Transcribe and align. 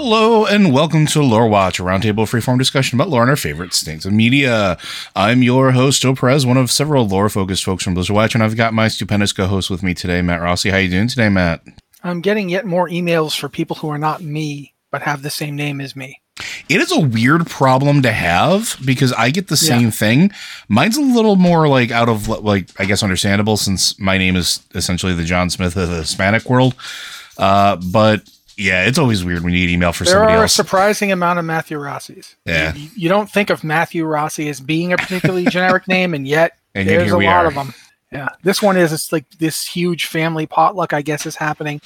Hello 0.00 0.46
and 0.46 0.72
welcome 0.72 1.06
to 1.06 1.20
Lore 1.20 1.48
Watch, 1.48 1.80
a 1.80 1.82
roundtable 1.82 2.18
freeform 2.18 2.56
discussion 2.56 2.96
about 2.96 3.08
lore 3.08 3.22
and 3.22 3.30
our 3.30 3.36
favorite 3.36 3.74
things 3.74 4.06
of 4.06 4.12
media. 4.12 4.78
I'm 5.16 5.42
your 5.42 5.72
host, 5.72 6.02
Joe 6.02 6.14
Perez, 6.14 6.46
one 6.46 6.56
of 6.56 6.70
several 6.70 7.04
lore-focused 7.08 7.64
folks 7.64 7.82
from 7.82 7.94
Blizzard 7.94 8.14
Watch, 8.14 8.32
and 8.32 8.44
I've 8.44 8.56
got 8.56 8.72
my 8.72 8.86
stupendous 8.86 9.32
co-host 9.32 9.70
with 9.70 9.82
me 9.82 9.94
today, 9.94 10.22
Matt 10.22 10.40
Rossi. 10.40 10.70
How 10.70 10.76
are 10.76 10.82
you 10.82 10.88
doing 10.88 11.08
today, 11.08 11.28
Matt? 11.28 11.62
I'm 12.04 12.20
getting 12.20 12.48
yet 12.48 12.64
more 12.64 12.88
emails 12.88 13.36
for 13.36 13.48
people 13.48 13.74
who 13.74 13.88
are 13.88 13.98
not 13.98 14.22
me 14.22 14.72
but 14.92 15.02
have 15.02 15.22
the 15.22 15.30
same 15.30 15.56
name 15.56 15.80
as 15.80 15.96
me. 15.96 16.20
It 16.68 16.80
is 16.80 16.92
a 16.92 17.00
weird 17.00 17.48
problem 17.48 18.02
to 18.02 18.12
have 18.12 18.76
because 18.84 19.12
I 19.12 19.30
get 19.30 19.48
the 19.48 19.56
same 19.56 19.86
yeah. 19.86 19.90
thing. 19.90 20.30
Mine's 20.68 20.96
a 20.96 21.02
little 21.02 21.34
more 21.34 21.66
like 21.66 21.90
out 21.90 22.08
of 22.08 22.28
like 22.28 22.68
I 22.78 22.84
guess 22.84 23.02
understandable 23.02 23.56
since 23.56 23.98
my 23.98 24.16
name 24.16 24.36
is 24.36 24.60
essentially 24.76 25.14
the 25.14 25.24
John 25.24 25.50
Smith 25.50 25.76
of 25.76 25.88
the 25.88 25.96
Hispanic 25.96 26.48
world. 26.48 26.76
Uh, 27.36 27.76
but 27.92 28.22
yeah, 28.58 28.86
it's 28.86 28.98
always 28.98 29.24
weird 29.24 29.44
when 29.44 29.54
you 29.54 29.66
get 29.66 29.72
email 29.72 29.92
for 29.92 30.04
there 30.04 30.14
somebody 30.14 30.32
else. 30.32 30.36
There 30.36 30.42
are 30.42 30.44
a 30.44 30.48
surprising 30.48 31.12
amount 31.12 31.38
of 31.38 31.44
Matthew 31.44 31.78
Rossi's. 31.78 32.34
Yeah. 32.44 32.74
You, 32.74 32.90
you, 32.96 33.08
don't 33.08 33.30
think 33.30 33.50
of 33.50 33.62
Matthew 33.62 34.04
Rossi 34.04 34.48
as 34.48 34.60
being 34.60 34.92
a 34.92 34.96
particularly 34.96 35.44
generic 35.50 35.86
name, 35.86 36.12
and 36.12 36.26
yet 36.26 36.58
and 36.74 36.88
there's 36.88 37.12
a 37.12 37.18
lot 37.18 37.44
are. 37.44 37.46
of 37.46 37.54
them. 37.54 37.72
Yeah. 38.10 38.30
This 38.42 38.60
one 38.60 38.76
is 38.76 38.92
it's 38.92 39.12
like 39.12 39.30
this 39.38 39.64
huge 39.64 40.06
family 40.06 40.46
potluck, 40.46 40.92
I 40.92 41.02
guess, 41.02 41.24
is 41.24 41.36
happening. 41.36 41.80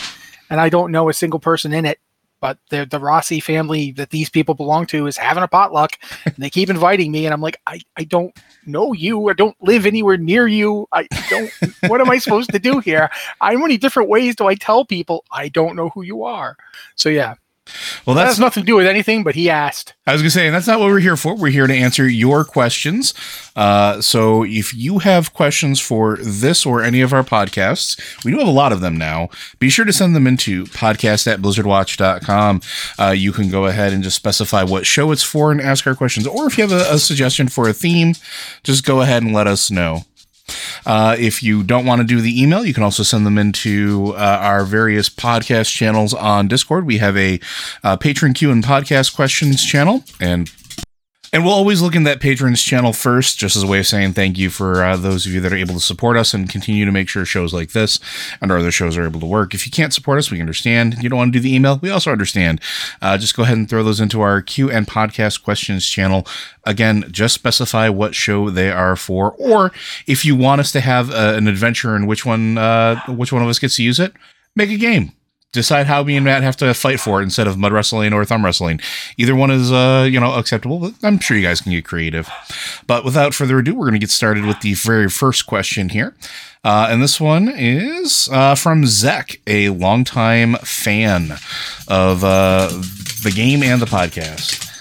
And 0.48 0.60
I 0.60 0.70
don't 0.70 0.92
know 0.92 1.08
a 1.08 1.12
single 1.12 1.40
person 1.40 1.72
in 1.72 1.84
it 1.84 1.98
but 2.42 2.58
the 2.68 2.84
the 2.84 2.98
Rossi 2.98 3.40
family 3.40 3.92
that 3.92 4.10
these 4.10 4.28
people 4.28 4.54
belong 4.54 4.84
to 4.86 5.06
is 5.06 5.16
having 5.16 5.42
a 5.42 5.48
potluck 5.48 5.92
and 6.26 6.34
they 6.36 6.50
keep 6.50 6.68
inviting 6.68 7.10
me 7.10 7.24
and 7.24 7.32
I'm 7.32 7.40
like 7.40 7.58
I, 7.66 7.80
I 7.96 8.04
don't 8.04 8.36
know 8.66 8.92
you 8.92 9.30
I 9.30 9.32
don't 9.32 9.56
live 9.62 9.86
anywhere 9.86 10.18
near 10.18 10.46
you. 10.46 10.86
I 10.92 11.06
don't 11.30 11.50
what 11.86 12.02
am 12.02 12.10
I 12.10 12.18
supposed 12.18 12.50
to 12.50 12.58
do 12.58 12.80
here? 12.80 13.08
How 13.40 13.56
many 13.56 13.78
different 13.78 14.10
ways 14.10 14.36
do 14.36 14.46
I 14.48 14.56
tell 14.56 14.84
people? 14.84 15.24
I 15.30 15.48
don't 15.48 15.76
know 15.76 15.88
who 15.90 16.02
you 16.02 16.24
are. 16.24 16.56
So 16.96 17.08
yeah 17.08 17.36
well, 18.06 18.16
that 18.16 18.26
has 18.26 18.38
nothing 18.38 18.62
to 18.62 18.66
do 18.66 18.76
with 18.76 18.86
anything, 18.86 19.22
but 19.24 19.34
he 19.34 19.50
asked. 19.50 19.94
I 20.06 20.12
was 20.12 20.22
going 20.22 20.30
to 20.30 20.34
say, 20.34 20.50
that's 20.50 20.66
not 20.66 20.80
what 20.80 20.86
we're 20.86 20.98
here 21.00 21.16
for. 21.16 21.36
We're 21.36 21.50
here 21.50 21.66
to 21.66 21.74
answer 21.74 22.08
your 22.08 22.44
questions. 22.44 23.14
Uh, 23.54 24.00
so 24.00 24.44
if 24.44 24.74
you 24.74 24.98
have 25.00 25.32
questions 25.32 25.80
for 25.80 26.16
this 26.16 26.66
or 26.66 26.82
any 26.82 27.00
of 27.00 27.12
our 27.12 27.22
podcasts, 27.22 28.24
we 28.24 28.32
do 28.32 28.38
have 28.38 28.48
a 28.48 28.50
lot 28.50 28.72
of 28.72 28.80
them 28.80 28.96
now. 28.96 29.28
Be 29.58 29.68
sure 29.68 29.84
to 29.84 29.92
send 29.92 30.16
them 30.16 30.26
into 30.26 30.64
podcast 30.66 31.30
at 31.30 31.40
blizzardwatch.com. 31.40 32.60
Uh, 32.98 33.10
you 33.10 33.32
can 33.32 33.48
go 33.50 33.66
ahead 33.66 33.92
and 33.92 34.02
just 34.02 34.16
specify 34.16 34.62
what 34.62 34.86
show 34.86 35.12
it's 35.12 35.22
for 35.22 35.52
and 35.52 35.60
ask 35.60 35.86
our 35.86 35.94
questions. 35.94 36.26
Or 36.26 36.46
if 36.46 36.58
you 36.58 36.66
have 36.66 36.72
a, 36.72 36.94
a 36.94 36.98
suggestion 36.98 37.48
for 37.48 37.68
a 37.68 37.72
theme, 37.72 38.14
just 38.64 38.84
go 38.84 39.02
ahead 39.02 39.22
and 39.22 39.32
let 39.32 39.46
us 39.46 39.70
know. 39.70 40.04
Uh, 40.86 41.16
if 41.18 41.42
you 41.42 41.62
don't 41.62 41.86
want 41.86 42.00
to 42.00 42.06
do 42.06 42.20
the 42.20 42.42
email, 42.42 42.64
you 42.64 42.74
can 42.74 42.82
also 42.82 43.02
send 43.02 43.24
them 43.26 43.38
into 43.38 44.14
uh, 44.16 44.38
our 44.40 44.64
various 44.64 45.08
podcast 45.08 45.72
channels 45.72 46.14
on 46.14 46.48
Discord. 46.48 46.86
We 46.86 46.98
have 46.98 47.16
a 47.16 47.40
uh, 47.82 47.96
patron 47.96 48.34
Q 48.34 48.50
and 48.50 48.64
podcast 48.64 49.14
questions 49.14 49.64
channel, 49.64 50.04
and 50.20 50.50
and 51.32 51.44
we'll 51.44 51.54
always 51.54 51.80
look 51.80 51.94
in 51.94 52.02
that 52.02 52.20
patrons 52.20 52.62
channel 52.62 52.92
first, 52.92 53.38
just 53.38 53.56
as 53.56 53.62
a 53.62 53.66
way 53.66 53.78
of 53.78 53.86
saying 53.86 54.12
thank 54.12 54.36
you 54.36 54.50
for 54.50 54.84
uh, 54.84 54.96
those 54.98 55.24
of 55.24 55.32
you 55.32 55.40
that 55.40 55.52
are 55.52 55.56
able 55.56 55.72
to 55.74 55.80
support 55.80 56.18
us 56.18 56.34
and 56.34 56.50
continue 56.50 56.84
to 56.84 56.92
make 56.92 57.08
sure 57.08 57.24
shows 57.24 57.54
like 57.54 57.72
this 57.72 57.98
and 58.42 58.52
our 58.52 58.58
other 58.58 58.70
shows 58.70 58.98
are 58.98 59.06
able 59.06 59.18
to 59.20 59.26
work. 59.26 59.54
If 59.54 59.64
you 59.64 59.72
can't 59.72 59.94
support 59.94 60.18
us, 60.18 60.30
we 60.30 60.40
understand. 60.40 61.02
You 61.02 61.08
don't 61.08 61.18
want 61.18 61.32
to 61.32 61.38
do 61.38 61.42
the 61.42 61.54
email, 61.54 61.78
we 61.80 61.88
also 61.88 62.12
understand. 62.12 62.60
Uh, 63.00 63.16
just 63.16 63.34
go 63.34 63.44
ahead 63.44 63.56
and 63.56 63.68
throw 63.68 63.82
those 63.82 64.00
into 64.00 64.20
our 64.20 64.42
Q 64.42 64.70
and 64.70 64.86
podcast 64.86 65.42
questions 65.42 65.86
channel. 65.86 66.26
Again, 66.64 67.06
just 67.10 67.34
specify 67.34 67.88
what 67.88 68.14
show 68.14 68.50
they 68.50 68.70
are 68.70 68.94
for, 68.94 69.32
or 69.32 69.72
if 70.06 70.26
you 70.26 70.36
want 70.36 70.60
us 70.60 70.70
to 70.72 70.80
have 70.80 71.10
uh, 71.10 71.34
an 71.36 71.48
adventure 71.48 71.96
in 71.96 72.06
which 72.06 72.26
one, 72.26 72.58
uh, 72.58 73.00
which 73.06 73.32
one 73.32 73.42
of 73.42 73.48
us 73.48 73.58
gets 73.58 73.76
to 73.76 73.82
use 73.82 73.98
it, 73.98 74.12
make 74.54 74.70
a 74.70 74.76
game 74.76 75.12
decide 75.52 75.86
how 75.86 76.02
me 76.02 76.16
and 76.16 76.24
Matt 76.24 76.42
have 76.42 76.56
to 76.58 76.72
fight 76.74 76.98
for 76.98 77.20
it 77.20 77.24
instead 77.24 77.46
of 77.46 77.58
mud 77.58 77.72
wrestling 77.72 78.12
or 78.12 78.24
thumb 78.24 78.44
wrestling. 78.44 78.80
Either 79.18 79.36
one 79.36 79.50
is, 79.50 79.70
uh, 79.70 80.08
you 80.10 80.18
know, 80.18 80.34
acceptable, 80.34 80.78
but 80.78 80.94
I'm 81.02 81.18
sure 81.18 81.36
you 81.36 81.42
guys 81.42 81.60
can 81.60 81.72
get 81.72 81.84
creative. 81.84 82.28
But 82.86 83.04
without 83.04 83.34
further 83.34 83.58
ado, 83.58 83.74
we're 83.74 83.84
going 83.84 83.92
to 83.94 83.98
get 83.98 84.10
started 84.10 84.44
with 84.46 84.60
the 84.60 84.74
very 84.74 85.08
first 85.08 85.46
question 85.46 85.90
here. 85.90 86.14
Uh, 86.64 86.86
and 86.90 87.02
this 87.02 87.20
one 87.20 87.48
is 87.48 88.28
uh, 88.32 88.54
from 88.54 88.86
Zek, 88.86 89.40
a 89.46 89.68
longtime 89.70 90.54
fan 90.56 91.32
of 91.88 92.24
uh, 92.24 92.68
the 93.22 93.32
game 93.34 93.62
and 93.62 93.82
the 93.82 93.86
podcast. 93.86 94.71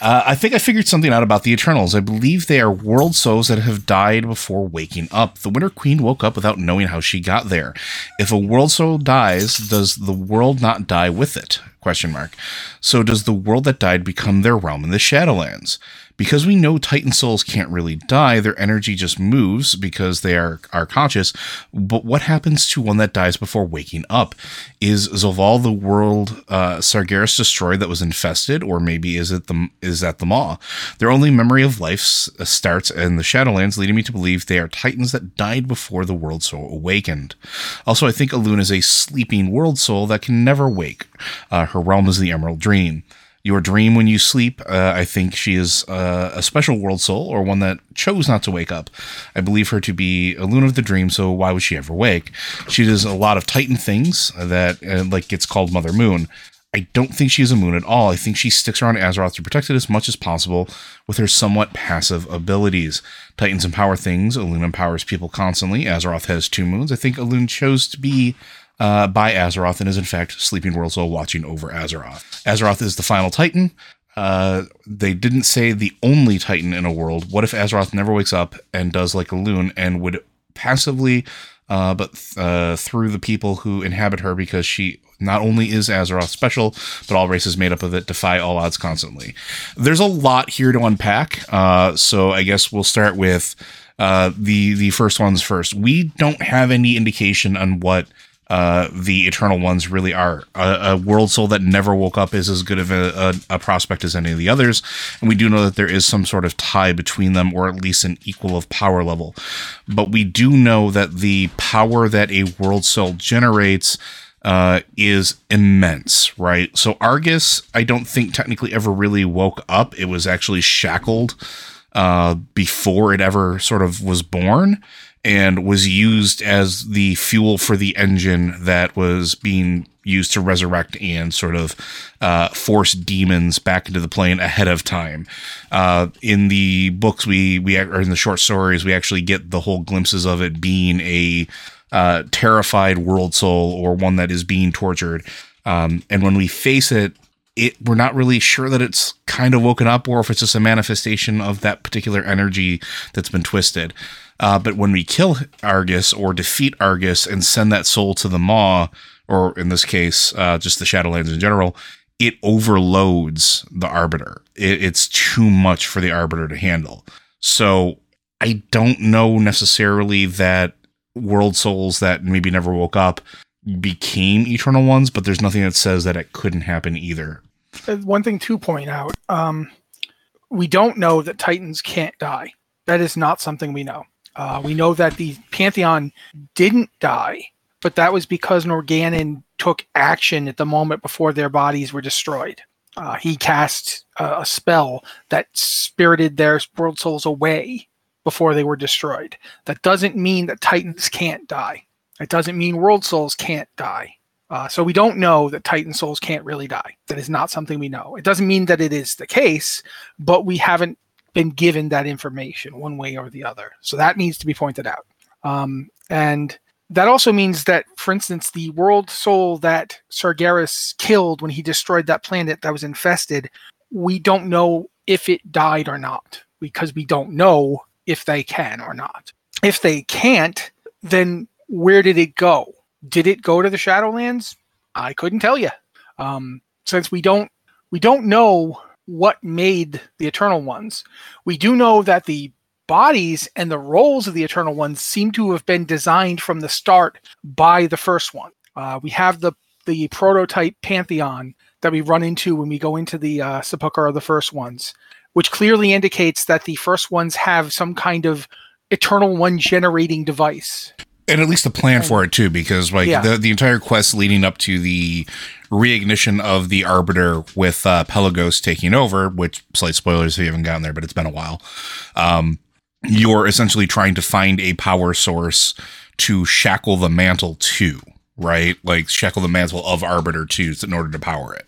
Uh, 0.00 0.22
I 0.26 0.34
think 0.34 0.54
I 0.54 0.58
figured 0.58 0.88
something 0.88 1.12
out 1.12 1.22
about 1.22 1.42
the 1.42 1.52
Eternals. 1.52 1.94
I 1.94 2.00
believe 2.00 2.46
they 2.46 2.60
are 2.60 2.70
world 2.72 3.14
souls 3.14 3.48
that 3.48 3.58
have 3.58 3.86
died 3.86 4.26
before 4.26 4.66
waking 4.66 5.08
up. 5.10 5.38
The 5.38 5.50
Winter 5.50 5.70
Queen 5.70 6.02
woke 6.02 6.24
up 6.24 6.36
without 6.36 6.58
knowing 6.58 6.88
how 6.88 7.00
she 7.00 7.20
got 7.20 7.48
there. 7.48 7.74
If 8.18 8.32
a 8.32 8.38
world 8.38 8.70
soul 8.70 8.98
dies, 8.98 9.56
does 9.56 9.96
the 9.96 10.12
world 10.12 10.60
not 10.60 10.86
die 10.86 11.10
with 11.10 11.36
it? 11.36 11.60
Question 11.80 12.12
mark. 12.12 12.34
So 12.80 13.02
does 13.02 13.24
the 13.24 13.32
world 13.32 13.64
that 13.64 13.78
died 13.78 14.04
become 14.04 14.42
their 14.42 14.56
realm 14.56 14.84
in 14.84 14.90
the 14.90 14.98
Shadowlands? 14.98 15.78
Because 16.20 16.46
we 16.46 16.54
know 16.54 16.76
Titan 16.76 17.12
souls 17.12 17.42
can't 17.42 17.70
really 17.70 17.96
die, 17.96 18.40
their 18.40 18.60
energy 18.60 18.94
just 18.94 19.18
moves 19.18 19.74
because 19.74 20.20
they 20.20 20.36
are, 20.36 20.60
are 20.70 20.84
conscious. 20.84 21.32
But 21.72 22.04
what 22.04 22.20
happens 22.20 22.68
to 22.68 22.82
one 22.82 22.98
that 22.98 23.14
dies 23.14 23.38
before 23.38 23.64
waking 23.64 24.04
up? 24.10 24.34
Is 24.82 25.08
Zovaal 25.08 25.62
the 25.62 25.72
world 25.72 26.44
uh, 26.46 26.76
Sargeras 26.80 27.38
destroyed 27.38 27.80
that 27.80 27.88
was 27.88 28.02
infested, 28.02 28.62
or 28.62 28.80
maybe 28.80 29.16
is 29.16 29.32
it 29.32 29.46
the 29.46 29.70
is 29.80 30.00
that 30.00 30.18
the 30.18 30.26
Maw? 30.26 30.58
Their 30.98 31.10
only 31.10 31.30
memory 31.30 31.62
of 31.62 31.80
life 31.80 32.28
uh, 32.38 32.44
starts 32.44 32.90
in 32.90 33.16
the 33.16 33.22
Shadowlands, 33.22 33.78
leading 33.78 33.96
me 33.96 34.02
to 34.02 34.12
believe 34.12 34.44
they 34.44 34.58
are 34.58 34.68
Titans 34.68 35.12
that 35.12 35.36
died 35.36 35.66
before 35.66 36.04
the 36.04 36.12
world 36.12 36.42
soul 36.42 36.70
awakened. 36.70 37.34
Also, 37.86 38.06
I 38.06 38.12
think 38.12 38.32
Elune 38.32 38.60
is 38.60 38.70
a 38.70 38.82
sleeping 38.82 39.50
world 39.50 39.78
soul 39.78 40.06
that 40.08 40.20
can 40.20 40.44
never 40.44 40.68
wake. 40.68 41.06
Uh, 41.50 41.64
her 41.64 41.80
realm 41.80 42.08
is 42.08 42.18
the 42.18 42.30
Emerald 42.30 42.58
Dream 42.58 43.04
your 43.42 43.60
dream 43.60 43.94
when 43.94 44.06
you 44.06 44.18
sleep. 44.18 44.60
Uh, 44.66 44.92
I 44.94 45.04
think 45.04 45.34
she 45.34 45.54
is 45.54 45.84
uh, 45.88 46.32
a 46.34 46.42
special 46.42 46.78
world 46.78 47.00
soul 47.00 47.28
or 47.28 47.42
one 47.42 47.60
that 47.60 47.78
chose 47.94 48.28
not 48.28 48.42
to 48.44 48.50
wake 48.50 48.70
up. 48.70 48.90
I 49.34 49.40
believe 49.40 49.70
her 49.70 49.80
to 49.80 49.92
be 49.92 50.34
a 50.36 50.44
loon 50.44 50.64
of 50.64 50.74
the 50.74 50.82
dream, 50.82 51.10
so 51.10 51.30
why 51.30 51.52
would 51.52 51.62
she 51.62 51.76
ever 51.76 51.94
wake? 51.94 52.32
She 52.68 52.84
does 52.84 53.04
a 53.04 53.14
lot 53.14 53.36
of 53.36 53.46
Titan 53.46 53.76
things 53.76 54.30
that 54.36 54.82
uh, 54.86 55.04
like 55.04 55.28
gets 55.28 55.46
called 55.46 55.72
Mother 55.72 55.92
Moon. 55.92 56.28
I 56.72 56.86
don't 56.92 57.12
think 57.12 57.32
she's 57.32 57.50
a 57.50 57.56
moon 57.56 57.74
at 57.74 57.82
all. 57.82 58.10
I 58.10 58.16
think 58.16 58.36
she 58.36 58.48
sticks 58.48 58.80
around 58.80 58.96
Azeroth 58.96 59.34
to 59.34 59.42
protect 59.42 59.70
it 59.70 59.74
as 59.74 59.90
much 59.90 60.08
as 60.08 60.14
possible 60.14 60.68
with 61.08 61.16
her 61.16 61.26
somewhat 61.26 61.72
passive 61.72 62.30
abilities. 62.30 63.02
Titans 63.36 63.64
empower 63.64 63.96
things, 63.96 64.36
Elune 64.36 64.62
empowers 64.62 65.02
people 65.02 65.28
constantly. 65.28 65.84
Azeroth 65.84 66.26
has 66.26 66.48
two 66.48 66.64
moons. 66.64 66.92
I 66.92 66.96
think 66.96 67.16
Elune 67.16 67.48
chose 67.48 67.88
to 67.88 67.98
be 67.98 68.36
uh, 68.80 69.06
by 69.06 69.32
Azeroth 69.32 69.78
and 69.80 69.88
is 69.88 69.98
in 69.98 70.04
fact 70.04 70.40
Sleeping 70.40 70.74
World 70.74 70.92
Soul 70.92 71.10
watching 71.10 71.44
over 71.44 71.68
Azeroth. 71.68 72.42
Azeroth 72.44 72.82
is 72.82 72.96
the 72.96 73.02
final 73.02 73.30
Titan. 73.30 73.70
Uh, 74.16 74.64
they 74.86 75.14
didn't 75.14 75.44
say 75.44 75.72
the 75.72 75.92
only 76.02 76.38
Titan 76.38 76.72
in 76.72 76.84
a 76.84 76.92
world. 76.92 77.30
What 77.30 77.44
if 77.44 77.52
Azeroth 77.52 77.94
never 77.94 78.12
wakes 78.12 78.32
up 78.32 78.56
and 78.72 78.90
does 78.92 79.14
like 79.14 79.28
Elune 79.28 79.72
and 79.76 80.00
would 80.00 80.24
passively, 80.54 81.24
uh, 81.68 81.94
but 81.94 82.10
uh, 82.36 82.74
through 82.76 83.10
the 83.10 83.18
people 83.18 83.56
who 83.56 83.82
inhabit 83.82 84.20
her 84.20 84.34
because 84.34 84.66
she 84.66 85.00
not 85.20 85.42
only 85.42 85.70
is 85.70 85.88
Azeroth 85.88 86.28
special, 86.28 86.74
but 87.06 87.14
all 87.14 87.28
races 87.28 87.56
made 87.56 87.72
up 87.72 87.82
of 87.82 87.94
it 87.94 88.06
defy 88.06 88.38
all 88.38 88.56
odds 88.56 88.78
constantly. 88.78 89.34
There's 89.76 90.00
a 90.00 90.06
lot 90.06 90.50
here 90.50 90.72
to 90.72 90.80
unpack. 90.80 91.44
Uh, 91.50 91.94
so 91.94 92.32
I 92.32 92.42
guess 92.42 92.72
we'll 92.72 92.82
start 92.82 93.16
with 93.16 93.54
uh, 93.98 94.32
the 94.36 94.72
the 94.74 94.90
first 94.90 95.20
ones 95.20 95.42
first. 95.42 95.74
We 95.74 96.04
don't 96.16 96.40
have 96.40 96.70
any 96.70 96.96
indication 96.96 97.56
on 97.56 97.80
what 97.80 98.06
uh, 98.50 98.88
the 98.92 99.28
Eternal 99.28 99.60
Ones 99.60 99.88
really 99.88 100.12
are. 100.12 100.42
A, 100.56 100.78
a, 100.82 100.96
world 100.96 101.30
soul 101.30 101.46
that 101.46 101.62
never 101.62 101.94
woke 101.94 102.18
up 102.18 102.34
is 102.34 102.48
as 102.48 102.64
good 102.64 102.80
of 102.80 102.90
a, 102.90 103.12
a, 103.48 103.54
a, 103.54 103.58
prospect 103.60 104.02
as 104.02 104.16
any 104.16 104.32
of 104.32 104.38
the 104.38 104.48
others, 104.48 104.82
and 105.20 105.28
we 105.28 105.36
do 105.36 105.48
know 105.48 105.64
that 105.64 105.76
there 105.76 105.88
is 105.88 106.04
some 106.04 106.26
sort 106.26 106.44
of 106.44 106.56
tie 106.56 106.92
between 106.92 107.32
them, 107.34 107.54
or 107.54 107.68
at 107.68 107.80
least 107.80 108.02
an 108.02 108.18
equal 108.24 108.56
of 108.56 108.68
power 108.68 109.04
level. 109.04 109.36
But 109.86 110.10
we 110.10 110.24
do 110.24 110.50
know 110.50 110.90
that 110.90 111.18
the 111.18 111.48
power 111.58 112.08
that 112.08 112.32
a 112.32 112.52
world 112.58 112.84
soul 112.84 113.12
generates 113.12 113.96
uh, 114.42 114.80
is 114.96 115.36
immense, 115.48 116.36
right? 116.36 116.76
So 116.76 116.96
Argus, 117.00 117.62
I 117.72 117.84
don't 117.84 118.04
think 118.04 118.34
technically 118.34 118.72
ever 118.72 118.90
really 118.90 119.24
woke 119.24 119.64
up. 119.68 119.96
It 119.96 120.06
was 120.06 120.26
actually 120.26 120.60
shackled 120.60 121.36
uh, 121.92 122.34
before 122.34 123.14
it 123.14 123.20
ever 123.20 123.60
sort 123.60 123.82
of 123.82 124.02
was 124.02 124.22
born 124.22 124.82
and 125.24 125.64
was 125.64 125.86
used 125.86 126.40
as 126.42 126.88
the 126.88 127.14
fuel 127.16 127.58
for 127.58 127.76
the 127.76 127.96
engine 127.96 128.54
that 128.64 128.96
was 128.96 129.34
being 129.34 129.86
used 130.02 130.32
to 130.32 130.40
resurrect 130.40 130.96
and 131.00 131.34
sort 131.34 131.54
of 131.54 131.74
uh, 132.20 132.48
force 132.48 132.92
demons 132.92 133.58
back 133.58 133.86
into 133.86 134.00
the 134.00 134.08
plane 134.08 134.40
ahead 134.40 134.68
of 134.68 134.82
time. 134.82 135.26
Uh, 135.70 136.08
in 136.22 136.48
the 136.48 136.90
books, 136.90 137.26
we 137.26 137.58
we 137.58 137.78
or 137.78 138.00
in 138.00 138.10
the 138.10 138.16
short 138.16 138.40
stories, 138.40 138.84
we 138.84 138.94
actually 138.94 139.20
get 139.22 139.50
the 139.50 139.60
whole 139.60 139.80
glimpses 139.80 140.24
of 140.24 140.40
it 140.40 140.60
being 140.60 141.00
a 141.00 141.46
uh, 141.92 142.22
terrified 142.30 142.98
world 142.98 143.34
soul 143.34 143.72
or 143.72 143.94
one 143.94 144.16
that 144.16 144.30
is 144.30 144.44
being 144.44 144.72
tortured. 144.72 145.24
Um, 145.66 146.02
and 146.08 146.22
when 146.22 146.36
we 146.36 146.46
face 146.46 146.90
it, 146.90 147.12
it 147.56 147.76
we're 147.82 147.94
not 147.94 148.14
really 148.14 148.38
sure 148.38 148.70
that 148.70 148.80
it's 148.80 149.14
kind 149.26 149.54
of 149.54 149.62
woken 149.62 149.86
up 149.86 150.08
or 150.08 150.20
if 150.20 150.30
it's 150.30 150.40
just 150.40 150.54
a 150.54 150.60
manifestation 150.60 151.40
of 151.40 151.60
that 151.60 151.82
particular 151.82 152.22
energy 152.22 152.80
that's 153.12 153.28
been 153.28 153.42
twisted. 153.42 153.92
Uh, 154.40 154.58
but 154.58 154.74
when 154.74 154.90
we 154.90 155.04
kill 155.04 155.36
Argus 155.62 156.12
or 156.12 156.32
defeat 156.32 156.74
Argus 156.80 157.26
and 157.26 157.44
send 157.44 157.70
that 157.70 157.86
soul 157.86 158.14
to 158.14 158.28
the 158.28 158.38
Maw, 158.38 158.88
or 159.28 159.56
in 159.58 159.68
this 159.68 159.84
case, 159.84 160.34
uh, 160.34 160.58
just 160.58 160.78
the 160.78 160.84
Shadowlands 160.84 161.32
in 161.32 161.38
general, 161.38 161.76
it 162.18 162.34
overloads 162.42 163.66
the 163.70 163.86
arbiter. 163.86 164.42
It, 164.56 164.82
it's 164.82 165.08
too 165.08 165.48
much 165.50 165.86
for 165.86 166.00
the 166.00 166.10
arbiter 166.10 166.48
to 166.48 166.56
handle. 166.56 167.04
So 167.40 167.98
I 168.40 168.62
don't 168.70 168.98
know 168.98 169.38
necessarily 169.38 170.26
that 170.26 170.74
world 171.14 171.54
souls 171.54 172.00
that 172.00 172.24
maybe 172.24 172.50
never 172.50 172.72
woke 172.72 172.96
up 172.96 173.20
became 173.78 174.46
eternal 174.46 174.84
ones, 174.84 175.10
but 175.10 175.24
there's 175.24 175.42
nothing 175.42 175.62
that 175.62 175.74
says 175.74 176.04
that 176.04 176.16
it 176.16 176.32
couldn't 176.32 176.62
happen 176.62 176.96
either. 176.96 177.42
Uh, 177.86 177.96
One 177.96 178.22
thing 178.22 178.38
to 178.40 178.58
point 178.58 178.88
out 178.88 179.14
um, 179.28 179.70
we 180.50 180.66
don't 180.66 180.96
know 180.96 181.20
that 181.20 181.38
Titans 181.38 181.82
can't 181.82 182.18
die. 182.18 182.54
That 182.86 183.00
is 183.00 183.16
not 183.16 183.40
something 183.40 183.72
we 183.72 183.84
know. 183.84 184.04
Uh, 184.40 184.58
we 184.64 184.72
know 184.72 184.94
that 184.94 185.18
the 185.18 185.36
Pantheon 185.50 186.10
didn't 186.54 186.88
die, 186.98 187.44
but 187.82 187.94
that 187.96 188.10
was 188.10 188.24
because 188.24 188.64
Norgannon 188.64 189.42
took 189.58 189.86
action 189.94 190.48
at 190.48 190.56
the 190.56 190.64
moment 190.64 191.02
before 191.02 191.34
their 191.34 191.50
bodies 191.50 191.92
were 191.92 192.00
destroyed. 192.00 192.62
Uh, 192.96 193.16
he 193.16 193.36
cast 193.36 194.06
uh, 194.18 194.36
a 194.38 194.46
spell 194.46 195.04
that 195.28 195.48
spirited 195.52 196.38
their 196.38 196.58
world 196.78 196.98
souls 196.98 197.26
away 197.26 197.86
before 198.24 198.54
they 198.54 198.64
were 198.64 198.76
destroyed. 198.76 199.36
That 199.66 199.82
doesn't 199.82 200.16
mean 200.16 200.46
that 200.46 200.62
Titans 200.62 201.10
can't 201.10 201.46
die. 201.46 201.84
It 202.18 202.30
doesn't 202.30 202.56
mean 202.56 202.78
world 202.78 203.04
souls 203.04 203.34
can't 203.34 203.68
die. 203.76 204.14
Uh, 204.48 204.68
so 204.68 204.82
we 204.82 204.94
don't 204.94 205.18
know 205.18 205.50
that 205.50 205.64
Titan 205.64 205.92
souls 205.92 206.18
can't 206.18 206.46
really 206.46 206.66
die. 206.66 206.96
That 207.08 207.18
is 207.18 207.28
not 207.28 207.50
something 207.50 207.78
we 207.78 207.90
know. 207.90 208.16
It 208.16 208.24
doesn't 208.24 208.46
mean 208.46 208.64
that 208.66 208.80
it 208.80 208.92
is 208.92 209.16
the 209.16 209.26
case, 209.26 209.82
but 210.18 210.46
we 210.46 210.56
haven't 210.56 210.98
been 211.32 211.50
given 211.50 211.88
that 211.88 212.06
information 212.06 212.78
one 212.78 212.96
way 212.96 213.16
or 213.16 213.30
the 213.30 213.44
other. 213.44 213.72
So 213.80 213.96
that 213.96 214.16
needs 214.16 214.38
to 214.38 214.46
be 214.46 214.54
pointed 214.54 214.86
out. 214.86 215.06
Um, 215.42 215.88
and 216.08 216.58
that 216.90 217.08
also 217.08 217.32
means 217.32 217.64
that, 217.64 217.86
for 217.96 218.12
instance, 218.12 218.50
the 218.50 218.70
world 218.70 219.10
soul 219.10 219.58
that 219.58 220.00
Sargeras 220.10 220.96
killed 220.98 221.40
when 221.40 221.50
he 221.50 221.62
destroyed 221.62 222.06
that 222.06 222.24
planet 222.24 222.62
that 222.62 222.72
was 222.72 222.84
infested, 222.84 223.48
we 223.92 224.18
don't 224.18 224.48
know 224.48 224.90
if 225.06 225.28
it 225.28 225.52
died 225.52 225.88
or 225.88 225.98
not 225.98 226.42
because 226.58 226.94
we 226.94 227.04
don't 227.04 227.30
know 227.30 227.84
if 228.06 228.24
they 228.24 228.42
can 228.42 228.80
or 228.80 228.92
not. 228.92 229.32
If 229.62 229.82
they 229.82 230.02
can't, 230.02 230.70
then 231.02 231.46
where 231.68 232.02
did 232.02 232.18
it 232.18 232.34
go? 232.34 232.74
Did 233.08 233.26
it 233.26 233.42
go 233.42 233.62
to 233.62 233.70
the 233.70 233.76
Shadowlands? 233.76 234.56
I 234.94 235.12
couldn't 235.12 235.40
tell 235.40 235.56
you. 235.56 235.70
Um, 236.18 236.60
since 236.84 237.10
we 237.10 237.22
don't 237.22 237.50
we 237.90 238.00
don't 238.00 238.26
know 238.26 238.80
what 239.10 239.42
made 239.42 240.00
the 240.18 240.26
Eternal 240.26 240.62
Ones, 240.62 241.02
we 241.44 241.58
do 241.58 241.74
know 241.74 242.02
that 242.02 242.26
the 242.26 242.52
bodies 242.86 243.48
and 243.56 243.70
the 243.70 243.78
roles 243.78 244.28
of 244.28 244.34
the 244.34 244.44
Eternal 244.44 244.74
Ones 244.74 245.00
seem 245.00 245.32
to 245.32 245.50
have 245.50 245.66
been 245.66 245.84
designed 245.84 246.40
from 246.40 246.60
the 246.60 246.68
start 246.68 247.18
by 247.42 247.86
the 247.86 247.96
first 247.96 248.34
one. 248.34 248.52
Uh, 248.76 249.00
we 249.02 249.10
have 249.10 249.40
the 249.40 249.52
the 249.86 250.06
prototype 250.08 250.76
Pantheon 250.82 251.54
that 251.80 251.90
we 251.90 252.02
run 252.02 252.22
into 252.22 252.54
when 252.54 252.68
we 252.68 252.78
go 252.78 252.96
into 252.96 253.18
the 253.18 253.40
uh, 253.40 253.60
sepulcher 253.62 254.06
of 254.06 254.14
the 254.14 254.20
first 254.20 254.52
ones, 254.52 254.94
which 255.32 255.50
clearly 255.50 255.92
indicates 255.92 256.44
that 256.44 256.64
the 256.64 256.76
first 256.76 257.10
ones 257.10 257.34
have 257.34 257.72
some 257.72 257.94
kind 257.94 258.26
of 258.26 258.46
Eternal 258.90 259.36
One 259.36 259.58
generating 259.58 260.24
device. 260.24 260.92
And 261.30 261.40
at 261.40 261.48
least 261.48 261.64
a 261.66 261.70
plan 261.70 262.02
for 262.02 262.22
it 262.24 262.32
too 262.32 262.50
because 262.50 262.92
like 262.92 263.08
Yeah. 263.08 263.20
the, 263.22 263.38
the 263.38 263.50
entire 263.50 263.78
quest 263.78 264.14
leading 264.14 264.44
up 264.44 264.58
to 264.58 264.78
the 264.78 265.26
reignition 265.70 266.40
of 266.40 266.68
the 266.68 266.84
arbiter 266.84 267.44
with 267.54 267.86
uh 267.86 268.04
pelagos 268.04 268.60
taking 268.60 268.92
over 268.92 269.28
which 269.28 269.64
slight 269.74 269.94
spoilers 269.94 270.34
if 270.34 270.40
you 270.40 270.46
haven't 270.46 270.64
gotten 270.64 270.82
there 270.82 270.92
but 270.92 271.04
it's 271.04 271.12
been 271.12 271.26
a 271.26 271.30
while 271.30 271.62
um 272.16 272.58
you're 273.04 273.46
essentially 273.46 273.86
trying 273.86 274.14
to 274.14 274.22
find 274.22 274.60
a 274.60 274.74
power 274.74 275.14
source 275.14 275.74
to 276.18 276.44
shackle 276.44 276.96
the 276.96 277.08
mantle 277.08 277.54
to 277.60 278.00
right 278.36 278.76
like 278.82 279.08
shackle 279.08 279.40
the 279.42 279.48
mantle 279.48 279.86
of 279.86 280.02
arbiter 280.02 280.44
to 280.44 280.74
in 280.82 280.92
order 280.92 281.10
to 281.10 281.18
power 281.18 281.54
it 281.54 281.66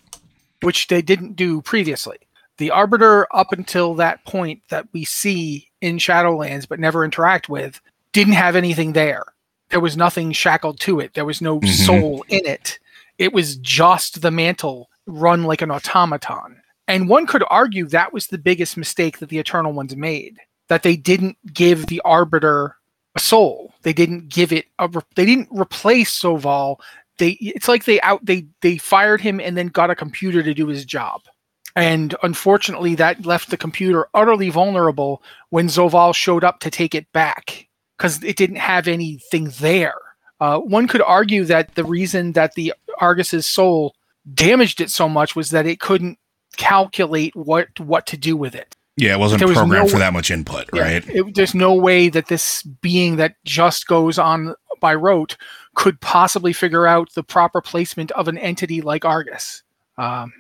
which 0.63 0.87
they 0.87 1.03
didn't 1.03 1.35
do 1.35 1.61
previously. 1.61 2.17
The 2.59 2.71
Arbiter, 2.71 3.27
up 3.35 3.51
until 3.53 3.95
that 3.95 4.25
point 4.25 4.63
that 4.69 4.87
we 4.93 5.05
see 5.05 5.71
in 5.81 5.99
Shadowlands 5.99 6.69
but 6.69 6.79
never 6.79 7.05
interact 7.05 7.49
with, 7.49 7.81
didn't 8.13 8.35
have 8.35 8.55
anything 8.55 8.93
there. 8.93 9.25
There 9.73 9.81
was 9.81 9.97
nothing 9.97 10.31
shackled 10.33 10.79
to 10.81 11.01
it. 11.01 11.15
There 11.15 11.25
was 11.25 11.41
no 11.41 11.59
Mhm. 11.61 11.69
soul 11.87 12.25
in 12.29 12.47
it. 12.47 12.79
It 13.19 13.33
was 13.33 13.57
just 13.57 14.23
the 14.23 14.31
mantle 14.31 14.89
run 15.07 15.43
like 15.45 15.63
an 15.63 15.71
automaton. 15.71 16.61
And 16.87 17.09
one 17.09 17.27
could 17.27 17.43
argue 17.51 17.87
that 17.87 18.13
was 18.13 18.29
the 18.29 18.39
biggest 18.39 18.77
mistake 18.77 19.19
that 19.19 19.29
the 19.31 19.39
Eternal 19.39 19.73
Ones 19.73 19.97
made. 19.97 20.39
That 20.69 20.83
they 20.85 20.95
didn't 20.97 21.37
give 21.53 21.87
the 21.87 22.01
Arbiter 22.05 22.77
a 23.15 23.21
soul. 23.21 23.75
They 23.83 23.93
didn't 23.93 24.29
give 24.29 24.53
it 24.53 24.67
a. 24.79 24.89
Re- 24.89 25.03
they 25.17 25.27
didn't 25.27 25.49
replace 25.51 26.21
Zovaal 26.21 26.79
they 27.19 27.31
it's 27.41 27.69
like 27.69 27.85
they 27.85 28.01
out 28.01 28.25
they 28.25 28.47
they 28.63 28.79
fired 28.79 29.21
him 29.21 29.39
and 29.39 29.57
then 29.57 29.69
got 29.69 29.91
a 29.91 29.95
computer 29.95 30.43
to 30.43 30.55
do 30.55 30.67
his 30.67 30.85
job 30.85 31.21
and 31.77 32.15
unfortunately 32.23 32.95
that 32.95 33.27
left 33.27 33.51
the 33.51 33.57
computer 33.57 34.07
utterly 34.15 34.49
vulnerable 34.49 35.23
when 35.51 35.67
Zovaal 35.69 36.15
showed 36.15 36.43
up 36.43 36.61
to 36.61 36.71
take 36.71 36.95
it 36.95 37.11
back 37.13 37.69
because 37.97 38.23
it 38.23 38.37
didn't 38.37 38.57
have 38.57 38.89
anything 38.89 39.53
there. 39.61 39.95
Uh, 40.41 40.59
one 40.59 40.89
could 40.89 41.03
argue 41.03 41.45
that 41.45 41.75
the 41.77 41.85
reason 41.85 42.33
that 42.33 42.55
the 42.55 42.75
argus's 42.99 43.47
soul 43.47 43.95
damaged 44.35 44.81
it 44.81 44.91
so 44.91 45.09
much 45.09 45.37
was 45.37 45.51
that 45.51 45.67
it 45.67 45.81
couldn't 45.81 46.19
calculate 46.57 47.35
what 47.35 47.69
what 47.81 48.07
to 48.07 48.17
do 48.17 48.37
with 48.37 48.55
it. 48.55 48.77
Yeah 48.97 49.15
it 49.15 49.19
wasn't 49.19 49.39
There 49.39 49.49
was 49.49 49.57
programmed 49.57 49.87
no 49.87 49.93
for 49.93 49.99
that 49.99 50.13
much 50.13 50.31
input 50.31 50.69
yeah, 50.75 50.83
right? 50.83 51.09
It, 51.09 51.35
there's 51.35 51.55
no 51.55 51.75
way 51.75 52.09
that 52.09 52.27
this 52.27 52.63
being 52.63 53.17
that 53.17 53.37
just 53.45 53.87
goes 53.87 54.19
on 54.19 54.55
by 54.81 54.95
rote 54.95 55.37
could 55.75 56.01
possibly 56.01 56.53
figure 56.53 56.87
out 56.87 57.15
the 57.15 57.23
proper 57.23 57.63
placement 57.63 58.11
of 58.13 58.29
an 58.29 58.37
entity 58.37 58.83
like 58.83 59.05
Argus. 59.05 59.63
Um, 59.97 60.33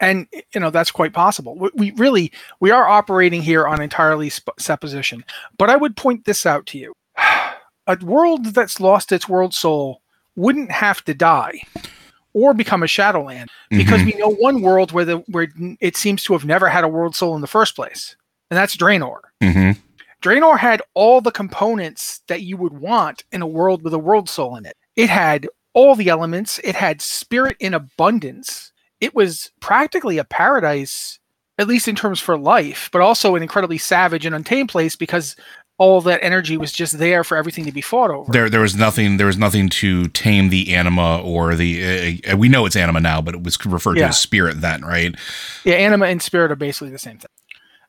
and 0.00 0.26
you 0.54 0.60
know 0.60 0.70
that's 0.70 0.90
quite 0.90 1.12
possible. 1.12 1.56
We, 1.56 1.70
we 1.74 1.90
really 1.92 2.32
we 2.60 2.70
are 2.70 2.88
operating 2.88 3.42
here 3.42 3.66
on 3.66 3.80
entirely 3.82 4.30
sp- 4.30 4.56
supposition. 4.58 5.24
But 5.58 5.70
I 5.70 5.76
would 5.76 5.96
point 5.96 6.24
this 6.24 6.46
out 6.46 6.66
to 6.66 6.78
you: 6.78 6.92
a 7.86 7.96
world 8.02 8.46
that's 8.46 8.80
lost 8.80 9.12
its 9.12 9.28
world 9.28 9.54
soul 9.54 10.02
wouldn't 10.36 10.70
have 10.70 11.04
to 11.04 11.14
die 11.14 11.60
or 12.32 12.54
become 12.54 12.82
a 12.82 12.86
Shadowland 12.86 13.50
because 13.70 14.00
Mhm. 14.02 14.06
we 14.06 14.12
know 14.18 14.30
one 14.30 14.60
world 14.62 14.92
where 14.92 15.04
the 15.04 15.16
where 15.28 15.48
it 15.80 15.96
seems 15.96 16.22
to 16.24 16.32
have 16.34 16.44
never 16.44 16.68
had 16.68 16.84
a 16.84 16.88
world 16.88 17.16
soul 17.16 17.34
in 17.34 17.40
the 17.40 17.46
first 17.46 17.74
place, 17.74 18.14
and 18.50 18.56
that's 18.58 18.76
Draenor. 18.76 19.18
Mhm. 19.42 19.76
Draenor 20.22 20.58
had 20.58 20.82
all 20.94 21.20
the 21.20 21.30
components 21.30 22.20
that 22.28 22.42
you 22.42 22.56
would 22.56 22.72
want 22.72 23.24
in 23.32 23.40
a 23.42 23.46
world 23.46 23.82
with 23.82 23.94
a 23.94 23.98
world 23.98 24.28
soul 24.28 24.56
in 24.56 24.66
it. 24.66 24.76
It 24.96 25.08
had 25.10 25.48
all 25.74 25.94
the 25.94 26.08
elements, 26.08 26.58
it 26.64 26.74
had 26.74 27.00
spirit 27.00 27.56
in 27.60 27.72
abundance. 27.74 28.72
It 29.00 29.14
was 29.14 29.50
practically 29.60 30.18
a 30.18 30.24
paradise, 30.24 31.18
at 31.58 31.68
least 31.68 31.88
in 31.88 31.94
terms 31.94 32.20
for 32.20 32.38
life, 32.38 32.88
but 32.92 33.00
also 33.00 33.36
an 33.36 33.42
incredibly 33.42 33.78
savage 33.78 34.26
and 34.26 34.34
untamed 34.34 34.68
place 34.68 34.96
because 34.96 35.36
all 35.78 36.00
that 36.00 36.18
energy 36.24 36.56
was 36.56 36.72
just 36.72 36.98
there 36.98 37.22
for 37.22 37.36
everything 37.36 37.64
to 37.64 37.70
be 37.70 37.80
fought 37.80 38.10
over. 38.10 38.32
there 38.32 38.50
there 38.50 38.60
was 38.60 38.74
nothing 38.74 39.16
there 39.16 39.28
was 39.28 39.38
nothing 39.38 39.68
to 39.68 40.08
tame 40.08 40.48
the 40.48 40.74
anima 40.74 41.20
or 41.22 41.54
the 41.54 42.20
uh, 42.28 42.36
we 42.36 42.48
know 42.48 42.66
it's 42.66 42.74
anima 42.74 42.98
now 43.00 43.22
but 43.22 43.32
it 43.32 43.44
was 43.44 43.64
referred 43.64 43.94
to 43.94 44.02
as 44.02 44.18
spirit 44.18 44.60
then 44.60 44.84
right 44.84 45.14
Yeah, 45.64 45.74
anima 45.74 46.06
and 46.06 46.20
spirit 46.20 46.50
are 46.50 46.56
basically 46.56 46.90
the 46.90 46.98
same 46.98 47.18
thing. 47.18 47.30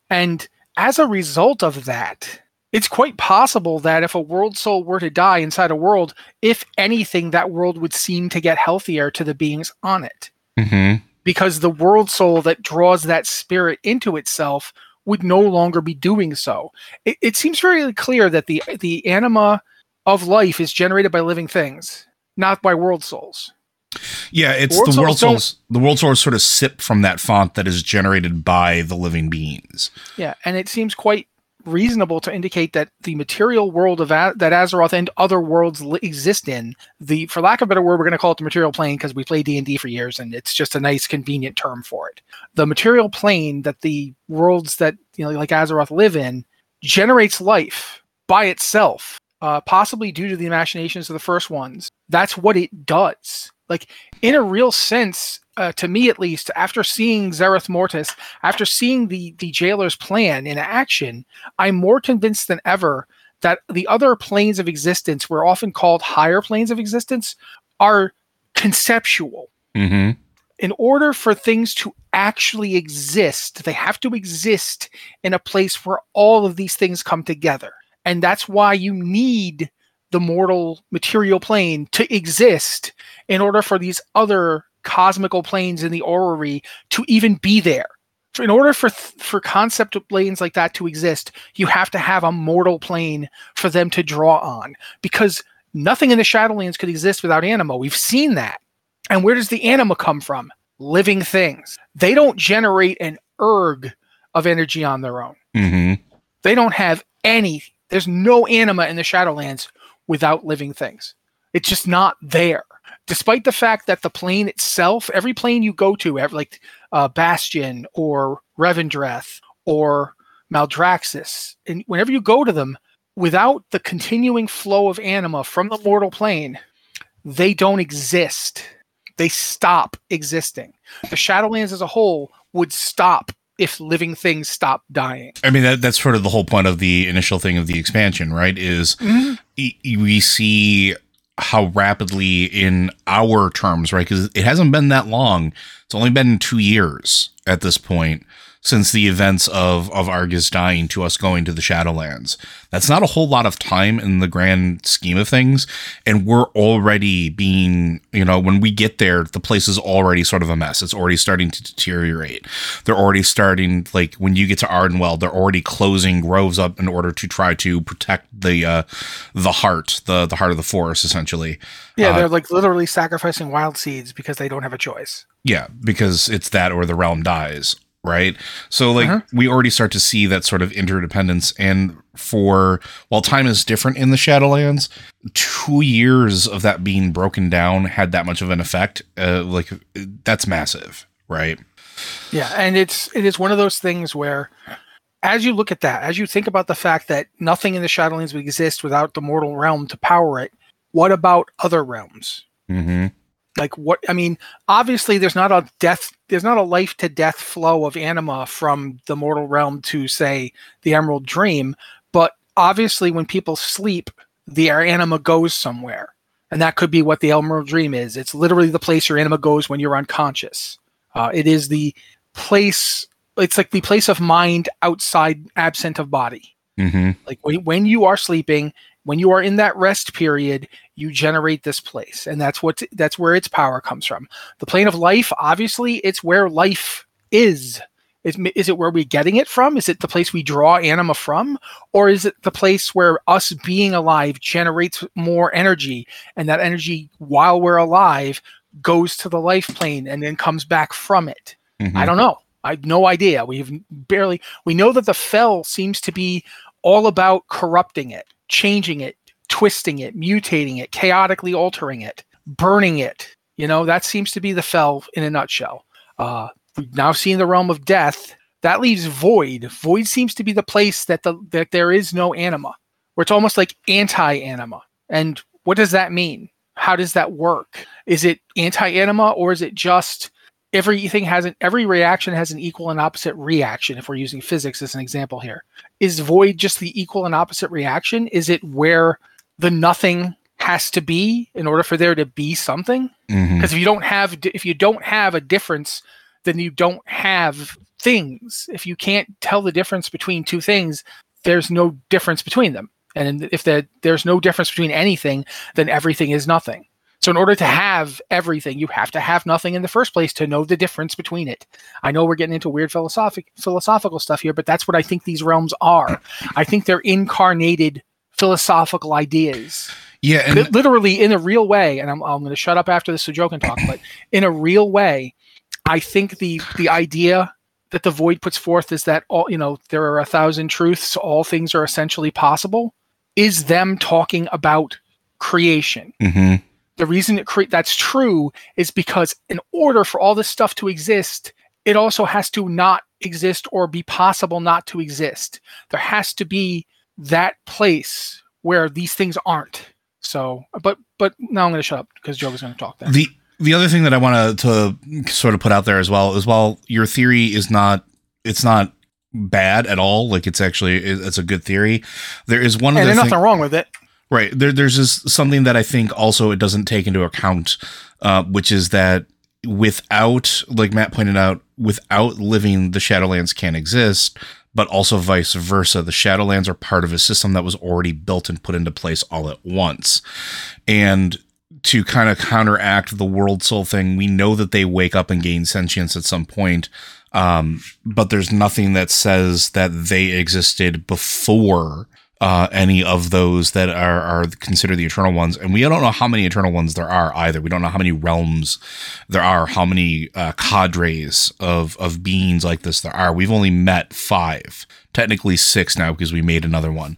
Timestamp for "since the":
148.61-149.07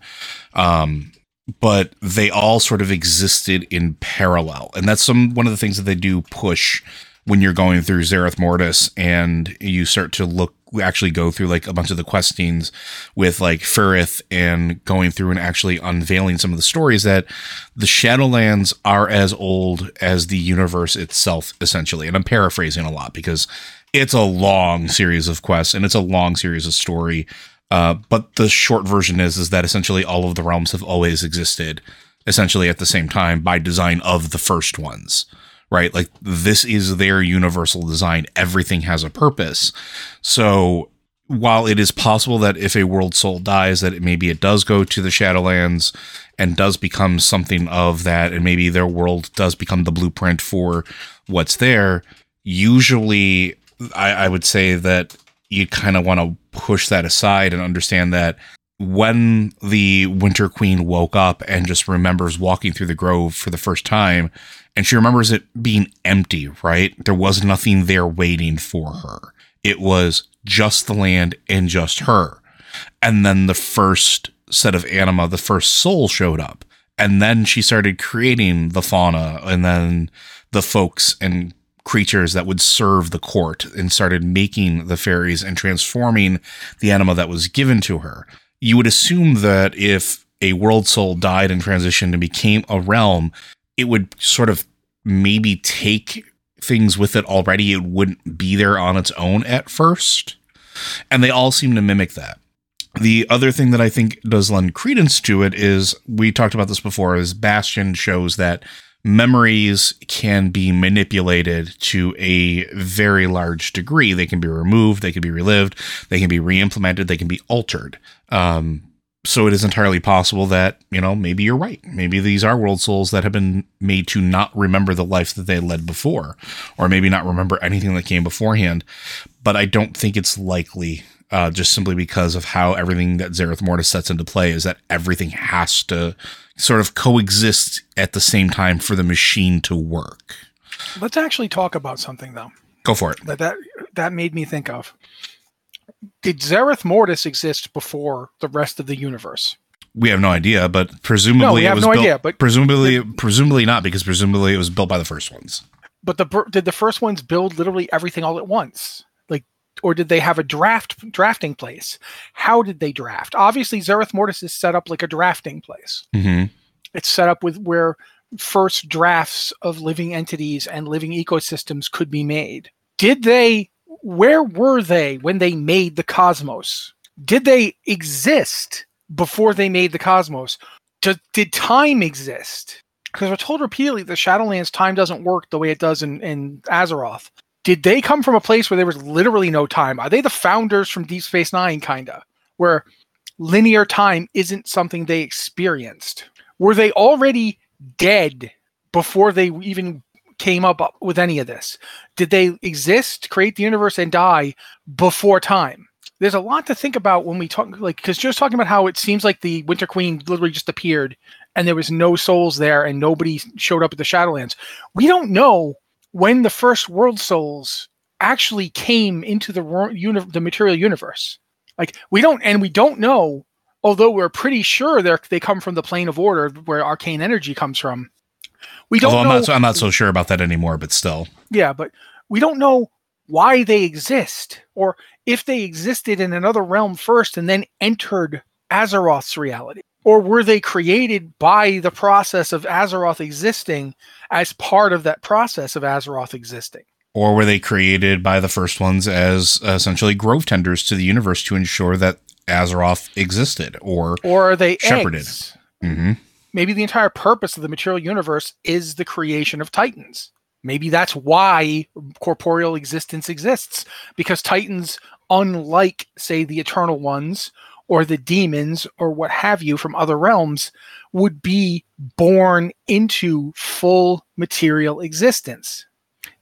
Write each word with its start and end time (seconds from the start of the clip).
Um, 0.55 1.11
but 1.59 1.93
they 2.01 2.29
all 2.29 2.59
sort 2.59 2.81
of 2.81 2.91
existed 2.91 3.67
in 3.69 3.95
parallel. 3.95 4.71
And 4.75 4.87
that's 4.87 5.03
some 5.03 5.33
one 5.33 5.45
of 5.45 5.51
the 5.51 5.57
things 5.57 5.77
that 5.77 5.83
they 5.83 5.95
do 5.95 6.21
push 6.23 6.81
when 7.25 7.41
you're 7.41 7.53
going 7.53 7.81
through 7.81 8.01
Zereth 8.01 8.39
Mortis 8.39 8.89
and 8.97 9.55
you 9.59 9.85
start 9.85 10.11
to 10.13 10.25
look 10.25 10.55
actually 10.79 11.11
go 11.11 11.31
through 11.31 11.47
like 11.47 11.67
a 11.67 11.73
bunch 11.73 11.91
of 11.91 11.97
the 11.97 12.03
questings 12.03 12.71
with 13.15 13.41
like 13.41 13.61
Ferrith 13.61 14.21
and 14.29 14.83
going 14.85 15.11
through 15.11 15.31
and 15.31 15.39
actually 15.39 15.77
unveiling 15.79 16.37
some 16.37 16.51
of 16.51 16.57
the 16.57 16.63
stories 16.63 17.03
that 17.03 17.25
the 17.75 17.85
Shadowlands 17.85 18.73
are 18.85 19.09
as 19.09 19.33
old 19.33 19.91
as 19.99 20.27
the 20.27 20.37
universe 20.37 20.95
itself, 20.95 21.53
essentially. 21.59 22.07
And 22.07 22.15
I'm 22.15 22.23
paraphrasing 22.23 22.85
a 22.85 22.91
lot 22.91 23.13
because 23.13 23.47
it's 23.91 24.13
a 24.13 24.21
long 24.21 24.87
series 24.87 25.27
of 25.27 25.41
quests 25.41 25.73
and 25.73 25.83
it's 25.83 25.95
a 25.95 25.99
long 25.99 26.35
series 26.35 26.65
of 26.65 26.73
story. 26.73 27.27
Uh, 27.69 27.95
but 28.09 28.35
the 28.35 28.47
short 28.47 28.87
version 28.87 29.19
is 29.19 29.37
is 29.37 29.49
that 29.49 29.65
essentially 29.65 30.05
all 30.05 30.27
of 30.27 30.35
the 30.35 30.43
realms 30.43 30.71
have 30.71 30.83
always 30.83 31.23
existed 31.23 31.81
essentially 32.27 32.69
at 32.69 32.77
the 32.77 32.85
same 32.85 33.09
time 33.09 33.41
by 33.41 33.57
design 33.57 33.99
of 34.01 34.29
the 34.29 34.37
first 34.37 34.77
ones 34.77 35.25
right? 35.71 35.93
Like 35.93 36.09
this 36.21 36.65
is 36.65 36.97
their 36.97 37.21
universal 37.21 37.81
design. 37.87 38.25
Everything 38.35 38.81
has 38.81 39.03
a 39.03 39.09
purpose. 39.09 39.71
So 40.21 40.89
while 41.27 41.65
it 41.65 41.79
is 41.79 41.91
possible 41.91 42.37
that 42.39 42.57
if 42.57 42.75
a 42.75 42.83
world 42.83 43.15
soul 43.15 43.39
dies, 43.39 43.79
that 43.79 43.93
it, 43.93 44.03
maybe 44.03 44.29
it 44.29 44.41
does 44.41 44.65
go 44.65 44.83
to 44.83 45.01
the 45.01 45.09
Shadowlands 45.09 45.95
and 46.37 46.57
does 46.57 46.75
become 46.75 47.19
something 47.19 47.67
of 47.69 48.03
that, 48.03 48.33
and 48.33 48.43
maybe 48.43 48.67
their 48.67 48.87
world 48.87 49.31
does 49.35 49.55
become 49.55 49.85
the 49.85 49.91
blueprint 49.91 50.41
for 50.41 50.83
what's 51.27 51.55
there. 51.55 52.03
Usually, 52.43 53.55
I, 53.95 54.11
I 54.11 54.27
would 54.27 54.43
say 54.43 54.75
that 54.75 55.15
you 55.49 55.67
kind 55.67 55.95
of 55.95 56.05
want 56.05 56.19
to 56.19 56.35
push 56.57 56.89
that 56.89 57.05
aside 57.05 57.53
and 57.53 57.61
understand 57.61 58.13
that 58.13 58.37
when 58.79 59.53
the 59.61 60.07
Winter 60.07 60.49
Queen 60.49 60.85
woke 60.85 61.15
up 61.15 61.43
and 61.47 61.67
just 61.67 61.87
remembers 61.87 62.39
walking 62.39 62.73
through 62.73 62.87
the 62.87 62.95
grove 62.95 63.35
for 63.35 63.51
the 63.51 63.57
first 63.57 63.85
time, 63.85 64.31
and 64.75 64.85
she 64.85 64.95
remembers 64.95 65.31
it 65.31 65.43
being 65.61 65.91
empty, 66.05 66.49
right? 66.63 66.93
There 67.03 67.13
was 67.13 67.43
nothing 67.43 67.85
there 67.85 68.07
waiting 68.07 68.57
for 68.57 68.93
her. 68.93 69.33
It 69.63 69.79
was 69.79 70.23
just 70.45 70.87
the 70.87 70.93
land 70.93 71.35
and 71.49 71.67
just 71.67 72.01
her. 72.01 72.39
And 73.01 73.25
then 73.25 73.47
the 73.47 73.53
first 73.53 74.31
set 74.49 74.75
of 74.75 74.85
anima, 74.85 75.27
the 75.27 75.37
first 75.37 75.71
soul 75.73 76.07
showed 76.07 76.39
up. 76.39 76.65
And 76.97 77.21
then 77.21 77.45
she 77.45 77.61
started 77.61 77.99
creating 77.99 78.69
the 78.69 78.81
fauna 78.81 79.39
and 79.43 79.65
then 79.65 80.09
the 80.51 80.61
folks 80.61 81.15
and 81.19 81.53
creatures 81.83 82.33
that 82.33 82.45
would 82.45 82.61
serve 82.61 83.11
the 83.11 83.19
court 83.19 83.65
and 83.65 83.91
started 83.91 84.23
making 84.23 84.87
the 84.87 84.97
fairies 84.97 85.43
and 85.43 85.57
transforming 85.57 86.39
the 86.79 86.91
anima 86.91 87.15
that 87.15 87.29
was 87.29 87.47
given 87.47 87.81
to 87.81 87.99
her. 87.99 88.27
You 88.59 88.77
would 88.77 88.87
assume 88.87 89.35
that 89.35 89.75
if 89.75 90.25
a 90.41 90.53
world 90.53 90.87
soul 90.87 91.15
died 91.15 91.51
and 91.51 91.61
transitioned 91.61 92.13
and 92.13 92.21
became 92.21 92.63
a 92.69 92.79
realm, 92.79 93.31
it 93.81 93.87
would 93.87 94.15
sort 94.19 94.49
of 94.49 94.65
maybe 95.03 95.57
take 95.57 96.23
things 96.61 96.97
with 96.97 97.15
it 97.15 97.25
already. 97.25 97.73
It 97.73 97.83
wouldn't 97.83 98.37
be 98.37 98.55
there 98.55 98.77
on 98.77 98.95
its 98.95 99.11
own 99.11 99.43
at 99.45 99.69
first. 99.69 100.37
And 101.09 101.23
they 101.23 101.29
all 101.29 101.51
seem 101.51 101.75
to 101.75 101.81
mimic 101.81 102.13
that. 102.13 102.39
The 102.99 103.25
other 103.29 103.51
thing 103.51 103.71
that 103.71 103.81
I 103.81 103.89
think 103.89 104.19
does 104.21 104.51
lend 104.51 104.75
credence 104.75 105.21
to 105.21 105.43
it 105.43 105.53
is 105.53 105.95
we 106.07 106.31
talked 106.31 106.53
about 106.53 106.67
this 106.67 106.79
before 106.79 107.15
is 107.15 107.33
Bastion 107.33 107.93
shows 107.93 108.35
that 108.35 108.63
memories 109.03 109.93
can 110.07 110.49
be 110.49 110.71
manipulated 110.71 111.79
to 111.79 112.13
a 112.17 112.65
very 112.73 113.27
large 113.27 113.73
degree. 113.73 114.13
They 114.13 114.27
can 114.27 114.39
be 114.39 114.47
removed, 114.47 115.01
they 115.01 115.11
can 115.11 115.21
be 115.21 115.31
relived, 115.31 115.75
they 116.09 116.19
can 116.19 116.29
be 116.29 116.39
re-implemented, 116.39 117.07
they 117.07 117.17
can 117.17 117.27
be 117.27 117.41
altered. 117.47 117.97
Um, 118.29 118.83
so 119.23 119.45
it 119.45 119.53
is 119.53 119.63
entirely 119.63 119.99
possible 119.99 120.45
that 120.47 120.79
you 120.89 120.99
know 120.99 121.15
maybe 121.15 121.43
you're 121.43 121.57
right 121.57 121.79
maybe 121.85 122.19
these 122.19 122.43
are 122.43 122.57
world 122.57 122.81
souls 122.81 123.11
that 123.11 123.23
have 123.23 123.31
been 123.31 123.63
made 123.79 124.07
to 124.07 124.21
not 124.21 124.55
remember 124.57 124.93
the 124.93 125.05
life 125.05 125.33
that 125.33 125.45
they 125.45 125.59
led 125.59 125.85
before 125.85 126.35
or 126.77 126.89
maybe 126.89 127.09
not 127.09 127.25
remember 127.25 127.59
anything 127.61 127.93
that 127.93 128.05
came 128.05 128.23
beforehand 128.23 128.83
but 129.43 129.55
i 129.55 129.65
don't 129.65 129.95
think 129.95 130.17
it's 130.17 130.37
likely 130.37 131.03
uh, 131.31 131.49
just 131.49 131.71
simply 131.71 131.95
because 131.95 132.35
of 132.35 132.43
how 132.43 132.73
everything 132.73 133.15
that 133.17 133.31
Zereth 133.31 133.61
Mortis 133.61 133.87
sets 133.87 134.09
into 134.09 134.25
play 134.25 134.51
is 134.51 134.63
that 134.65 134.79
everything 134.89 135.29
has 135.29 135.81
to 135.83 136.13
sort 136.57 136.81
of 136.81 136.93
coexist 136.93 137.83
at 137.95 138.11
the 138.11 138.19
same 138.19 138.49
time 138.49 138.79
for 138.79 138.95
the 138.95 139.03
machine 139.03 139.61
to 139.61 139.75
work. 139.75 140.35
Let's 140.99 141.15
actually 141.15 141.47
talk 141.47 141.73
about 141.73 141.99
something 141.99 142.33
though. 142.33 142.51
Go 142.83 142.95
for 142.95 143.11
it. 143.11 143.25
That 143.25 143.39
that 143.39 143.55
that 143.93 144.13
made 144.13 144.35
me 144.35 144.43
think 144.43 144.69
of 144.69 144.93
did 146.21 146.39
Zereth 146.39 146.85
Mortis 146.85 147.25
exist 147.25 147.73
before 147.73 148.29
the 148.39 148.47
rest 148.47 148.79
of 148.79 148.87
the 148.87 148.95
universe? 148.95 149.57
We 149.93 150.09
have 150.09 150.19
no 150.19 150.29
idea, 150.29 150.69
but 150.69 151.01
presumably 151.01 151.45
no, 151.47 151.53
we 151.53 151.63
have 151.63 151.81
no 151.81 151.91
built, 151.91 151.97
idea. 151.97 152.19
But 152.19 152.39
presumably, 152.39 152.99
the, 152.99 153.13
presumably 153.17 153.65
not, 153.65 153.83
because 153.83 154.03
presumably 154.03 154.53
it 154.53 154.57
was 154.57 154.69
built 154.69 154.87
by 154.87 154.97
the 154.97 155.05
first 155.05 155.31
ones. 155.31 155.63
But 156.03 156.17
the 156.17 156.45
did 156.49 156.65
the 156.65 156.71
first 156.71 157.01
ones 157.01 157.21
build 157.21 157.57
literally 157.57 157.91
everything 157.91 158.23
all 158.23 158.37
at 158.37 158.47
once? 158.47 159.03
Like, 159.29 159.43
or 159.83 159.93
did 159.93 160.07
they 160.07 160.19
have 160.19 160.39
a 160.39 160.43
draft 160.43 161.11
drafting 161.11 161.55
place? 161.55 161.99
How 162.33 162.63
did 162.63 162.79
they 162.79 162.93
draft? 162.93 163.35
Obviously, 163.35 163.81
Zereth 163.81 164.13
Mortis 164.13 164.43
is 164.43 164.53
set 164.53 164.75
up 164.75 164.89
like 164.89 165.03
a 165.03 165.07
drafting 165.07 165.59
place. 165.59 166.05
Mm-hmm. 166.15 166.45
It's 166.93 167.09
set 167.09 167.29
up 167.29 167.43
with 167.43 167.57
where 167.57 167.97
first 168.37 168.87
drafts 168.87 169.51
of 169.61 169.81
living 169.81 170.13
entities 170.13 170.67
and 170.67 170.87
living 170.87 171.11
ecosystems 171.11 171.91
could 171.91 172.09
be 172.09 172.23
made. 172.23 172.69
Did 172.97 173.23
they 173.23 173.69
where 174.01 174.43
were 174.43 174.81
they 174.81 175.17
when 175.17 175.37
they 175.37 175.55
made 175.55 175.95
the 175.95 176.03
cosmos? 176.03 176.93
Did 177.23 177.45
they 177.45 177.75
exist 177.85 178.85
before 179.13 179.53
they 179.53 179.69
made 179.69 179.91
the 179.91 179.99
cosmos? 179.99 180.57
Did, 181.01 181.19
did 181.33 181.53
time 181.53 182.01
exist? 182.01 182.83
Because 183.11 183.29
we're 183.29 183.35
told 183.35 183.61
repeatedly 183.61 184.03
the 184.03 184.13
Shadowlands 184.13 184.71
time 184.71 184.95
doesn't 184.95 185.23
work 185.23 185.49
the 185.49 185.59
way 185.59 185.69
it 185.69 185.79
does 185.79 186.01
in, 186.01 186.21
in 186.21 186.61
Azeroth. 186.69 187.29
Did 187.63 187.83
they 187.83 188.01
come 188.01 188.23
from 188.23 188.35
a 188.35 188.41
place 188.41 188.69
where 188.69 188.77
there 188.77 188.85
was 188.85 189.01
literally 189.03 189.51
no 189.51 189.67
time? 189.67 189.99
Are 189.99 190.09
they 190.09 190.21
the 190.21 190.29
founders 190.29 190.89
from 190.89 191.05
Deep 191.05 191.21
Space 191.21 191.53
Nine, 191.53 191.79
kinda? 191.79 192.23
Where 192.57 192.85
linear 193.37 193.85
time 193.85 194.27
isn't 194.33 194.67
something 194.67 195.05
they 195.05 195.21
experienced? 195.21 196.29
Were 196.57 196.73
they 196.73 196.91
already 196.93 197.59
dead 197.97 198.51
before 198.91 199.31
they 199.31 199.51
even 199.61 200.01
came 200.41 200.65
up 200.65 200.81
with 201.01 201.19
any 201.19 201.37
of 201.37 201.47
this? 201.47 201.77
Did 202.17 202.31
they 202.31 202.57
exist, 202.63 203.29
create 203.29 203.55
the 203.55 203.63
universe, 203.63 203.99
and 203.99 204.11
die 204.11 204.55
before 204.95 205.39
time? 205.39 205.87
There's 206.19 206.33
a 206.33 206.39
lot 206.39 206.65
to 206.67 206.75
think 206.75 206.95
about 206.95 207.25
when 207.25 207.37
we 207.37 207.47
talk, 207.47 207.79
like, 207.79 207.97
because 207.97 208.17
just 208.17 208.39
talking 208.39 208.55
about 208.55 208.67
how 208.67 208.87
it 208.87 208.97
seems 208.97 209.23
like 209.23 209.41
the 209.41 209.63
Winter 209.63 209.87
Queen 209.87 210.21
literally 210.27 210.51
just 210.51 210.67
appeared 210.67 211.15
and 211.55 211.67
there 211.67 211.75
was 211.75 211.91
no 211.91 212.15
souls 212.15 212.57
there 212.57 212.83
and 212.83 212.99
nobody 212.99 213.39
showed 213.55 213.83
up 213.83 213.93
at 213.93 213.97
the 213.97 214.03
Shadowlands. 214.03 214.55
We 214.95 215.07
don't 215.07 215.31
know 215.31 215.75
when 216.11 216.41
the 216.41 216.49
first 216.49 216.89
world 216.89 217.19
souls 217.19 217.87
actually 218.19 218.69
came 218.69 219.23
into 219.23 219.51
the 219.51 219.63
uni- 219.93 220.25
the 220.31 220.41
material 220.41 220.75
universe. 220.75 221.39
Like 221.77 221.95
we 222.09 222.21
don't, 222.21 222.41
and 222.41 222.61
we 222.61 222.69
don't 222.69 222.99
know. 222.99 223.45
Although 223.83 224.11
we're 224.11 224.29
pretty 224.29 224.61
sure 224.61 225.01
they 225.01 225.15
they 225.29 225.39
come 225.39 225.59
from 225.61 225.75
the 225.75 225.81
plane 225.81 226.07
of 226.07 226.19
order 226.19 226.49
where 226.65 226.85
arcane 226.85 227.21
energy 227.21 227.55
comes 227.55 227.79
from. 227.79 228.11
We 228.89 228.99
don't. 228.99 229.13
Although 229.13 229.29
I'm 229.29 229.35
not. 229.35 229.45
So, 229.45 229.53
I'm 229.53 229.61
not 229.61 229.77
so 229.77 229.89
sure 229.89 230.09
about 230.09 230.27
that 230.27 230.41
anymore. 230.41 230.77
But 230.77 230.91
still. 230.91 231.27
Yeah, 231.49 231.73
but 231.73 231.91
we 232.29 232.39
don't 232.39 232.59
know 232.59 232.89
why 233.27 233.63
they 233.63 233.83
exist, 233.83 234.61
or 234.75 234.97
if 235.25 235.45
they 235.45 235.63
existed 235.63 236.19
in 236.19 236.33
another 236.33 236.63
realm 236.63 236.95
first 236.95 237.37
and 237.37 237.47
then 237.47 237.65
entered 237.79 238.41
Azeroth's 238.69 239.37
reality, 239.37 239.81
or 240.03 240.19
were 240.19 240.43
they 240.43 240.59
created 240.59 241.37
by 241.39 241.79
the 241.79 241.91
process 241.91 242.51
of 242.51 242.63
Azeroth 242.63 243.19
existing 243.19 243.95
as 244.31 244.53
part 244.53 244.93
of 244.93 245.03
that 245.03 245.21
process 245.21 245.75
of 245.75 245.83
Azeroth 245.83 246.33
existing? 246.33 246.83
Or 247.13 247.35
were 247.35 247.45
they 247.45 247.59
created 247.59 248.23
by 248.23 248.39
the 248.39 248.49
first 248.49 248.79
ones 248.79 249.07
as 249.07 249.59
essentially 249.63 250.15
grove 250.15 250.45
tenders 250.45 250.83
to 250.85 250.95
the 250.95 251.03
universe 251.03 251.43
to 251.43 251.55
ensure 251.55 251.97
that 251.97 252.19
Azeroth 252.47 253.15
existed, 253.17 253.77
or 253.81 254.17
or 254.23 254.51
are 254.51 254.55
they 254.55 254.77
shepherded? 254.77 255.27
Mm-hmm 255.83 256.13
maybe 256.53 256.73
the 256.73 256.83
entire 256.83 257.09
purpose 257.09 257.55
of 257.55 257.63
the 257.63 257.69
material 257.69 257.99
universe 257.99 258.53
is 258.63 258.95
the 258.95 259.05
creation 259.05 259.61
of 259.61 259.71
titans 259.71 260.31
Maybe 260.63 260.89
that's 260.89 261.15
why 261.15 261.87
corporeal 262.19 262.75
existence 262.75 263.29
exists 263.29 263.85
because 264.15 264.41
Titans, 264.41 264.99
unlike, 265.29 266.07
say, 266.17 266.43
the 266.43 266.59
Eternal 266.59 266.99
Ones 266.99 267.51
or 267.87 268.05
the 268.05 268.17
demons 268.17 268.85
or 268.99 269.11
what 269.11 269.31
have 269.31 269.63
you 269.63 269.75
from 269.75 269.95
other 269.95 270.17
realms, 270.17 270.71
would 271.13 271.41
be 271.41 271.83
born 272.15 272.71
into 272.87 273.51
full 273.55 274.25
material 274.37 275.01
existence. 275.01 275.85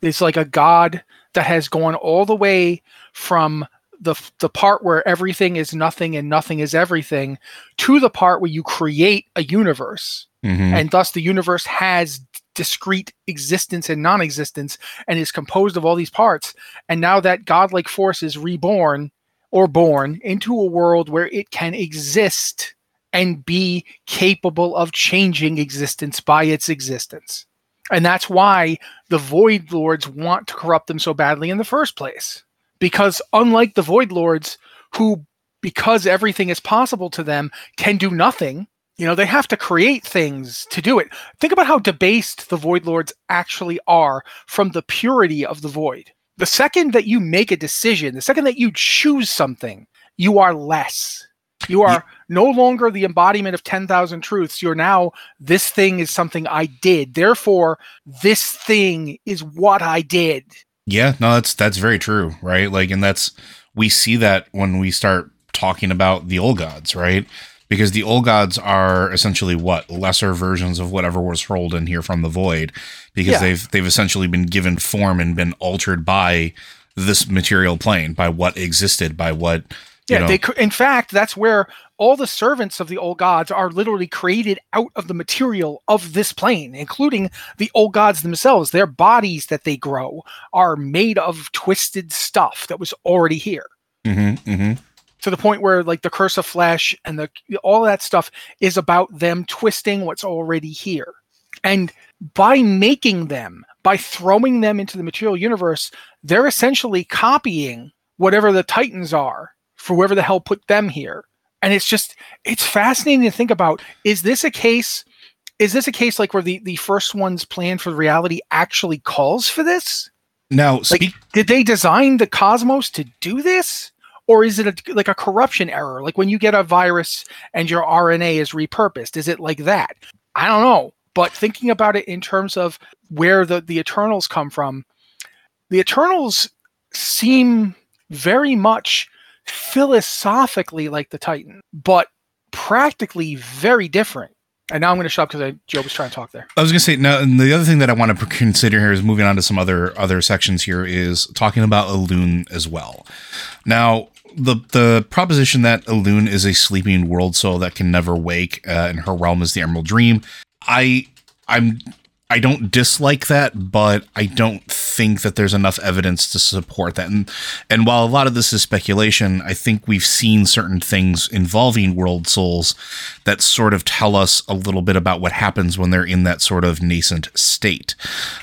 It's 0.02 0.22
like 0.22 0.38
a 0.38 0.46
god 0.46 1.04
that 1.34 1.46
has 1.46 1.70
gone 1.70 1.96
all 1.96 2.26
the 2.26 2.36
way 2.36 2.82
from 3.14 3.66
the 4.00 4.16
the 4.40 4.50
part 4.50 4.84
where 4.84 5.08
everything 5.08 5.56
is 5.56 5.74
nothing 5.74 6.16
and 6.16 6.30
nothing 6.30 6.60
is 6.60 6.74
everything 6.74 7.38
to 7.78 8.00
the 8.00 8.10
part 8.10 8.42
where 8.42 8.50
you 8.50 8.64
create 8.64 9.26
a 9.36 9.44
universe. 9.44 10.26
Mhm. 10.42 10.74
and 10.74 10.92
thus 10.92 11.12
the 11.12 11.22
universe 11.22 11.66
has 11.66 12.22
discrete 12.56 13.12
existence 13.28 13.90
and 13.90 14.02
non-existence 14.02 14.78
and 15.08 15.20
is 15.20 15.34
composed 15.34 15.76
of 15.76 15.84
all 15.86 15.96
these 15.96 16.10
parts. 16.10 16.54
And 16.88 17.02
now 17.02 17.20
that 17.20 17.44
godlike 17.44 17.90
force 17.90 18.24
is 18.24 18.38
reborn 18.38 19.12
or 19.52 19.68
born 19.68 20.20
into 20.24 20.58
a 20.58 20.66
world 20.66 21.10
where 21.10 21.28
it 21.28 21.52
can 21.52 21.74
exist 21.74 22.74
and 23.12 23.46
be 23.46 23.86
capable 24.06 24.76
of 24.76 24.92
changing 24.92 25.58
existence 25.58 26.20
by 26.20 26.44
its 26.44 26.70
existence. 26.70 27.46
And 27.92 28.06
that's 28.06 28.30
why 28.30 28.78
the 29.10 29.18
void 29.18 29.72
lords 29.72 30.08
want 30.08 30.48
to 30.48 30.54
corrupt 30.54 30.88
them 30.88 31.00
so 31.00 31.14
badly 31.14 31.50
in 31.50 31.58
the 31.58 31.64
first 31.66 31.96
place 31.96 32.44
because 32.80 33.22
unlike 33.34 33.76
the 33.76 33.82
void 33.82 34.12
lords 34.12 34.58
who 34.96 35.26
because 35.62 36.08
everything 36.08 36.50
is 36.50 36.60
possible 36.60 37.10
to 37.10 37.24
them 37.24 37.52
can 37.78 37.98
do 37.98 38.10
nothing 38.10 38.68
you 39.00 39.06
know 39.06 39.16
they 39.16 39.26
have 39.26 39.48
to 39.48 39.58
create 39.58 40.06
things 40.06 40.68
to 40.72 40.82
do 40.82 41.00
it. 41.00 41.08
Think 41.40 41.54
about 41.54 41.68
how 41.68 41.80
debased 41.80 42.50
the 42.50 42.58
void 42.58 42.86
lords 42.86 43.14
actually 43.30 43.80
are 43.88 44.24
from 44.46 44.72
the 44.72 44.82
purity 44.82 45.46
of 45.46 45.62
the 45.62 45.70
void. 45.70 46.12
The 46.36 46.46
second 46.46 46.92
that 46.92 47.08
you 47.08 47.22
make 47.22 47.50
a 47.50 47.56
decision 47.56 48.14
the 48.14 48.22
second 48.22 48.44
that 48.44 48.58
you 48.58 48.72
choose 48.74 49.30
something 49.30 49.88
you 50.18 50.38
are 50.38 50.54
less. 50.54 51.26
You 51.70 51.82
are 51.84 52.04
no 52.30 52.46
longer 52.46 52.92
the 52.92 53.06
embodiment 53.06 53.54
of 53.54 53.64
10,000 53.64 54.22
truths. 54.22 54.62
You're 54.62 54.76
now 54.76 55.12
this 55.40 55.70
thing 55.70 56.00
is 56.00 56.10
something 56.10 56.46
i 56.48 56.66
did. 56.66 57.14
Therefore 57.14 57.80
this 58.22 58.52
thing 58.52 59.18
is 59.26 59.42
what 59.42 59.82
i 59.82 60.02
did 60.02 60.44
Yeah, 60.92 61.14
no, 61.20 61.34
that's 61.36 61.54
that's 61.54 61.78
very 61.78 62.00
true, 62.00 62.36
right? 62.42 62.72
Like, 62.72 62.90
and 62.90 63.04
that's 63.04 63.32
we 63.76 63.90
see 63.90 64.16
that 64.18 64.48
when 64.52 64.80
we 64.80 64.92
start 64.92 65.30
talking 65.54 65.92
about 65.92 66.28
the 66.30 66.40
old 66.40 66.58
gods, 66.58 66.96
right? 66.96 67.26
Because 67.68 67.92
the 67.92 68.02
old 68.02 68.26
gods 68.26 68.58
are 68.58 69.12
essentially 69.14 69.56
what 69.56 69.90
lesser 69.92 70.34
versions 70.34 70.80
of 70.80 70.92
whatever 70.92 71.22
was 71.22 71.44
hurled 71.44 71.76
in 71.76 71.86
here 71.86 72.02
from 72.02 72.24
the 72.24 72.30
void, 72.30 72.72
because 73.14 73.34
Yeah. 73.34 73.40
they've 73.40 73.70
they've 73.72 73.86
essentially 73.86 74.28
been 74.28 74.48
given 74.48 74.78
form 74.78 75.20
and 75.20 75.36
been 75.36 75.54
altered 75.60 76.04
by 76.04 76.54
this 76.96 77.28
material 77.30 77.78
plane, 77.78 78.14
by 78.14 78.28
what 78.30 78.58
existed, 78.58 79.16
by 79.16 79.32
what 79.32 79.64
Yeah, 80.10 80.20
know. 80.20 80.28
they 80.28 80.40
in 80.58 80.72
fact 80.72 81.12
that's 81.12 81.38
where 81.38 81.68
all 81.98 82.16
the 82.16 82.28
servants 82.28 82.80
of 82.80 82.88
the 82.88 82.98
old 82.98 83.18
gods 83.18 83.52
are 83.52 83.70
literally 83.70 84.08
created 84.08 84.60
out 84.74 84.92
of 84.96 85.08
the 85.08 85.14
material 85.14 85.84
of 85.88 86.14
this 86.14 86.32
plane, 86.32 86.74
including 86.74 87.30
the 87.58 87.70
old 87.74 87.94
gods 87.94 88.22
themselves. 88.22 88.72
Their 88.72 88.88
bodies 88.88 89.48
that 89.48 89.66
they 89.66 89.78
grow 89.78 90.24
are 90.54 90.76
made 90.76 91.18
of 91.18 91.52
twisted 91.52 92.12
stuff 92.12 92.68
that 92.68 92.80
was 92.80 92.94
already 93.06 93.38
here. 93.38 93.66
Mhm, 94.06 94.40
mhm. 94.40 94.78
To 95.22 95.30
the 95.30 95.38
point 95.38 95.62
where 95.62 95.84
like 95.84 96.02
the 96.02 96.10
curse 96.10 96.38
of 96.38 96.46
flesh 96.46 96.96
and 97.04 97.20
the 97.20 97.30
all 97.64 97.84
that 97.84 98.02
stuff 98.02 98.32
is 98.62 98.78
about 98.78 99.20
them 99.20 99.46
twisting 99.46 100.06
what's 100.06 100.24
already 100.24 100.72
here. 100.72 101.14
And 101.64 101.92
by 102.34 102.62
making 102.62 103.28
them, 103.28 103.66
by 103.84 103.98
throwing 103.98 104.62
them 104.62 104.80
into 104.80 104.98
the 104.98 105.04
material 105.04 105.36
universe, 105.36 105.92
they're 106.24 106.48
essentially 106.48 107.04
copying 107.04 107.92
whatever 108.18 108.52
the 108.52 108.64
Titans 108.64 109.14
are 109.14 109.52
for 109.80 109.96
whoever 109.96 110.14
the 110.14 110.22
hell 110.22 110.40
put 110.40 110.66
them 110.68 110.90
here. 110.90 111.26
And 111.62 111.74
it's 111.74 111.88
just 111.88 112.16
it's 112.46 112.66
fascinating 112.66 113.24
to 113.24 113.32
think 113.32 113.52
about. 113.52 113.82
Is 114.04 114.22
this 114.22 114.44
a 114.44 114.52
case? 114.52 115.04
Is 115.58 115.74
this 115.74 115.88
a 115.88 115.92
case 115.92 116.20
like 116.20 116.34
where 116.34 116.44
the, 116.44 116.60
the 116.64 116.78
first 116.78 117.14
one's 117.16 117.44
plan 117.44 117.80
for 117.80 117.94
reality 117.94 118.40
actually 118.52 119.00
calls 119.00 119.50
for 119.50 119.64
this? 119.64 120.10
Now, 120.50 120.82
Like, 120.90 121.14
did 121.34 121.48
they 121.48 121.64
design 121.64 122.18
the 122.18 122.28
cosmos 122.28 122.90
to 122.92 123.04
do 123.20 123.42
this? 123.42 123.92
Or 124.28 124.44
is 124.44 124.60
it 124.60 124.68
a, 124.68 124.94
like 124.94 125.08
a 125.08 125.16
corruption 125.16 125.70
error? 125.70 126.02
Like 126.02 126.18
when 126.18 126.30
you 126.30 126.38
get 126.38 126.54
a 126.54 126.64
virus 126.64 127.26
and 127.54 127.70
your 127.70 127.84
RNA 127.84 128.36
is 128.36 128.52
repurposed, 128.52 129.18
is 129.18 129.28
it 129.28 129.40
like 129.40 129.60
that? 129.60 129.96
I 130.36 130.48
don't 130.48 130.62
know. 130.62 130.94
But 131.14 131.32
thinking 131.32 131.72
about 131.72 131.96
it 131.96 132.06
in 132.06 132.22
terms 132.22 132.56
of 132.56 132.80
where 133.10 133.46
the, 133.46 133.60
the 133.60 133.80
Eternals 133.80 134.28
come 134.28 134.50
from, 134.50 134.86
the 135.70 135.80
Eternals 135.80 136.50
seem 136.94 137.76
very 138.12 138.56
much 138.56 139.10
philosophically 139.50 140.90
like 140.90 141.10
the 141.10 141.18
Titan, 141.18 141.62
but 141.74 142.08
practically 142.52 143.36
very 143.36 143.88
different. 143.88 144.34
And 144.72 144.82
now 144.82 144.92
I'm 144.92 144.98
going 144.98 145.06
to 145.06 145.10
shut 145.10 145.24
up 145.24 145.30
because 145.32 145.56
Joe 145.68 145.82
was 145.82 145.94
trying 145.94 146.10
to 146.10 146.16
talk 146.16 146.32
there. 146.32 146.48
I 146.56 146.62
was 146.62 146.72
gonna 146.72 146.80
say 146.80 146.96
now, 146.96 147.20
and 147.20 147.40
the 147.40 147.52
other 147.54 147.64
thing 147.64 147.80
that 147.80 147.90
I 147.90 147.94
want 147.94 148.18
to 148.18 148.26
consider 148.28 148.80
here 148.80 148.92
is 148.92 149.02
moving 149.02 149.26
on 149.26 149.36
to 149.36 149.42
some 149.42 149.58
other 149.58 149.98
other 149.98 150.22
sections 150.22 150.64
here 150.64 150.86
is 150.86 151.26
talking 151.34 151.64
about 151.64 151.88
Elune 151.88 152.50
as 152.52 152.68
well. 152.68 153.06
Now, 153.66 154.10
the 154.36 154.58
the 154.72 155.08
proposition 155.10 155.64
that 155.64 155.84
Elune 155.86 156.28
is 156.28 156.46
a 156.46 156.54
sleeping 156.54 157.10
world 157.10 157.36
soul 157.36 157.58
that 157.60 157.74
can 157.74 157.90
never 157.90 158.16
wake, 158.16 158.62
uh, 158.68 158.88
and 158.90 159.00
her 159.02 159.16
realm 159.16 159.42
is 159.42 159.54
the 159.56 159.62
Emerald 159.62 159.88
Dream. 159.88 160.22
I 160.68 161.08
I'm 161.48 161.80
I 162.32 162.38
don't 162.38 162.70
dislike 162.70 163.26
that, 163.26 163.72
but 163.72 164.06
I 164.16 164.28
don't 164.28 164.64
think 164.66 165.22
that 165.22 165.36
there's 165.36 165.54
enough 165.56 165.80
evidence 165.80 166.32
to 166.32 166.38
support 166.38 166.94
that. 166.96 167.10
And 167.10 167.28
and 167.72 167.88
while 167.88 168.06
a 168.06 168.08
lot 168.08 168.28
of 168.28 168.36
this 168.36 168.54
is 168.54 168.62
speculation, 168.62 169.42
I 169.42 169.56
think 169.56 169.88
we've 169.88 170.06
seen 170.06 170.46
certain 170.46 170.80
things 170.80 171.28
involving 171.30 171.96
world 171.96 172.28
souls 172.28 172.76
that 173.26 173.42
sort 173.42 173.74
of 173.74 173.84
tell 173.84 174.16
us 174.16 174.44
a 174.48 174.54
little 174.54 174.84
bit 174.84 174.96
about 174.96 175.22
what 175.22 175.32
happens 175.32 175.78
when 175.80 175.90
they're 175.90 176.06
in 176.06 176.24
that 176.26 176.42
sort 176.42 176.64
of 176.64 176.84
nascent 176.84 177.30
state. 177.34 177.96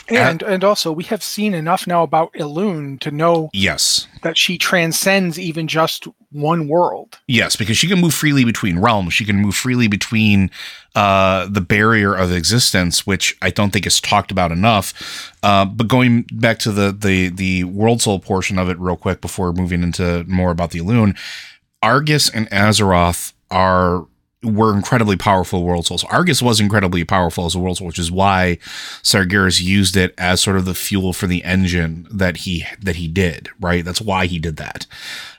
And 0.08 0.42
uh, 0.42 0.46
and 0.46 0.64
also 0.64 0.90
we 0.90 1.04
have 1.04 1.22
seen 1.22 1.54
enough 1.54 1.86
now 1.86 2.02
about 2.02 2.32
Elune 2.32 2.98
to 3.00 3.12
know 3.12 3.50
Yes. 3.52 4.08
that 4.22 4.36
she 4.36 4.58
transcends 4.58 5.38
even 5.38 5.68
just 5.68 6.08
one 6.36 6.68
world. 6.68 7.18
Yes, 7.26 7.56
because 7.56 7.76
she 7.76 7.88
can 7.88 8.00
move 8.00 8.14
freely 8.14 8.44
between 8.44 8.78
realms. 8.78 9.14
She 9.14 9.24
can 9.24 9.36
move 9.36 9.54
freely 9.54 9.88
between 9.88 10.50
uh, 10.94 11.46
the 11.46 11.60
barrier 11.60 12.14
of 12.14 12.32
existence, 12.32 13.06
which 13.06 13.36
I 13.42 13.50
don't 13.50 13.72
think 13.72 13.86
is 13.86 14.00
talked 14.00 14.30
about 14.30 14.52
enough. 14.52 15.32
Uh, 15.42 15.64
but 15.64 15.88
going 15.88 16.26
back 16.32 16.58
to 16.60 16.72
the 16.72 16.92
the 16.92 17.28
the 17.28 17.64
world 17.64 18.02
soul 18.02 18.18
portion 18.18 18.58
of 18.58 18.68
it, 18.68 18.78
real 18.78 18.96
quick, 18.96 19.20
before 19.20 19.52
moving 19.52 19.82
into 19.82 20.24
more 20.28 20.50
about 20.50 20.70
the 20.70 20.80
Elune, 20.80 21.18
Argus 21.82 22.28
and 22.28 22.48
Azeroth 22.50 23.32
are 23.50 24.06
were 24.42 24.74
incredibly 24.74 25.16
powerful 25.16 25.64
world 25.64 25.86
souls. 25.86 26.04
Argus 26.04 26.40
was 26.40 26.60
incredibly 26.60 27.04
powerful 27.04 27.46
as 27.46 27.54
a 27.54 27.58
world 27.58 27.78
soul, 27.78 27.86
which 27.86 27.98
is 27.98 28.10
why 28.10 28.58
Sargeras 29.02 29.60
used 29.60 29.96
it 29.96 30.14
as 30.18 30.40
sort 30.40 30.56
of 30.56 30.64
the 30.64 30.74
fuel 30.74 31.12
for 31.12 31.26
the 31.26 31.42
engine 31.44 32.06
that 32.10 32.38
he 32.38 32.64
that 32.80 32.96
he 32.96 33.08
did. 33.08 33.48
Right, 33.60 33.84
that's 33.84 34.00
why 34.00 34.26
he 34.26 34.38
did 34.38 34.56
that. 34.56 34.86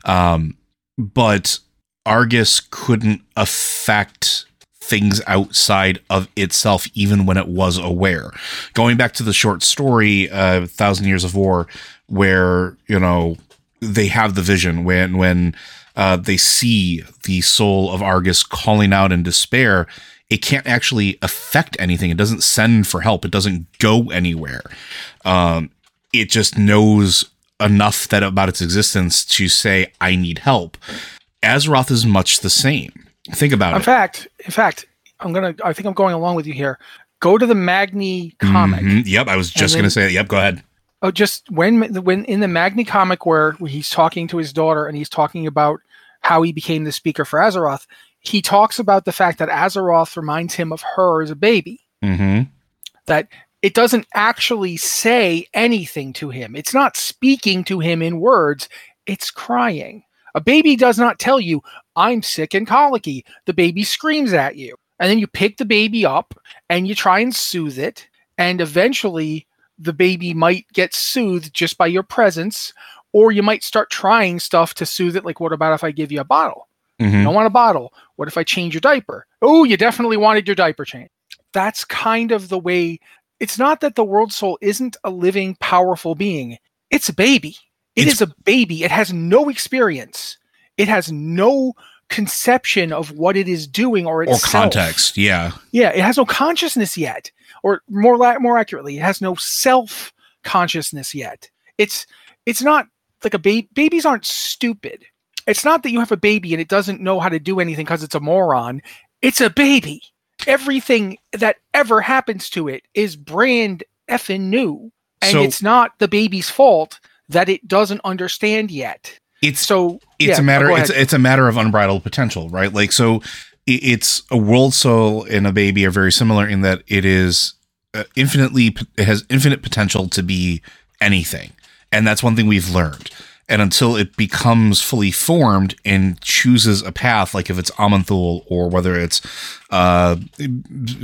Um, 0.06 0.58
but 0.98 1.60
Argus 2.06 2.60
couldn't 2.60 3.22
affect 3.36 4.46
things 4.88 5.22
outside 5.28 6.00
of 6.10 6.30
itself, 6.36 6.88
even 6.94 7.26
when 7.26 7.38
it 7.38 7.48
was 7.48 7.78
aware. 7.78 8.32
Going 8.74 8.96
back 8.98 9.14
to 9.16 9.24
the 9.24 9.34
short 9.34 9.62
story, 9.62 10.30
uh, 10.30 10.66
Thousand 10.66 11.08
Years 11.08 11.24
of 11.24 11.36
War, 11.36 11.68
where 12.08 12.78
you 12.88 13.00
know 13.00 13.36
they 13.82 14.08
have 14.08 14.36
the 14.36 14.42
vision 14.42 14.86
when 14.86 15.18
when 15.18 15.56
uh, 15.96 16.16
they 16.16 16.38
see 16.38 17.04
the 17.24 17.42
soul 17.42 17.92
of 17.92 18.02
Argus 18.02 18.44
calling 18.44 18.94
out 18.94 19.12
in 19.12 19.24
despair. 19.24 19.88
It 20.30 20.42
can't 20.42 20.68
actually 20.68 21.18
affect 21.22 21.78
anything. 21.80 22.10
It 22.10 22.18
doesn't 22.18 22.44
send 22.44 22.88
for 22.88 23.02
help. 23.02 23.24
It 23.24 23.32
doesn't 23.32 23.66
go 23.80 24.10
anywhere. 24.10 24.62
Um, 25.24 25.72
it 26.12 26.30
just 26.30 26.58
knows 26.58 27.26
enough 27.60 28.08
that 28.10 28.24
about 28.24 28.50
its 28.50 28.62
existence 28.62 29.26
to 29.26 29.48
say, 29.48 29.92
"I 30.02 30.16
need 30.16 30.40
help." 30.40 30.78
Azeroth 31.44 31.92
is 31.92 32.06
much 32.06 32.40
the 32.40 32.50
same. 32.50 32.92
Think 33.32 33.54
about 33.54 33.72
In 33.72 33.76
it. 33.76 33.80
In 33.80 33.84
fact, 33.84 34.28
in 34.46 34.52
fact, 34.52 34.86
I'm 35.20 35.34
gonna. 35.34 35.56
I 35.64 35.74
think 35.74 35.86
I'm 35.88 35.94
going 35.94 36.14
along 36.14 36.36
with 36.36 36.48
you 36.48 36.54
here. 36.54 36.80
Go 37.20 37.38
to 37.38 37.46
the 37.46 37.56
Magni 37.56 38.36
comic. 38.40 38.82
Mhm. 38.84 39.04
Yep, 39.06 39.28
I 39.28 39.36
was 39.36 39.50
just 39.52 39.74
then- 39.74 39.84
to 39.84 39.90
say 39.90 40.06
that. 40.06 40.12
Yep, 40.12 40.28
go 40.28 40.38
ahead. 40.38 40.64
Oh, 41.02 41.12
just 41.12 41.50
when 41.52 41.82
when 42.04 42.26
in 42.26 42.40
the 42.40 42.48
Magni 42.48 42.84
comic 42.84 43.26
where 43.26 43.54
he's 43.66 43.90
talking 43.90 44.28
to 44.30 44.38
his 44.38 44.52
daughter 44.54 44.86
and 44.88 44.98
he's 44.98 45.10
talking 45.10 45.46
about 45.46 45.80
how 46.22 46.42
he 46.42 46.52
became 46.52 46.84
the 46.86 46.92
speaker 46.92 47.24
for 47.26 47.40
Azeroth, 47.40 47.86
he 48.20 48.42
talks 48.42 48.80
about 48.80 49.06
the 49.06 49.12
fact 49.12 49.38
that 49.40 49.50
Azeroth 49.50 50.18
reminds 50.18 50.56
him 50.56 50.72
of 50.74 50.84
her 50.96 51.22
as 51.22 51.30
a 51.30 51.36
baby. 51.36 51.82
hmm 52.02 52.42
That 53.06 53.28
it 53.62 53.74
doesn't 53.74 54.08
actually 54.14 54.78
say 54.78 55.46
anything 55.54 56.14
to 56.14 56.30
him. 56.30 56.56
It's 56.56 56.74
not 56.74 56.98
speaking 56.98 57.64
to 57.66 57.80
him 57.80 58.02
in 58.02 58.20
words. 58.20 58.70
It's 59.06 59.32
crying. 59.32 60.04
A 60.36 60.42
baby 60.42 60.76
does 60.76 61.00
not 61.00 61.20
tell 61.20 61.40
you, 61.40 61.62
"I'm 61.96 62.22
sick 62.22 62.54
and 62.54 62.68
colicky." 62.68 63.26
The 63.46 63.54
baby 63.54 63.84
screams 63.84 64.34
at 64.34 64.56
you, 64.56 64.76
and 65.00 65.10
then 65.10 65.20
you 65.20 65.28
pick 65.28 65.58
the 65.58 65.66
baby 65.66 66.06
up 66.06 66.34
and 66.70 66.88
you 66.88 66.94
try 66.94 67.20
and 67.20 67.36
soothe 67.36 67.80
it, 67.80 68.08
and 68.38 68.62
eventually 68.62 69.48
the 69.80 69.94
baby 69.94 70.34
might 70.34 70.66
get 70.74 70.94
soothed 70.94 71.54
just 71.54 71.78
by 71.78 71.88
your 71.88 72.04
presence, 72.04 72.74
or 73.14 73.32
you 73.32 73.42
might 73.42 73.64
start 73.64 73.90
trying 73.90 74.40
stuff 74.40 74.74
to 74.76 74.86
soothe 74.86 75.16
it. 75.16 75.26
Like, 75.26 75.40
what 75.40 75.54
about 75.54 75.74
if 75.74 75.84
I 75.84 75.92
give 75.92 76.12
you 76.12 76.20
a 76.20 76.26
bottle? 76.26 76.68
Mhm. 77.00 77.12
You 77.14 77.24
don't 77.24 77.34
want 77.36 77.48
a 77.48 77.52
bottle. 77.52 77.94
What 78.16 78.28
if 78.28 78.38
I 78.38 78.44
change 78.44 78.74
your 78.74 78.82
diaper? 78.82 79.26
Oh, 79.42 79.64
you 79.64 79.78
definitely 79.78 80.18
wanted 80.18 80.48
your 80.48 80.56
diaper 80.56 80.84
changed. 80.84 81.12
That's 81.54 81.86
kind 81.86 82.32
of 82.32 82.50
the 82.50 82.60
way. 82.60 83.00
It's 83.40 83.58
not 83.60 83.82
that 83.82 83.96
the 83.96 84.04
world 84.04 84.34
soul 84.34 84.58
isn't 84.62 84.98
a 85.04 85.10
living, 85.10 85.56
powerful 85.60 86.16
being. 86.16 86.58
It's 86.92 87.10
a 87.10 87.14
baby. 87.14 87.56
It 87.96 88.02
It's- 88.02 88.16
is 88.16 88.22
a 88.22 88.34
baby. 88.44 88.84
It 88.84 88.92
has 88.92 89.12
no 89.14 89.50
experience. 89.50 90.38
It 90.78 90.88
has 90.88 91.12
no 91.12 91.74
conception 92.10 92.94
of 92.94 93.12
what 93.12 93.36
it 93.36 93.48
is 93.48 93.68
doing 93.68 94.06
or 94.06 94.24
itself. 94.24 94.44
or 94.44 94.48
context. 94.48 95.18
Yeah. 95.18 95.52
Yeah, 95.72 95.90
it 95.90 96.00
has 96.02 96.18
no 96.18 96.26
consciousness 96.26 96.98
yet, 96.98 97.32
or 97.64 97.82
more 97.90 98.18
la- 98.18 98.40
more 98.40 98.58
accurately, 98.58 98.98
it 98.98 99.02
has 99.02 99.22
no 99.22 99.36
self 99.36 100.14
consciousness 100.44 101.14
yet. 101.14 101.50
It's 101.78 102.06
it's 102.46 102.62
not 102.62 102.88
like 103.24 103.34
a 103.34 103.40
baby. 103.40 103.68
Babies 103.74 104.06
aren't 104.06 104.26
stupid. 104.26 105.06
It's 105.48 105.66
not 105.66 105.84
that 105.84 105.92
you 105.92 106.00
have 106.00 106.12
a 106.12 106.18
baby 106.18 106.54
and 106.54 106.62
it 106.62 106.68
doesn't 106.70 107.02
know 107.02 107.20
how 107.20 107.30
to 107.30 107.40
do 107.40 107.60
anything 107.60 107.86
because 107.86 108.04
it's 108.04 108.16
a 108.16 108.20
moron. 108.20 108.82
It's 109.22 109.42
a 109.42 109.50
baby. 109.50 110.02
Everything 110.48 111.18
that 111.34 111.58
ever 111.74 112.02
happens 112.02 112.50
to 112.52 112.68
it 112.68 112.84
is 112.94 113.16
brand 113.16 113.84
effing 114.10 114.42
new, 114.42 114.92
and 115.22 115.32
So- 115.32 115.44
it's 115.44 115.62
not 115.62 115.92
the 116.00 116.08
baby's 116.08 116.50
fault 116.50 117.00
that 117.30 117.50
it 117.50 117.68
doesn't 117.68 118.02
understand 118.04 118.72
yet. 118.72 119.20
It's 119.42 119.60
So 119.60 120.00
it's 120.18 120.30
yeah, 120.30 120.40
a 120.40 120.44
matter 120.44 120.72
it's 120.72 120.90
it's 120.90 121.14
a 121.14 121.20
matter 121.20 121.48
of 121.48 121.58
unbridled 121.58 122.02
potential 122.02 122.50
right? 122.50 122.74
Like 122.74 122.92
so 122.92 123.22
it's 123.68 124.24
a 124.32 124.38
world 124.38 124.74
soul 124.74 125.26
and 125.26 125.46
a 125.46 125.52
baby 125.52 125.86
are 125.86 125.92
very 125.92 126.12
similar 126.12 126.48
in 126.48 126.62
that 126.62 126.82
it 126.88 127.04
is 127.06 127.54
uh, 127.94 128.06
infinitely 128.16 128.76
it 128.98 129.06
has 129.06 129.26
infinite 129.30 129.62
potential 129.62 130.08
to 130.10 130.24
be 130.24 130.62
anything. 131.02 131.52
And 131.92 132.08
that's 132.08 132.24
one 132.24 132.36
thing 132.36 132.48
we've 132.48 132.70
learned 132.70 133.12
and 133.50 133.62
until 133.62 133.96
it 133.96 134.18
becomes 134.18 134.82
fully 134.82 135.12
formed 135.12 135.76
and 135.86 136.20
chooses 136.22 136.82
a 136.82 136.92
path 136.92 137.34
like 137.34 137.50
if 137.50 137.58
it's 137.58 137.72
Aman'Thul 137.72 138.44
or 138.48 138.70
whether 138.70 139.00
it's 139.00 139.22
uh 139.70 140.16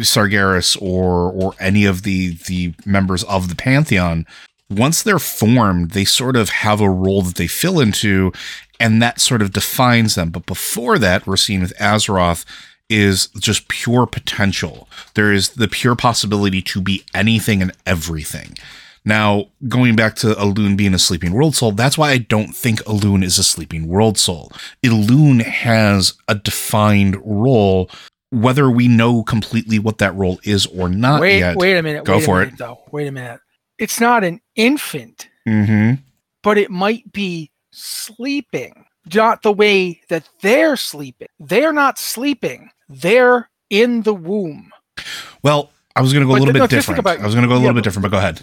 Sargeras 0.01 0.81
or 0.81 1.31
or 1.31 1.53
any 1.59 1.85
of 1.85 2.03
the 2.03 2.35
the 2.47 2.73
members 2.85 3.23
of 3.25 3.49
the 3.49 3.55
pantheon 3.55 4.25
once 4.69 5.03
they're 5.03 5.19
formed, 5.19 5.91
they 5.91 6.05
sort 6.05 6.35
of 6.35 6.49
have 6.49 6.81
a 6.81 6.89
role 6.89 7.21
that 7.21 7.35
they 7.35 7.47
fill 7.47 7.79
into, 7.79 8.31
and 8.79 9.01
that 9.01 9.19
sort 9.19 9.41
of 9.41 9.53
defines 9.53 10.15
them. 10.15 10.29
But 10.29 10.45
before 10.45 10.97
that, 10.99 11.27
we're 11.27 11.37
seeing 11.37 11.61
with 11.61 11.77
Azeroth 11.77 12.45
is 12.89 13.27
just 13.39 13.67
pure 13.67 14.05
potential. 14.05 14.87
There 15.13 15.31
is 15.31 15.49
the 15.49 15.67
pure 15.67 15.95
possibility 15.95 16.61
to 16.63 16.81
be 16.81 17.03
anything 17.13 17.61
and 17.61 17.71
everything. 17.85 18.55
Now, 19.05 19.47
going 19.67 19.95
back 19.95 20.15
to 20.17 20.27
Elune 20.35 20.77
being 20.77 20.93
a 20.93 20.99
sleeping 20.99 21.33
world 21.33 21.55
soul, 21.55 21.71
that's 21.73 21.97
why 21.97 22.11
I 22.11 22.17
don't 22.19 22.55
think 22.55 22.81
Elune 22.83 23.23
is 23.23 23.37
a 23.37 23.43
sleeping 23.43 23.87
world 23.87 24.17
soul. 24.17 24.51
Elune 24.83 25.43
has 25.43 26.13
a 26.27 26.35
defined 26.35 27.17
role, 27.25 27.89
whether 28.31 28.69
we 28.69 28.87
know 28.87 29.23
completely 29.23 29.77
what 29.77 29.97
that 29.97 30.15
role 30.15 30.39
is 30.43 30.65
or 30.67 30.87
not 30.87 31.19
wait, 31.21 31.39
yet. 31.39 31.57
wait 31.57 31.77
a 31.77 31.83
minute. 31.83 32.05
Go 32.05 32.15
wait 32.17 32.25
for 32.25 32.39
minute, 32.39 32.57
Though, 32.57 32.79
wait 32.91 33.07
a 33.07 33.11
minute. 33.11 33.41
It's 33.77 33.99
not 33.99 34.23
an 34.23 34.39
infant. 34.55 35.27
Mm-hmm. 35.45 35.95
but 36.41 36.57
it 36.57 36.71
might 36.71 37.11
be 37.11 37.51
sleeping, 37.73 38.85
not 39.13 39.41
the 39.41 39.51
way 39.51 39.99
that 40.07 40.29
they're 40.41 40.77
sleeping. 40.77 41.27
They're 41.37 41.73
not 41.73 41.99
sleeping, 41.99 42.69
they're 42.87 43.49
in 43.69 44.03
the 44.03 44.13
womb. 44.13 44.71
Well, 45.41 45.71
I 45.97 46.01
was 46.01 46.13
going 46.13 46.25
to 46.25 46.27
go 46.27 46.37
a 46.37 46.39
little 46.39 46.53
no, 46.53 46.61
bit 46.61 46.69
different. 46.69 46.99
about- 46.99 47.19
I 47.19 47.25
was 47.25 47.35
going 47.35 47.43
to 47.43 47.49
go 47.49 47.55
a 47.55 47.57
yeah, 47.57 47.63
little 47.63 47.75
bit 47.75 47.83
different, 47.83 48.03
but 48.03 48.11
go 48.11 48.17
ahead. 48.19 48.41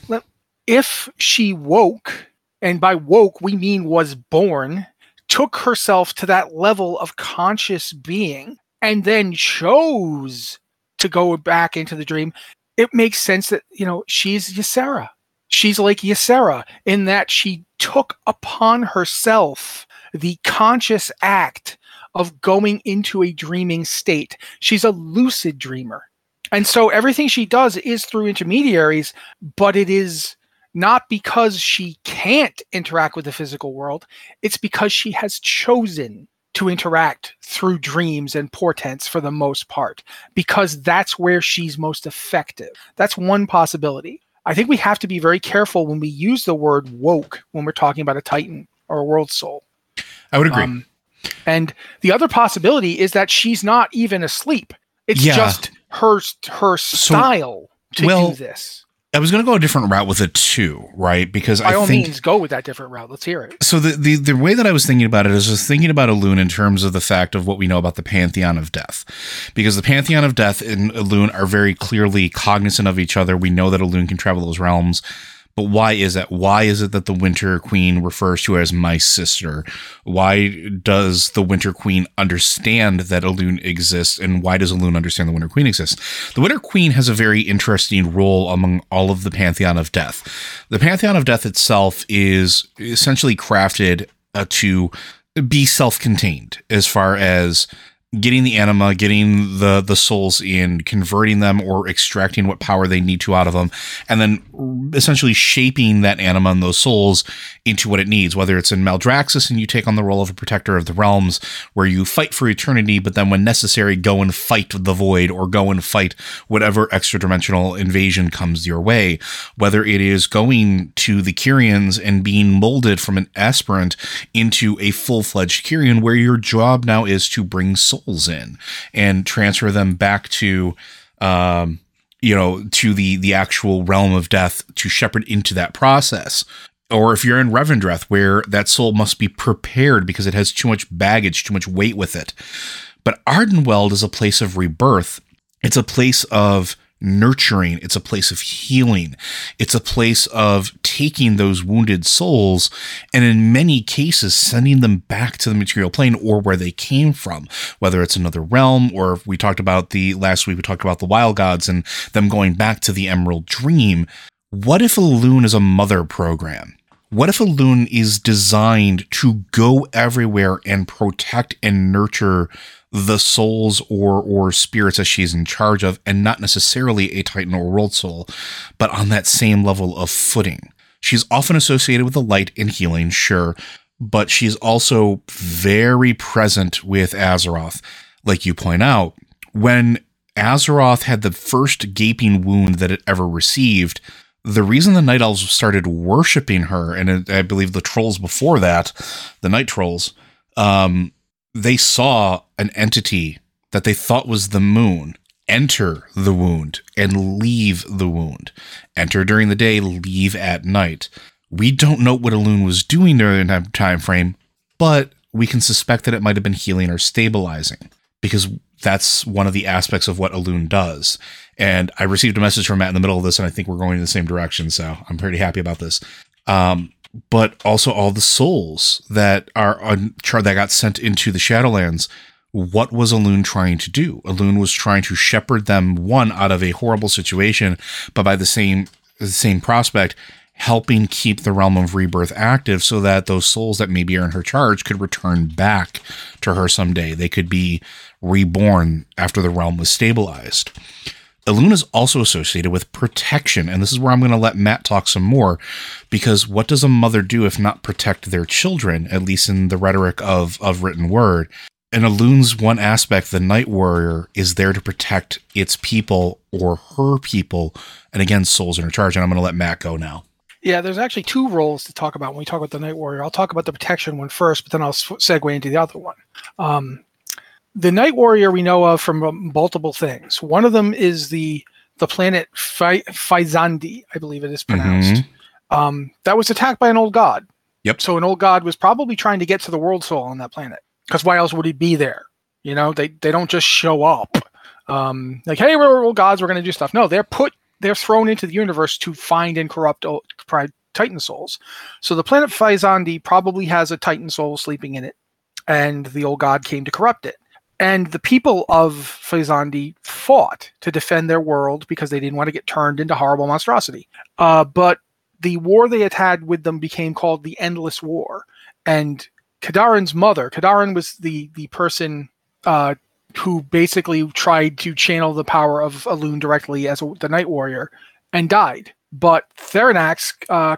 If 0.70 1.08
she 1.18 1.52
woke, 1.52 2.28
and 2.62 2.80
by 2.80 2.94
woke 2.94 3.40
we 3.40 3.56
mean 3.56 3.86
was 3.86 4.14
born, 4.14 4.86
took 5.28 5.56
herself 5.56 6.14
to 6.14 6.26
that 6.26 6.54
level 6.54 6.96
of 7.00 7.16
conscious 7.16 7.92
being, 7.92 8.56
and 8.80 9.02
then 9.02 9.32
chose 9.32 10.60
to 10.98 11.08
go 11.08 11.36
back 11.36 11.76
into 11.76 11.96
the 11.96 12.04
dream, 12.04 12.32
it 12.76 12.88
makes 12.94 13.18
sense 13.18 13.48
that, 13.48 13.64
you 13.72 13.84
know, 13.84 14.04
she's 14.06 14.54
Ysera. 14.54 15.08
She's 15.48 15.80
like 15.80 16.02
Ysera 16.02 16.62
in 16.86 17.06
that 17.06 17.32
she 17.32 17.64
took 17.80 18.16
upon 18.28 18.84
herself 18.84 19.88
the 20.14 20.38
conscious 20.44 21.10
act 21.20 21.78
of 22.14 22.40
going 22.42 22.80
into 22.84 23.24
a 23.24 23.32
dreaming 23.32 23.84
state. 23.84 24.36
She's 24.60 24.84
a 24.84 24.90
lucid 24.92 25.58
dreamer. 25.58 26.04
And 26.52 26.64
so 26.64 26.90
everything 26.90 27.26
she 27.26 27.44
does 27.44 27.76
is 27.78 28.04
through 28.04 28.28
intermediaries, 28.28 29.12
but 29.56 29.74
it 29.74 29.90
is 29.90 30.36
not 30.74 31.08
because 31.08 31.58
she 31.58 31.96
can't 32.04 32.62
interact 32.72 33.16
with 33.16 33.24
the 33.24 33.32
physical 33.32 33.74
world. 33.74 34.06
It's 34.42 34.56
because 34.56 34.92
she 34.92 35.10
has 35.12 35.38
chosen 35.40 36.28
to 36.54 36.68
interact 36.68 37.34
through 37.42 37.78
dreams 37.78 38.34
and 38.34 38.52
portents 38.52 39.06
for 39.06 39.20
the 39.20 39.30
most 39.30 39.68
part, 39.68 40.02
because 40.34 40.82
that's 40.82 41.18
where 41.18 41.40
she's 41.40 41.78
most 41.78 42.06
effective. 42.06 42.70
That's 42.96 43.16
one 43.16 43.46
possibility. 43.46 44.20
I 44.46 44.54
think 44.54 44.68
we 44.68 44.76
have 44.78 44.98
to 45.00 45.06
be 45.06 45.18
very 45.18 45.38
careful 45.38 45.86
when 45.86 46.00
we 46.00 46.08
use 46.08 46.44
the 46.44 46.54
word 46.54 46.90
woke 46.90 47.42
when 47.52 47.64
we're 47.64 47.72
talking 47.72 48.02
about 48.02 48.16
a 48.16 48.22
Titan 48.22 48.66
or 48.88 48.98
a 48.98 49.04
world 49.04 49.30
soul. 49.30 49.64
I 50.32 50.38
would 50.38 50.46
agree. 50.48 50.62
Um, 50.64 50.86
and 51.46 51.74
the 52.00 52.10
other 52.12 52.28
possibility 52.28 52.98
is 52.98 53.12
that 53.12 53.30
she's 53.30 53.62
not 53.62 53.88
even 53.92 54.24
asleep. 54.24 54.72
It's 55.06 55.24
Yeah. 55.24 55.36
just 55.36 55.70
her 55.88 56.20
her 56.48 56.76
style 56.76 57.68
to 57.96 58.06
well, 58.06 58.30
do 58.30 58.36
this. 58.36 58.86
I 59.12 59.18
was 59.18 59.32
going 59.32 59.44
to 59.44 59.46
go 59.50 59.56
a 59.56 59.58
different 59.58 59.90
route 59.90 60.06
with 60.06 60.20
it 60.20 60.34
too, 60.34 60.88
right? 60.94 61.30
Because 61.30 61.60
By 61.60 61.72
I 61.72 61.74
all 61.74 61.84
think 61.86 62.06
means, 62.06 62.20
go 62.20 62.36
with 62.36 62.50
that 62.52 62.62
different 62.62 62.92
route. 62.92 63.10
Let's 63.10 63.24
hear 63.24 63.42
it. 63.42 63.60
so. 63.60 63.80
The, 63.80 63.96
the 63.96 64.14
the 64.14 64.36
way 64.36 64.54
that 64.54 64.68
I 64.68 64.72
was 64.72 64.86
thinking 64.86 65.04
about 65.04 65.26
it 65.26 65.32
is 65.32 65.48
just 65.48 65.66
thinking 65.66 65.90
about 65.90 66.08
Elune 66.08 66.38
in 66.38 66.48
terms 66.48 66.84
of 66.84 66.92
the 66.92 67.00
fact 67.00 67.34
of 67.34 67.44
what 67.44 67.58
we 67.58 67.66
know 67.66 67.78
about 67.78 67.96
the 67.96 68.04
Pantheon 68.04 68.56
of 68.56 68.70
Death, 68.70 69.04
because 69.54 69.74
the 69.74 69.82
Pantheon 69.82 70.22
of 70.22 70.36
Death 70.36 70.62
and 70.62 70.92
Elune 70.92 71.34
are 71.34 71.46
very 71.46 71.74
clearly 71.74 72.28
cognizant 72.28 72.86
of 72.86 73.00
each 73.00 73.16
other. 73.16 73.36
We 73.36 73.50
know 73.50 73.68
that 73.70 73.80
Elune 73.80 74.06
can 74.06 74.16
travel 74.16 74.44
those 74.46 74.60
realms. 74.60 75.02
But 75.56 75.64
why 75.64 75.92
is 75.92 76.14
that? 76.14 76.30
Why 76.30 76.62
is 76.62 76.80
it 76.80 76.92
that 76.92 77.06
the 77.06 77.12
Winter 77.12 77.58
Queen 77.58 78.02
refers 78.02 78.42
to 78.42 78.54
her 78.54 78.60
as 78.60 78.72
my 78.72 78.98
sister? 78.98 79.64
Why 80.04 80.68
does 80.68 81.30
the 81.30 81.42
Winter 81.42 81.72
Queen 81.72 82.06
understand 82.16 83.00
that 83.00 83.22
Elune 83.22 83.64
exists? 83.64 84.18
And 84.18 84.42
why 84.42 84.58
does 84.58 84.72
Elune 84.72 84.96
understand 84.96 85.28
the 85.28 85.32
Winter 85.32 85.48
Queen 85.48 85.66
exists? 85.66 86.32
The 86.34 86.40
Winter 86.40 86.60
Queen 86.60 86.92
has 86.92 87.08
a 87.08 87.14
very 87.14 87.40
interesting 87.40 88.12
role 88.12 88.50
among 88.50 88.82
all 88.90 89.10
of 89.10 89.24
the 89.24 89.30
Pantheon 89.30 89.76
of 89.76 89.92
Death. 89.92 90.26
The 90.68 90.78
Pantheon 90.78 91.16
of 91.16 91.24
Death 91.24 91.44
itself 91.44 92.04
is 92.08 92.68
essentially 92.78 93.36
crafted 93.36 94.08
uh, 94.34 94.46
to 94.48 94.90
be 95.48 95.64
self-contained 95.64 96.58
as 96.70 96.86
far 96.86 97.16
as 97.16 97.66
getting 98.18 98.42
the 98.42 98.56
anima, 98.56 98.92
getting 98.92 99.58
the 99.58 99.80
the 99.80 99.94
souls 99.94 100.40
in, 100.40 100.80
converting 100.80 101.38
them 101.38 101.60
or 101.60 101.88
extracting 101.88 102.48
what 102.48 102.58
power 102.58 102.88
they 102.88 103.00
need 103.00 103.20
to 103.20 103.36
out 103.36 103.46
of 103.46 103.52
them, 103.52 103.70
and 104.08 104.20
then 104.20 104.42
essentially 104.94 105.32
shaping 105.32 106.00
that 106.00 106.18
anima 106.18 106.50
and 106.50 106.60
those 106.60 106.76
souls 106.76 107.22
into 107.64 107.88
what 107.88 108.00
it 108.00 108.08
needs. 108.08 108.34
Whether 108.34 108.58
it's 108.58 108.72
in 108.72 108.82
Maldraxxus 108.82 109.48
and 109.48 109.60
you 109.60 109.66
take 109.66 109.86
on 109.86 109.94
the 109.94 110.02
role 110.02 110.22
of 110.22 110.30
a 110.30 110.34
protector 110.34 110.76
of 110.76 110.86
the 110.86 110.92
realms, 110.92 111.38
where 111.74 111.86
you 111.86 112.04
fight 112.04 112.34
for 112.34 112.48
eternity, 112.48 112.98
but 112.98 113.14
then 113.14 113.30
when 113.30 113.44
necessary, 113.44 113.94
go 113.94 114.22
and 114.22 114.34
fight 114.34 114.72
the 114.76 114.92
void 114.92 115.30
or 115.30 115.46
go 115.46 115.70
and 115.70 115.84
fight 115.84 116.16
whatever 116.48 116.92
extra 116.92 117.20
dimensional 117.20 117.76
invasion 117.76 118.28
comes 118.28 118.66
your 118.66 118.80
way. 118.80 119.20
Whether 119.56 119.84
it 119.84 120.00
is 120.00 120.26
going 120.26 120.92
to 120.96 121.22
the 121.22 121.32
Kyrians 121.32 122.00
and 122.02 122.24
being 122.24 122.50
molded 122.50 123.00
from 123.00 123.16
an 123.18 123.30
aspirant 123.36 123.94
into 124.34 124.76
a 124.80 124.90
full 124.90 125.22
fledged 125.22 125.64
Kyrian, 125.64 126.02
where 126.02 126.16
your 126.16 126.38
job 126.38 126.84
now 126.84 127.04
is 127.04 127.28
to 127.28 127.44
bring 127.44 127.76
souls 127.76 127.99
in 128.28 128.58
and 128.92 129.26
transfer 129.26 129.70
them 129.70 129.94
back 129.94 130.28
to 130.28 130.74
um 131.20 131.80
you 132.22 132.34
know 132.34 132.64
to 132.70 132.94
the 132.94 133.16
the 133.16 133.34
actual 133.34 133.84
realm 133.84 134.14
of 134.14 134.28
death 134.28 134.62
to 134.74 134.88
shepherd 134.88 135.24
into 135.24 135.54
that 135.54 135.74
process. 135.74 136.44
Or 136.90 137.12
if 137.12 137.24
you're 137.24 137.38
in 137.38 137.50
Revendreth 137.50 138.04
where 138.04 138.42
that 138.48 138.68
soul 138.68 138.92
must 138.92 139.18
be 139.18 139.28
prepared 139.28 140.06
because 140.06 140.26
it 140.26 140.34
has 140.34 140.52
too 140.52 140.68
much 140.68 140.86
baggage 140.90 141.44
too 141.44 141.54
much 141.54 141.68
weight 141.68 141.96
with 141.96 142.16
it. 142.16 142.34
But 143.04 143.24
Ardenweald 143.24 143.92
is 143.92 144.02
a 144.02 144.08
place 144.08 144.40
of 144.40 144.56
rebirth. 144.56 145.20
It's 145.62 145.76
a 145.76 145.82
place 145.82 146.24
of 146.24 146.76
nurturing. 147.00 147.78
It's 147.82 147.96
a 147.96 148.00
place 148.00 148.30
of 148.30 148.40
healing. 148.40 149.16
It's 149.58 149.74
a 149.74 149.80
place 149.80 150.26
of 150.28 150.72
taking 150.82 151.36
those 151.36 151.64
wounded 151.64 152.06
souls 152.06 152.70
and 153.14 153.24
in 153.24 153.52
many 153.52 153.80
cases 153.82 154.34
sending 154.34 154.80
them 154.80 154.98
back 154.98 155.38
to 155.38 155.48
the 155.48 155.54
material 155.54 155.90
plane 155.90 156.14
or 156.16 156.40
where 156.40 156.56
they 156.56 156.70
came 156.70 157.12
from 157.12 157.46
whether 157.78 158.02
it's 158.02 158.16
another 158.16 158.42
realm 158.42 158.90
or 158.94 159.18
we 159.26 159.36
talked 159.36 159.60
about 159.60 159.90
the 159.90 160.14
last 160.14 160.46
week 160.46 160.56
we 160.56 160.62
talked 160.62 160.82
about 160.82 160.98
the 160.98 161.06
wild 161.06 161.36
gods 161.36 161.68
and 161.68 161.84
them 162.12 162.28
going 162.28 162.54
back 162.54 162.80
to 162.80 162.92
the 162.92 163.08
emerald 163.08 163.46
dream. 163.46 164.06
What 164.50 164.82
if 164.82 164.96
Elune 164.96 165.44
is 165.44 165.54
a 165.54 165.60
mother 165.60 166.04
program? 166.04 166.76
What 167.10 167.28
if 167.28 167.38
Elune 167.38 167.88
is 167.90 168.18
designed 168.18 169.10
to 169.12 169.44
go 169.52 169.86
everywhere 169.92 170.60
and 170.64 170.86
protect 170.86 171.56
and 171.62 171.90
nurture 171.90 172.48
the 172.92 173.18
souls 173.18 173.80
or 173.88 174.20
or 174.20 174.50
spirits 174.52 174.96
that 174.96 175.04
she's 175.04 175.34
in 175.34 175.44
charge 175.44 175.82
of, 175.82 176.00
and 176.04 176.24
not 176.24 176.40
necessarily 176.40 177.12
a 177.12 177.22
Titan 177.22 177.54
or 177.54 177.70
world 177.70 177.94
soul, 177.94 178.28
but 178.78 178.90
on 178.90 179.08
that 179.10 179.26
same 179.26 179.64
level 179.64 179.96
of 179.96 180.10
footing. 180.10 180.72
She's 181.00 181.24
often 181.30 181.56
associated 181.56 182.04
with 182.04 182.14
the 182.14 182.20
light 182.20 182.50
and 182.58 182.70
healing, 182.70 183.10
sure, 183.10 183.56
but 183.98 184.28
she's 184.30 184.56
also 184.56 185.22
very 185.30 186.14
present 186.14 186.84
with 186.84 187.12
Azeroth. 187.12 187.80
Like 188.24 188.44
you 188.44 188.54
point 188.54 188.82
out, 188.82 189.14
when 189.52 190.04
Azeroth 190.36 191.02
had 191.02 191.22
the 191.22 191.32
first 191.32 191.94
gaping 191.94 192.42
wound 192.42 192.76
that 192.76 192.90
it 192.90 193.02
ever 193.06 193.28
received, 193.28 194.00
the 194.44 194.62
reason 194.62 194.94
the 194.94 195.02
Night 195.02 195.20
Elves 195.20 195.48
started 195.50 195.86
worshiping 195.86 196.64
her, 196.64 196.94
and 196.94 197.28
I 197.30 197.42
believe 197.42 197.72
the 197.72 197.80
trolls 197.80 198.18
before 198.18 198.58
that, 198.60 198.92
the 199.42 199.48
Night 199.48 199.68
Trolls, 199.68 200.14
um, 200.56 201.12
they 201.54 201.76
saw 201.76 202.42
an 202.58 202.70
entity 202.70 203.38
that 203.72 203.84
they 203.84 203.94
thought 203.94 204.28
was 204.28 204.48
the 204.48 204.60
moon 204.60 205.16
enter 205.50 206.04
the 206.14 206.32
wound 206.32 206.80
and 206.96 207.38
leave 207.38 207.84
the 207.88 208.08
wound. 208.08 208.52
Enter 208.96 209.24
during 209.24 209.48
the 209.48 209.56
day, 209.56 209.80
leave 209.80 210.34
at 210.36 210.64
night. 210.64 211.08
We 211.50 211.72
don't 211.72 212.00
know 212.00 212.14
what 212.14 212.32
Elune 212.32 212.64
was 212.64 212.84
doing 212.84 213.18
during 213.18 213.48
that 213.48 213.72
time 213.72 213.98
frame, 213.98 214.36
but 214.78 215.12
we 215.32 215.46
can 215.46 215.60
suspect 215.60 216.04
that 216.04 216.14
it 216.14 216.22
might 216.22 216.36
have 216.36 216.42
been 216.42 216.52
healing 216.52 216.88
or 216.88 216.98
stabilizing 216.98 217.90
because 218.20 218.48
that's 218.82 219.26
one 219.26 219.46
of 219.46 219.52
the 219.52 219.66
aspects 219.66 220.08
of 220.08 220.18
what 220.18 220.32
Elune 220.32 220.68
does. 220.68 221.18
And 221.58 221.90
I 221.98 222.04
received 222.04 222.38
a 222.38 222.40
message 222.40 222.66
from 222.66 222.78
Matt 222.78 222.88
in 222.88 222.94
the 222.94 223.00
middle 223.00 223.18
of 223.18 223.24
this, 223.24 223.38
and 223.38 223.46
I 223.46 223.50
think 223.50 223.66
we're 223.66 223.76
going 223.76 223.94
in 223.94 224.00
the 224.00 224.06
same 224.06 224.24
direction. 224.24 224.70
So 224.70 224.96
I'm 225.08 225.18
pretty 225.18 225.38
happy 225.38 225.60
about 225.60 225.80
this. 225.80 226.00
Um, 226.46 226.92
but 227.30 227.60
also 227.64 227.92
all 227.92 228.10
the 228.10 228.20
souls 228.20 229.02
that 229.10 229.50
are 229.56 229.80
on 229.80 230.14
that 230.32 230.54
got 230.54 230.70
sent 230.70 230.98
into 230.98 231.32
the 231.32 231.38
Shadowlands. 231.38 232.08
What 232.52 232.92
was 232.92 233.12
Elune 233.12 233.44
trying 233.44 233.78
to 233.78 233.90
do? 233.90 234.20
Elune 234.24 234.58
was 234.58 234.72
trying 234.72 235.02
to 235.02 235.14
shepherd 235.14 235.66
them 235.66 235.94
one 235.94 236.32
out 236.32 236.50
of 236.50 236.62
a 236.62 236.72
horrible 236.72 237.08
situation, 237.08 237.78
but 238.14 238.24
by 238.24 238.36
the 238.36 238.46
same 238.46 238.86
the 239.18 239.28
same 239.28 239.60
prospect, 239.60 240.16
helping 240.54 241.06
keep 241.06 241.42
the 241.42 241.52
realm 241.52 241.76
of 241.76 241.94
rebirth 241.94 242.32
active 242.36 242.82
so 242.82 243.00
that 243.00 243.26
those 243.26 243.46
souls 243.46 243.78
that 243.78 243.88
maybe 243.88 244.16
are 244.16 244.24
in 244.24 244.32
her 244.32 244.42
charge 244.42 244.84
could 244.84 245.00
return 245.00 245.46
back 245.46 246.00
to 246.40 246.54
her 246.54 246.68
someday. 246.68 247.14
They 247.14 247.28
could 247.28 247.48
be 247.48 247.80
reborn 248.20 249.06
after 249.16 249.40
the 249.40 249.50
realm 249.50 249.76
was 249.76 249.88
stabilized. 249.88 250.70
Elune 251.46 251.72
is 251.72 251.84
also 251.92 252.20
associated 252.20 252.70
with 252.70 252.92
protection, 252.92 253.68
and 253.68 253.82
this 253.82 253.92
is 253.92 253.98
where 253.98 254.12
I'm 254.12 254.20
going 254.20 254.30
to 254.30 254.36
let 254.36 254.56
Matt 254.56 254.84
talk 254.84 255.08
some 255.08 255.22
more, 255.22 255.58
because 256.10 256.46
what 256.46 256.68
does 256.68 256.84
a 256.84 256.88
mother 256.88 257.22
do 257.22 257.46
if 257.46 257.58
not 257.58 257.82
protect 257.82 258.30
their 258.30 258.44
children, 258.44 259.06
at 259.08 259.22
least 259.22 259.48
in 259.48 259.68
the 259.68 259.76
rhetoric 259.76 260.20
of, 260.22 260.60
of 260.60 260.82
written 260.82 261.08
word? 261.08 261.48
And 261.92 262.04
Elune's 262.04 262.56
one 262.56 262.78
aspect, 262.78 263.30
the 263.30 263.40
Night 263.40 263.66
Warrior, 263.66 264.28
is 264.34 264.54
there 264.54 264.72
to 264.72 264.80
protect 264.80 265.40
its 265.54 265.76
people 265.76 266.38
or 266.52 266.76
her 266.76 267.18
people, 267.18 267.74
and 268.12 268.22
again, 268.22 268.44
souls 268.44 268.78
in 268.78 268.84
her 268.84 268.90
charge. 268.90 269.16
And 269.16 269.24
I'm 269.24 269.28
going 269.30 269.40
to 269.40 269.44
let 269.44 269.56
Matt 269.56 269.80
go 269.80 269.96
now. 269.96 270.24
Yeah, 270.62 270.82
there's 270.82 270.98
actually 270.98 271.22
two 271.22 271.48
roles 271.48 271.84
to 271.84 271.94
talk 271.94 272.14
about 272.14 272.32
when 272.32 272.38
we 272.38 272.44
talk 272.44 272.58
about 272.58 272.70
the 272.70 272.78
Night 272.78 272.96
Warrior. 272.96 273.24
I'll 273.24 273.30
talk 273.30 273.50
about 273.50 273.64
the 273.64 273.72
protection 273.72 274.18
one 274.18 274.28
first, 274.28 274.64
but 274.64 274.72
then 274.72 274.82
I'll 274.82 274.92
segue 274.92 275.54
into 275.54 275.70
the 275.70 275.78
other 275.78 275.98
one. 275.98 276.16
Um, 276.58 277.04
the 277.74 277.92
Night 277.92 278.16
Warrior 278.16 278.50
we 278.50 278.62
know 278.62 278.84
of 278.84 279.00
from 279.00 279.52
multiple 279.54 279.92
things. 279.92 280.42
One 280.42 280.64
of 280.64 280.72
them 280.72 280.94
is 280.94 281.28
the 281.28 281.64
the 281.98 282.06
planet 282.06 282.48
Physandi, 282.54 284.04
I 284.14 284.18
believe 284.18 284.42
it 284.42 284.50
is 284.50 284.64
pronounced. 284.64 285.22
Mm-hmm. 285.22 285.76
Um, 285.76 286.10
that 286.24 286.36
was 286.36 286.48
attacked 286.50 286.80
by 286.80 286.88
an 286.88 286.96
old 286.96 287.12
god. 287.12 287.46
Yep. 287.84 288.00
So 288.00 288.16
an 288.16 288.24
old 288.24 288.40
god 288.40 288.64
was 288.64 288.74
probably 288.74 289.16
trying 289.16 289.38
to 289.38 289.46
get 289.46 289.60
to 289.62 289.70
the 289.70 289.78
world 289.78 290.02
soul 290.02 290.22
on 290.22 290.38
that 290.38 290.52
planet. 290.52 290.80
Because 291.06 291.24
why 291.24 291.36
else 291.36 291.52
would 291.52 291.66
he 291.66 291.72
be 291.72 291.96
there? 291.96 292.24
You 292.62 292.74
know, 292.74 292.92
they 292.92 293.08
they 293.08 293.30
don't 293.30 293.50
just 293.50 293.66
show 293.66 294.02
up. 294.02 294.36
Um, 294.88 295.42
like, 295.46 295.58
hey, 295.58 295.76
we're 295.76 296.04
old 296.04 296.16
gods, 296.16 296.40
we're 296.40 296.48
going 296.48 296.56
to 296.56 296.62
do 296.62 296.72
stuff. 296.72 296.92
No, 296.92 297.06
they're 297.06 297.22
put, 297.22 297.54
they're 297.78 297.94
thrown 297.94 298.28
into 298.28 298.46
the 298.46 298.52
universe 298.52 298.98
to 298.98 299.14
find 299.14 299.56
and 299.56 299.70
corrupt 299.70 300.04
old, 300.04 300.24
Titan 300.94 301.20
souls. 301.20 301.58
So 302.00 302.14
the 302.16 302.24
planet 302.24 302.50
Physandi 302.50 303.22
probably 303.22 303.66
has 303.66 303.92
a 303.92 303.96
Titan 303.96 304.30
soul 304.30 304.56
sleeping 304.56 304.96
in 304.96 305.04
it, 305.04 305.14
and 305.68 306.06
the 306.06 306.24
old 306.24 306.40
god 306.40 306.64
came 306.64 306.84
to 306.84 306.90
corrupt 306.90 307.24
it. 307.24 307.36
And 307.80 308.08
the 308.08 308.18
people 308.18 308.66
of 308.68 308.92
Physandi 308.92 309.94
fought 310.02 310.70
to 310.82 310.92
defend 310.92 311.30
their 311.30 311.40
world 311.40 311.86
because 311.88 312.10
they 312.10 312.20
didn't 312.20 312.36
want 312.36 312.48
to 312.48 312.52
get 312.52 312.66
turned 312.66 313.00
into 313.00 313.14
horrible 313.14 313.46
monstrosity. 313.46 314.06
Uh, 314.38 314.64
but 314.64 314.98
the 315.40 315.56
war 315.56 315.88
they 315.88 316.00
had 316.00 316.12
had 316.12 316.46
with 316.46 316.62
them 316.62 316.78
became 316.78 317.14
called 317.14 317.42
the 317.42 317.58
Endless 317.58 318.02
War. 318.02 318.44
And 318.84 319.26
Kadarin's 319.62 320.14
mother, 320.14 320.50
Kadarin 320.50 320.94
was 320.94 321.14
the 321.14 321.50
the 321.54 321.68
person 321.68 322.28
uh, 322.64 322.96
who 323.38 323.62
basically 323.62 324.26
tried 324.32 324.76
to 324.78 324.94
channel 324.94 325.32
the 325.32 325.44
power 325.44 325.80
of 325.80 326.04
Elune 326.04 326.38
directly 326.38 326.86
as 326.86 327.00
a, 327.00 327.14
the 327.18 327.30
Night 327.30 327.48
Warrior 327.48 327.90
and 328.34 328.50
died. 328.50 328.92
But 329.10 329.46
Theranax, 329.56 330.34
uh, 330.50 330.76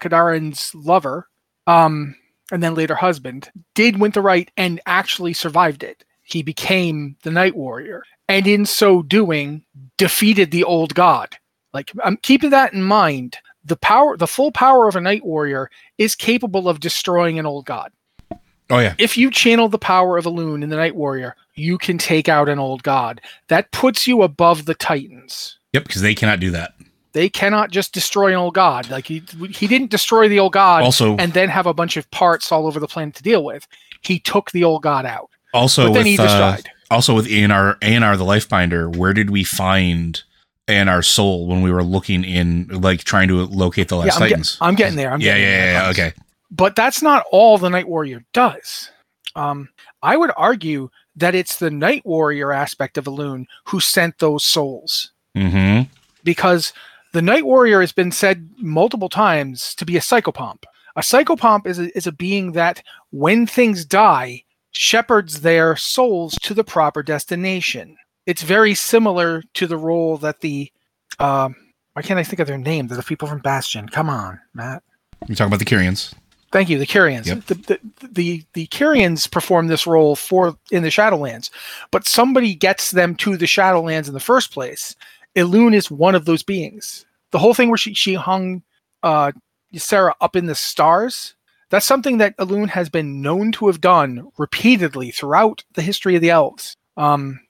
lover, 0.74 1.28
um, 1.66 2.14
and 2.52 2.62
then 2.62 2.74
later 2.74 2.94
husband, 2.94 3.50
did 3.74 3.96
Winterite 3.96 4.48
and 4.56 4.80
actually 4.86 5.32
survived 5.32 5.82
it 5.82 6.04
he 6.32 6.42
became 6.42 7.16
the 7.22 7.30
Night 7.30 7.54
Warrior, 7.54 8.02
and 8.28 8.46
in 8.46 8.66
so 8.66 9.02
doing, 9.02 9.62
defeated 9.98 10.50
the 10.50 10.64
old 10.64 10.94
god. 10.94 11.36
Like 11.72 11.92
I'm 12.02 12.16
keeping 12.18 12.50
that 12.50 12.72
in 12.72 12.82
mind. 12.82 13.38
The 13.64 13.76
power, 13.76 14.16
the 14.16 14.26
full 14.26 14.50
power 14.50 14.88
of 14.88 14.96
a 14.96 15.00
Night 15.00 15.24
Warrior 15.24 15.70
is 15.96 16.16
capable 16.16 16.68
of 16.68 16.80
destroying 16.80 17.38
an 17.38 17.46
old 17.46 17.66
god. 17.66 17.92
Oh 18.70 18.78
yeah. 18.78 18.94
If 18.98 19.16
you 19.16 19.30
channel 19.30 19.68
the 19.68 19.78
power 19.78 20.16
of 20.16 20.24
Elune 20.24 20.62
in 20.62 20.70
the 20.70 20.76
Night 20.76 20.96
Warrior, 20.96 21.36
you 21.54 21.78
can 21.78 21.98
take 21.98 22.28
out 22.28 22.48
an 22.48 22.58
old 22.58 22.82
god. 22.82 23.20
That 23.48 23.70
puts 23.70 24.06
you 24.06 24.22
above 24.22 24.64
the 24.64 24.74
Titans. 24.74 25.58
Yep, 25.72 25.84
because 25.84 26.02
they 26.02 26.14
cannot 26.14 26.40
do 26.40 26.50
that. 26.50 26.72
They 27.12 27.28
cannot 27.28 27.70
just 27.70 27.92
destroy 27.92 28.28
an 28.28 28.36
old 28.36 28.54
god. 28.54 28.90
Like 28.90 29.06
he 29.06 29.22
he 29.50 29.66
didn't 29.66 29.90
destroy 29.90 30.28
the 30.28 30.38
old 30.38 30.54
god 30.54 30.82
also, 30.82 31.16
and 31.16 31.32
then 31.34 31.50
have 31.50 31.66
a 31.66 31.74
bunch 31.74 31.96
of 31.96 32.10
parts 32.10 32.50
all 32.50 32.66
over 32.66 32.80
the 32.80 32.88
planet 32.88 33.14
to 33.16 33.22
deal 33.22 33.44
with. 33.44 33.68
He 34.00 34.18
took 34.18 34.50
the 34.50 34.64
old 34.64 34.82
god 34.82 35.06
out. 35.06 35.28
Also, 35.52 35.92
but 35.92 36.04
with, 36.04 36.20
uh, 36.20 36.56
also 36.90 37.14
with 37.14 37.26
Eonar, 37.26 37.78
Eonar 37.80 38.16
the 38.16 38.24
Lifebinder, 38.24 38.96
where 38.96 39.12
did 39.12 39.30
we 39.30 39.44
find 39.44 40.22
Eonar 40.68 41.04
soul 41.04 41.46
when 41.46 41.62
we 41.62 41.70
were 41.70 41.84
looking 41.84 42.24
in, 42.24 42.68
like 42.68 43.04
trying 43.04 43.28
to 43.28 43.44
locate 43.46 43.88
the 43.88 43.96
last 43.96 44.06
yeah, 44.06 44.14
I'm 44.14 44.20
Titans? 44.20 44.52
Get, 44.52 44.66
I'm 44.66 44.74
getting 44.74 44.96
there. 44.96 45.12
I'm 45.12 45.20
yeah, 45.20 45.32
getting 45.32 45.44
yeah, 45.44 45.50
there, 45.50 45.72
yeah, 45.72 45.82
yeah. 45.82 45.90
Okay. 45.90 46.12
But 46.50 46.76
that's 46.76 47.02
not 47.02 47.24
all 47.30 47.58
the 47.58 47.70
Night 47.70 47.88
Warrior 47.88 48.24
does. 48.32 48.90
Um, 49.34 49.68
I 50.02 50.16
would 50.16 50.30
argue 50.36 50.90
that 51.16 51.34
it's 51.34 51.56
the 51.56 51.70
Night 51.70 52.04
Warrior 52.04 52.52
aspect 52.52 52.98
of 52.98 53.04
Elune 53.04 53.46
who 53.64 53.80
sent 53.80 54.18
those 54.18 54.44
souls. 54.44 55.12
Mm-hmm. 55.36 55.90
Because 56.24 56.72
the 57.12 57.22
Night 57.22 57.44
Warrior 57.44 57.80
has 57.80 57.92
been 57.92 58.12
said 58.12 58.48
multiple 58.58 59.08
times 59.08 59.74
to 59.76 59.84
be 59.84 59.96
a 59.96 60.00
psychopomp. 60.00 60.64
A 60.96 61.00
psychopomp 61.00 61.66
is 61.66 61.78
a, 61.78 61.96
is 61.96 62.06
a 62.06 62.12
being 62.12 62.52
that, 62.52 62.82
when 63.10 63.46
things 63.46 63.84
die, 63.84 64.44
shepherds 64.72 65.42
their 65.42 65.76
souls 65.76 66.34
to 66.42 66.54
the 66.54 66.64
proper 66.64 67.02
destination. 67.02 67.96
It's 68.26 68.42
very 68.42 68.74
similar 68.74 69.42
to 69.54 69.66
the 69.66 69.76
role 69.76 70.16
that 70.18 70.40
the 70.40 70.72
um, 71.18 71.54
why 71.92 72.02
can't 72.02 72.18
I 72.18 72.24
think 72.24 72.40
of 72.40 72.46
their 72.46 72.58
name? 72.58 72.88
They're 72.88 72.96
the 72.96 73.02
people 73.02 73.28
from 73.28 73.40
Bastion. 73.40 73.88
Come 73.88 74.08
on, 74.08 74.40
Matt. 74.54 74.82
You're 75.28 75.36
talking 75.36 75.52
about 75.52 75.58
the 75.58 75.64
Kyrians. 75.64 76.14
Thank 76.50 76.68
you, 76.68 76.78
the 76.78 76.86
Kyrians. 76.86 77.26
Yep. 77.26 77.44
The, 77.46 77.54
the, 77.54 77.80
the 78.08 78.44
the 78.54 78.66
Kyrians 78.68 79.30
perform 79.30 79.68
this 79.68 79.86
role 79.86 80.16
for 80.16 80.56
in 80.70 80.82
the 80.82 80.90
Shadowlands, 80.90 81.50
but 81.90 82.06
somebody 82.06 82.54
gets 82.54 82.90
them 82.90 83.14
to 83.16 83.36
the 83.36 83.46
Shadowlands 83.46 84.08
in 84.08 84.14
the 84.14 84.20
first 84.20 84.52
place. 84.52 84.94
Elune 85.34 85.74
is 85.74 85.90
one 85.90 86.14
of 86.14 86.24
those 86.24 86.42
beings. 86.42 87.06
The 87.30 87.38
whole 87.38 87.54
thing 87.54 87.68
where 87.68 87.78
she 87.78 87.94
she 87.94 88.14
hung 88.14 88.62
uh, 89.02 89.32
Ysera 89.72 90.12
up 90.20 90.36
in 90.36 90.46
the 90.46 90.54
stars 90.54 91.34
that's 91.72 91.86
something 91.86 92.18
that 92.18 92.36
Elune 92.36 92.68
has 92.68 92.90
been 92.90 93.22
known 93.22 93.50
to 93.52 93.66
have 93.66 93.80
done 93.80 94.30
repeatedly 94.36 95.10
throughout 95.10 95.64
the 95.72 95.80
history 95.80 96.14
of 96.14 96.20
the 96.20 96.28
elves. 96.28 96.76
Um, 96.98 97.40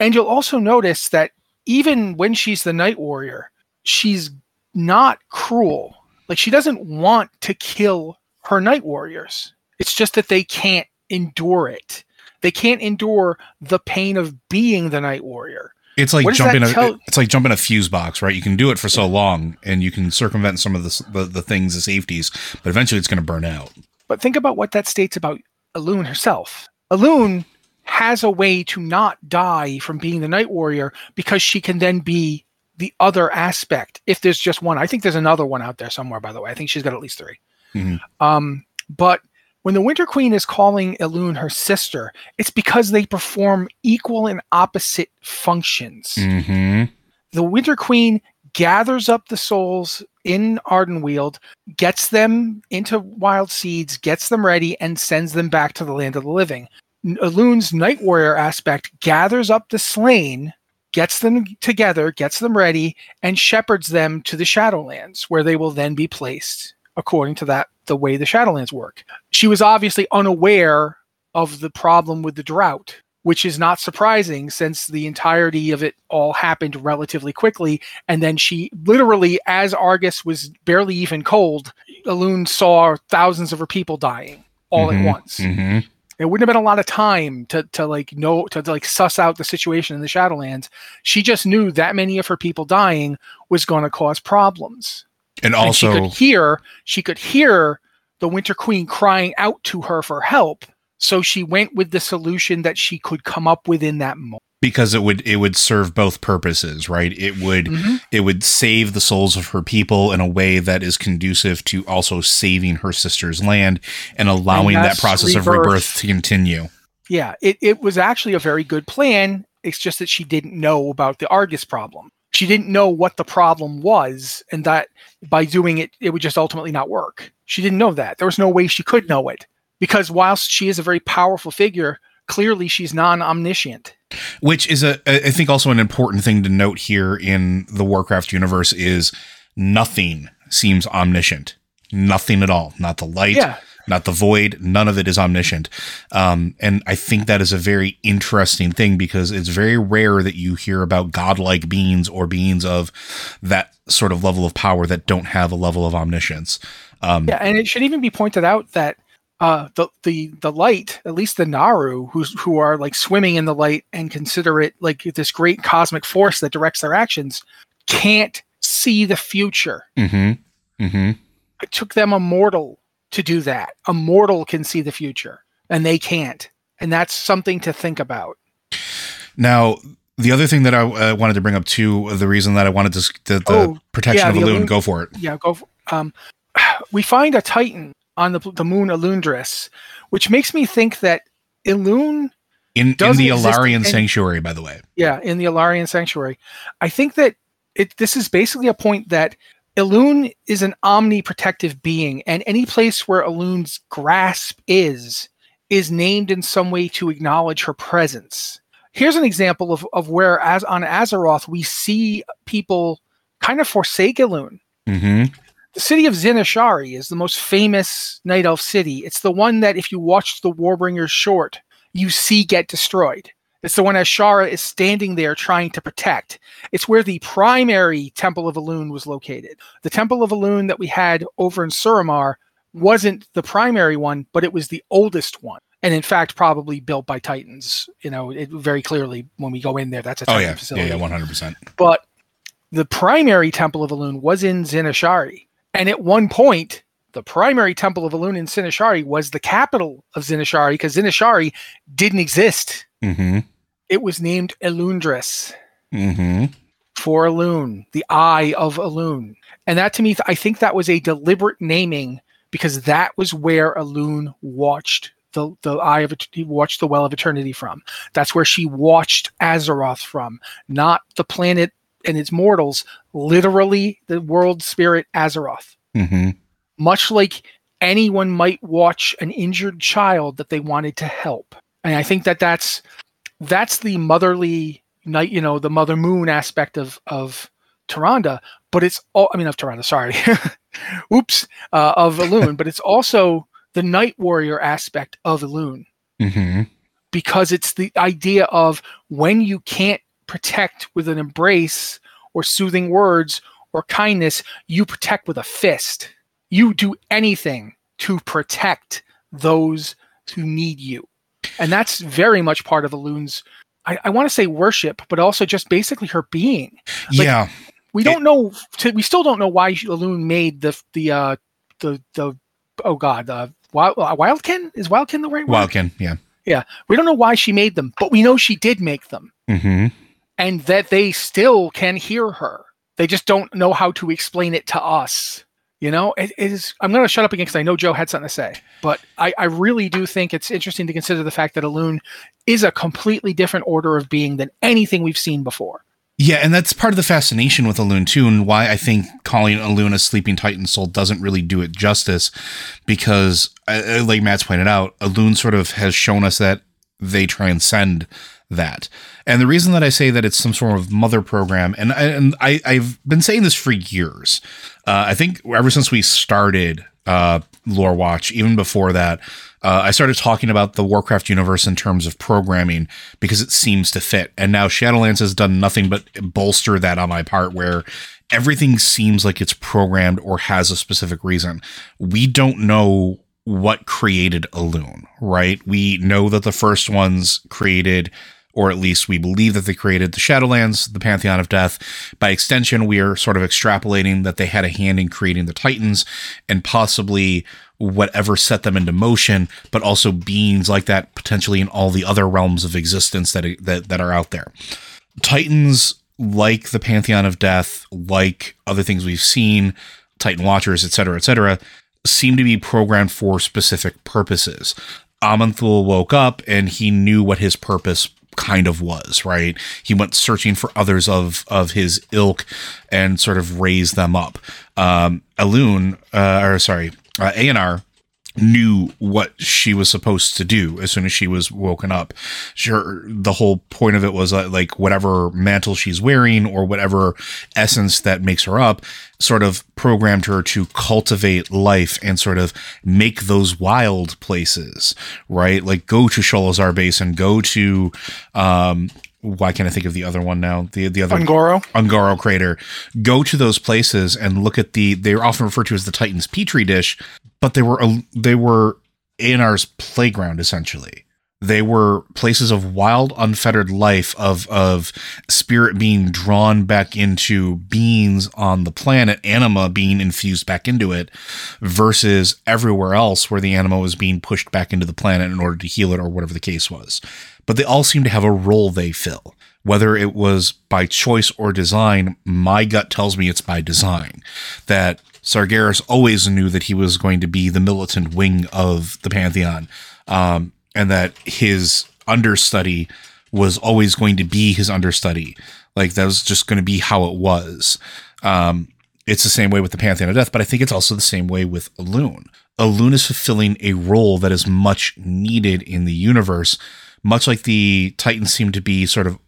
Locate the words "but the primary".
241.76-243.50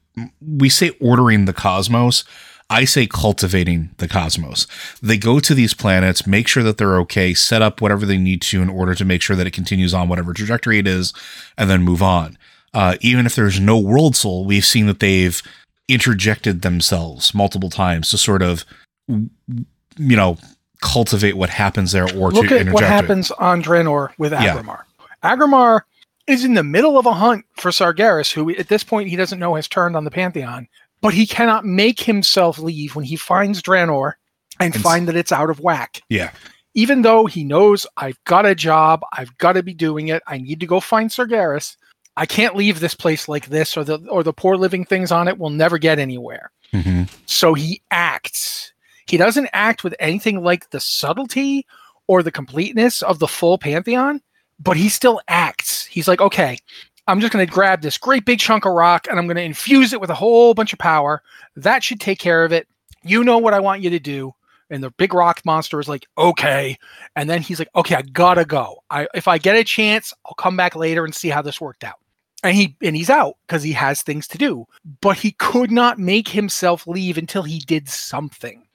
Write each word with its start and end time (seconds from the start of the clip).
we 0.41 0.69
say 0.69 0.91
ordering 1.01 1.45
the 1.45 1.53
cosmos. 1.53 2.25
I 2.69 2.85
say 2.85 3.07
cultivating 3.07 3.91
the 3.99 4.09
cosmos. 4.09 4.67
They 5.01 5.17
go 5.19 5.39
to 5.39 5.55
these 5.55 5.73
planets, 5.73 6.27
make 6.27 6.49
sure 6.49 6.63
that 6.65 6.79
they're 6.79 6.99
okay, 7.01 7.33
set 7.33 7.63
up 7.63 7.81
whatever 7.81 8.05
they 8.05 8.19
need 8.19 8.43
to 8.43 8.61
in 8.61 8.69
order 8.69 8.95
to 8.95 9.05
make 9.05 9.23
sure 9.23 9.37
that 9.37 9.47
it 9.47 9.53
continues 9.53 9.95
on 9.95 10.09
whatever 10.09 10.33
trajectory 10.33 10.79
it 10.79 10.87
is, 10.87 11.13
and 11.57 11.71
then 11.71 11.83
move 11.83 12.03
on. 12.03 12.37
Uh, 12.75 12.97
even 13.01 13.25
if 13.25 13.37
there's 13.37 13.61
no 13.61 13.79
world 13.79 14.17
soul, 14.17 14.45
we've 14.45 14.65
seen 14.65 14.87
that 14.87 14.99
they've 15.01 15.41
interjected 15.89 16.63
themselves 16.63 17.33
multiple 17.33 17.71
times 17.71 18.11
to 18.11 18.19
sort 18.19 18.43
of, 18.43 18.65
you 19.09 20.17
know, 20.17 20.37
cultivate 20.83 21.37
what 21.37 21.49
happens 21.51 21.93
there 21.93 22.05
or 22.17 22.33
Look 22.33 22.49
to 22.49 22.59
at 22.59 22.73
what 22.73 22.83
happens 22.83 23.31
it. 23.31 23.37
on 23.41 23.63
Draenor 23.63 24.11
with 24.19 24.33
Yeah. 24.33 24.59
Aggramar. 24.59 24.83
Aggramar 25.23 25.81
is 26.27 26.45
in 26.45 26.55
the 26.55 26.65
middle 26.65 26.99
of 26.99 27.07
a 27.07 27.13
hunt 27.13 27.45
for 27.57 27.71
Sargeras, 27.71 28.33
who 28.33 28.51
at 28.57 28.69
this 28.69 28.83
point 28.83 29.09
he 29.09 29.17
doesn't 29.17 29.39
know 29.39 29.55
has 29.55 29.69
turned 29.69 29.97
on 29.97 30.05
the 30.05 30.11
Pantheon, 30.11 30.67
but 31.07 31.15
he 31.15 31.27
cannot 31.27 31.65
make 31.65 32.01
himself 32.01 32.59
leave 32.59 32.97
when 32.97 33.05
he 33.05 33.15
finds 33.15 33.63
Draenor 33.63 34.15
and 34.59 34.75
And 34.75 34.83
find 34.83 35.07
that 35.07 35.15
it's 35.15 35.31
out 35.31 35.51
of 35.51 35.61
whack. 35.61 36.03
Yeah. 36.09 36.33
Even 36.75 37.03
though 37.03 37.27
he 37.27 37.45
knows 37.45 37.87
I've 37.97 38.23
got 38.25 38.45
a 38.45 38.57
job, 38.57 39.03
I've 39.13 39.39
got 39.39 39.53
to 39.53 39.63
be 39.63 39.73
doing 39.73 40.09
it, 40.09 40.21
I 40.27 40.39
need 40.39 40.59
to 40.61 40.67
go 40.67 40.81
find 40.81 41.09
Sargeras. 41.09 41.77
I 42.17 42.27
can't 42.27 42.57
leave 42.57 42.81
this 42.81 42.95
place 42.95 43.29
like 43.29 43.47
this, 43.47 43.77
or 43.77 43.85
the 43.85 43.99
or 44.11 44.25
the 44.25 44.33
poor 44.33 44.57
living 44.57 44.85
things 44.85 45.13
on 45.13 45.29
it 45.29 45.39
will 45.39 45.51
never 45.51 45.79
get 45.79 45.99
anywhere. 46.01 46.51
hmm 46.73 47.05
So 47.27 47.55
he 47.55 47.83
acts. 47.93 48.73
He 49.07 49.17
doesn't 49.17 49.49
act 49.53 49.85
with 49.85 49.95
anything 50.01 50.43
like 50.43 50.71
the 50.71 50.81
subtlety 50.81 51.67
or 52.09 52.25
the 52.25 52.33
completeness 52.33 53.01
of 53.03 53.21
the 53.21 53.29
full 53.29 53.59
pantheon, 53.59 54.21
but 54.59 54.77
he 54.77 54.89
still 54.89 55.21
acts. 55.29 55.85
He's 55.85 56.09
like, 56.09 56.21
okay, 56.21 56.59
I'm 57.07 57.21
just 57.21 57.33
going 57.33 57.47
to 57.47 57.53
grab 57.53 57.83
this 57.83 57.99
great 57.99 58.25
big 58.25 58.41
chunk 58.41 58.65
of 58.65 58.73
rock 58.73 59.07
and 59.09 59.19
I'm 59.19 59.27
going 59.27 59.37
to 59.37 59.43
infuse 59.43 59.93
it 59.93 60.01
with 60.01 60.11
a 60.11 60.15
whole 60.15 60.55
bunch 60.55 60.73
of 60.73 60.79
power. 60.79 61.23
That 61.55 61.85
should 61.85 62.01
take 62.01 62.19
care 62.19 62.45
of 62.45 62.53
it. 62.53 62.67
You 63.03 63.23
know 63.23 63.39
what 63.39 63.55
I 63.55 63.61
want 63.61 63.83
you 63.83 63.91
to 63.91 64.01
do. 64.01 64.35
And 64.69 64.83
the 64.83 64.91
big 64.91 65.15
rock 65.15 65.41
monster 65.45 65.79
is 65.79 65.89
like, 65.89 66.07
okay. 66.19 66.77
And 67.15 67.31
then 67.31 67.41
he's 67.41 67.61
like, 67.61 67.69
okay, 67.77 67.95
I 67.95 68.03
gotta 68.03 68.45
go. 68.45 68.83
I 68.91 69.07
if 69.15 69.29
I 69.29 69.39
get 69.39 69.55
a 69.55 69.63
chance, 69.63 70.13
I'll 70.25 70.35
come 70.35 70.57
back 70.57 70.75
later 70.75 71.05
and 71.05 71.15
see 71.15 71.29
how 71.29 71.41
this 71.41 71.61
worked 71.61 71.85
out. 71.85 72.01
And 72.43 72.57
he 72.57 72.77
and 72.83 72.97
he's 72.97 73.11
out 73.11 73.37
because 73.47 73.63
he 73.63 73.73
has 73.73 74.03
things 74.03 74.27
to 74.29 74.39
do. 74.39 74.67
But 75.01 75.19
he 75.19 75.33
could 75.33 75.71
not 75.71 76.01
make 76.01 76.27
himself 76.27 76.85
leave 76.89 77.17
until 77.17 77.45
he 77.45 77.61
did 77.61 77.89
something. 77.89 78.67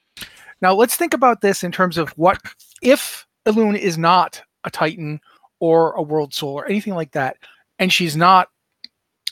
Now 0.62 0.74
let's 0.74 0.96
think 0.96 1.14
about 1.14 1.42
this 1.42 1.62
in 1.62 1.74
terms 1.74 1.98
of 1.98 2.10
what 2.12 2.40
if 2.82 3.28
Elune 3.46 3.78
is 3.78 3.98
not 3.98 4.42
a 4.64 4.72
Titan 4.72 5.20
or 5.60 5.92
a 5.94 6.02
World 6.02 6.34
Soul 6.34 6.54
or 6.54 6.68
anything 6.68 6.96
like 6.96 7.12
that, 7.12 7.36
and 7.82 7.92
she's 7.92 8.16
not 8.16 8.48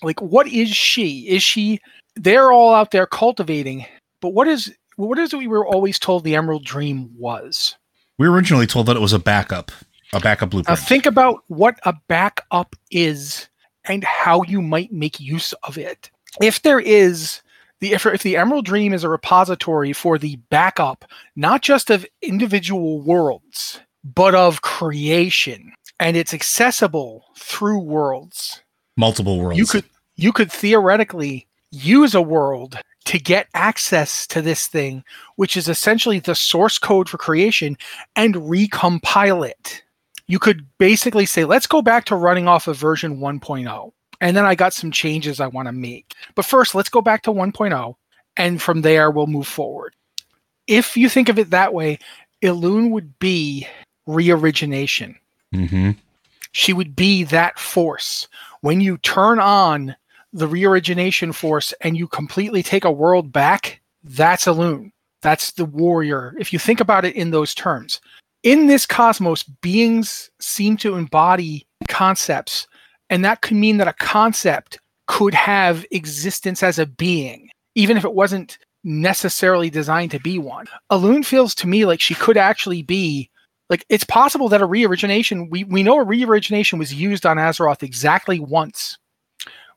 like 0.02 0.22
what 0.22 0.48
is 0.48 0.70
she? 0.70 1.30
Is 1.30 1.44
she 1.44 1.80
they're 2.16 2.52
all 2.52 2.74
out 2.74 2.92
there 2.92 3.06
cultivating, 3.06 3.86
but 4.20 4.34
what 4.34 4.48
is 4.48 4.76
what 4.98 5.18
is 5.18 5.34
it 5.34 5.38
we 5.38 5.48
were 5.48 5.66
always 5.66 5.98
told 5.98 6.24
the 6.24 6.36
Emerald 6.36 6.66
Dream 6.66 7.10
was? 7.18 7.78
We 8.18 8.28
were 8.28 8.36
originally 8.36 8.68
told 8.68 8.88
that 8.88 8.98
it 8.98 9.02
was 9.02 9.14
a 9.14 9.20
backup, 9.20 9.72
a 10.12 10.20
backup 10.20 10.50
blueprint 10.50 10.78
Now 10.78 10.84
think 10.84 11.06
about 11.06 11.44
what 11.48 11.80
a 11.84 11.94
backup 12.10 12.76
is 12.92 13.48
and 13.86 14.04
how 14.04 14.44
you 14.44 14.62
might 14.62 14.92
make 14.92 15.20
use 15.20 15.54
of 15.64 15.78
it. 15.78 16.12
If 16.42 16.64
there 16.64 16.80
is 16.80 17.42
the 17.80 17.94
if, 17.94 18.06
if 18.06 18.24
the 18.24 18.36
Emerald 18.36 18.66
Dream 18.66 18.94
is 18.94 19.04
a 19.04 19.10
repository 19.10 19.94
for 19.94 20.18
the 20.18 20.38
backup, 20.50 21.06
not 21.36 21.62
just 21.62 21.92
of 21.92 22.06
individual 22.22 23.02
worlds, 23.02 23.80
but 24.04 24.34
of 24.34 24.64
creation, 24.64 25.72
and 26.00 26.16
it's 26.18 26.34
accessible 26.34 27.26
through 27.38 27.80
worlds, 27.80 28.62
Multiple 28.98 29.40
worlds. 29.40 29.58
you 29.58 29.66
could 29.66 29.86
you 30.16 30.32
could 30.32 30.52
theoretically 30.52 31.48
use 31.72 32.16
a 32.16 32.22
world 32.22 32.78
to 33.06 33.20
get 33.20 33.48
access 33.54 34.28
to 34.28 34.42
this 34.42 34.68
thing, 34.68 35.04
which 35.36 35.58
is 35.58 35.68
essentially 35.68 36.20
the 36.20 36.36
source 36.36 36.78
code 36.78 37.10
for 37.10 37.18
creation, 37.18 37.78
and 38.16 38.36
recompile 38.36 39.48
it. 39.48 39.82
You 40.28 40.38
could 40.38 40.68
basically 40.78 41.26
say, 41.26 41.44
let's 41.44 41.66
go 41.66 41.82
back 41.82 42.06
to 42.06 42.16
running 42.16 42.48
off 42.48 42.68
of 42.68 42.78
version 42.78 43.18
1.0. 43.18 43.92
And 44.22 44.38
then 44.38 44.46
I 44.46 44.54
got 44.54 44.74
some 44.74 44.92
changes 44.92 45.40
I 45.40 45.48
want 45.48 45.68
to 45.68 45.72
make. 45.72 46.14
But 46.36 46.46
first, 46.46 46.76
let's 46.76 46.90
go 46.90 47.02
back 47.02 47.24
to 47.24 47.32
1.0. 47.32 47.96
And 48.38 48.62
from 48.62 48.82
there, 48.82 49.10
we'll 49.10 49.28
move 49.28 49.48
forward. 49.48 49.96
If 50.68 50.96
you 50.96 51.10
think 51.10 51.30
of 51.30 51.40
it 51.40 51.50
that 51.50 51.74
way, 51.74 51.98
Elune 52.44 52.92
would 52.92 53.18
be 53.18 53.68
reorigination. 54.08 55.16
Mm-hmm. 55.54 55.92
She 56.52 56.74
would 56.74 56.96
be 56.96 57.24
that 57.26 57.60
force. 57.60 58.28
When 58.62 58.82
you 58.82 58.98
turn 58.98 59.40
on 59.40 59.96
the 60.34 60.48
reorigination 60.48 61.34
force 61.34 61.74
and 61.82 61.98
you 61.98 62.08
completely 62.08 62.64
take 62.64 62.86
a 62.86 62.92
world 62.92 63.32
back, 63.32 63.82
that's 64.04 64.46
Elune. 64.46 64.92
That's 65.22 65.52
the 65.52 65.66
warrior. 65.66 66.36
If 66.40 66.54
you 66.54 66.60
think 66.60 66.80
about 66.80 67.06
it 67.06 67.16
in 67.16 67.32
those 67.32 67.54
terms, 67.54 68.00
in 68.44 68.68
this 68.68 68.86
cosmos, 68.86 69.44
beings 69.44 70.30
seem 70.40 70.78
to 70.78 70.96
embody 70.96 71.68
concepts, 71.88 72.68
and 73.10 73.26
that 73.26 73.42
could 73.42 73.58
mean 73.58 73.78
that 73.78 73.88
a 73.88 73.94
concept 73.94 74.80
could 75.08 75.34
have 75.34 75.86
existence 75.92 76.64
as 76.64 76.80
a 76.80 76.86
being, 76.86 77.50
even 77.76 77.98
if 77.98 78.06
it 78.06 78.14
wasn't 78.14 78.58
necessarily 78.84 79.70
designed 79.70 80.12
to 80.12 80.20
be 80.20 80.40
one. 80.40 80.68
Elune 80.92 81.26
feels 81.26 81.54
to 81.56 81.68
me 81.68 81.84
like 81.86 82.00
she 82.00 82.16
could 82.16 82.38
actually 82.38 82.82
be 82.82 83.30
like 83.70 83.86
it's 83.90 84.04
possible 84.04 84.50
that 84.50 84.62
a 84.62 84.68
reorigination 84.68 85.50
we, 85.50 85.64
we 85.64 85.84
know 85.84 86.00
a 86.00 86.06
reorigination 86.06 86.80
was 86.80 86.94
used 86.94 87.26
on 87.26 87.38
Azeroth 87.38 87.84
exactly 87.84 88.40
once. 88.40 88.98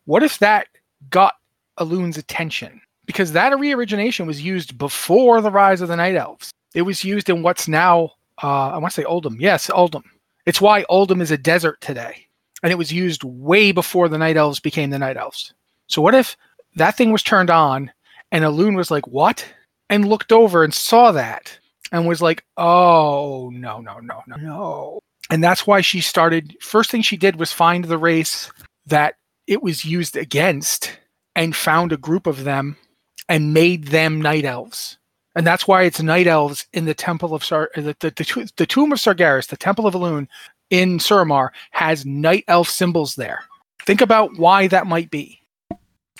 What 0.04 0.22
if 0.22 0.38
that 0.38 0.68
got 1.10 1.34
Elune's 1.78 2.18
attention? 2.18 2.80
Because 3.06 3.32
that 3.32 3.52
reorigination 3.52 4.26
was 4.26 4.42
used 4.42 4.78
before 4.78 5.40
the 5.40 5.50
rise 5.50 5.80
of 5.80 5.88
the 5.88 5.96
Night 5.96 6.14
Elves. 6.14 6.50
It 6.74 6.82
was 6.82 7.04
used 7.04 7.28
in 7.28 7.42
what's 7.42 7.68
now 7.68 8.12
uh, 8.42 8.70
I 8.70 8.78
want 8.78 8.92
to 8.92 9.00
say 9.00 9.06
Uldum. 9.06 9.36
Yes, 9.38 9.68
Uldum. 9.68 10.04
It's 10.46 10.60
why 10.60 10.84
Uldum 10.84 11.20
is 11.20 11.30
a 11.30 11.38
desert 11.38 11.80
today. 11.80 12.26
And 12.62 12.72
it 12.72 12.78
was 12.78 12.92
used 12.92 13.24
way 13.24 13.72
before 13.72 14.08
the 14.08 14.18
Night 14.18 14.36
Elves 14.36 14.60
became 14.60 14.90
the 14.90 14.98
Night 14.98 15.16
Elves. 15.16 15.52
So 15.88 16.00
what 16.00 16.14
if 16.14 16.36
that 16.76 16.96
thing 16.96 17.12
was 17.12 17.22
turned 17.22 17.50
on 17.50 17.92
and 18.30 18.44
Elune 18.44 18.76
was 18.76 18.90
like, 18.90 19.06
What? 19.06 19.46
And 19.90 20.08
looked 20.08 20.32
over 20.32 20.64
and 20.64 20.72
saw 20.72 21.12
that 21.12 21.58
and 21.92 22.08
was 22.08 22.20
like, 22.20 22.44
Oh, 22.56 23.50
no, 23.50 23.80
no, 23.80 24.00
no, 24.00 24.22
no, 24.26 24.36
no. 24.36 24.98
And 25.30 25.44
that's 25.44 25.66
why 25.66 25.80
she 25.80 26.00
started. 26.00 26.56
First 26.60 26.90
thing 26.90 27.02
she 27.02 27.16
did 27.16 27.36
was 27.36 27.52
find 27.52 27.84
the 27.84 27.98
race 27.98 28.50
that 28.86 29.14
it 29.46 29.62
was 29.62 29.84
used 29.84 30.16
against 30.16 30.98
and 31.36 31.54
found 31.54 31.92
a 31.92 31.96
group 31.96 32.26
of 32.26 32.44
them 32.44 32.76
and 33.28 33.54
made 33.54 33.88
them 33.88 34.20
night 34.20 34.44
elves. 34.44 34.98
And 35.34 35.46
that's 35.46 35.66
why 35.66 35.84
it's 35.84 36.02
night 36.02 36.26
elves 36.26 36.66
in 36.72 36.84
the 36.84 36.94
temple 36.94 37.34
of 37.34 37.44
Sar, 37.44 37.70
the, 37.74 37.96
the, 38.00 38.10
the, 38.10 38.52
the 38.56 38.66
tomb 38.66 38.92
of 38.92 38.98
Sargeras, 38.98 39.48
the 39.48 39.56
temple 39.56 39.86
of 39.86 39.94
Elune 39.94 40.28
in 40.70 40.98
Suramar 40.98 41.50
has 41.70 42.04
night 42.04 42.44
elf 42.48 42.68
symbols 42.68 43.14
there. 43.14 43.44
Think 43.86 44.00
about 44.00 44.36
why 44.36 44.68
that 44.68 44.86
might 44.86 45.10
be. 45.10 45.41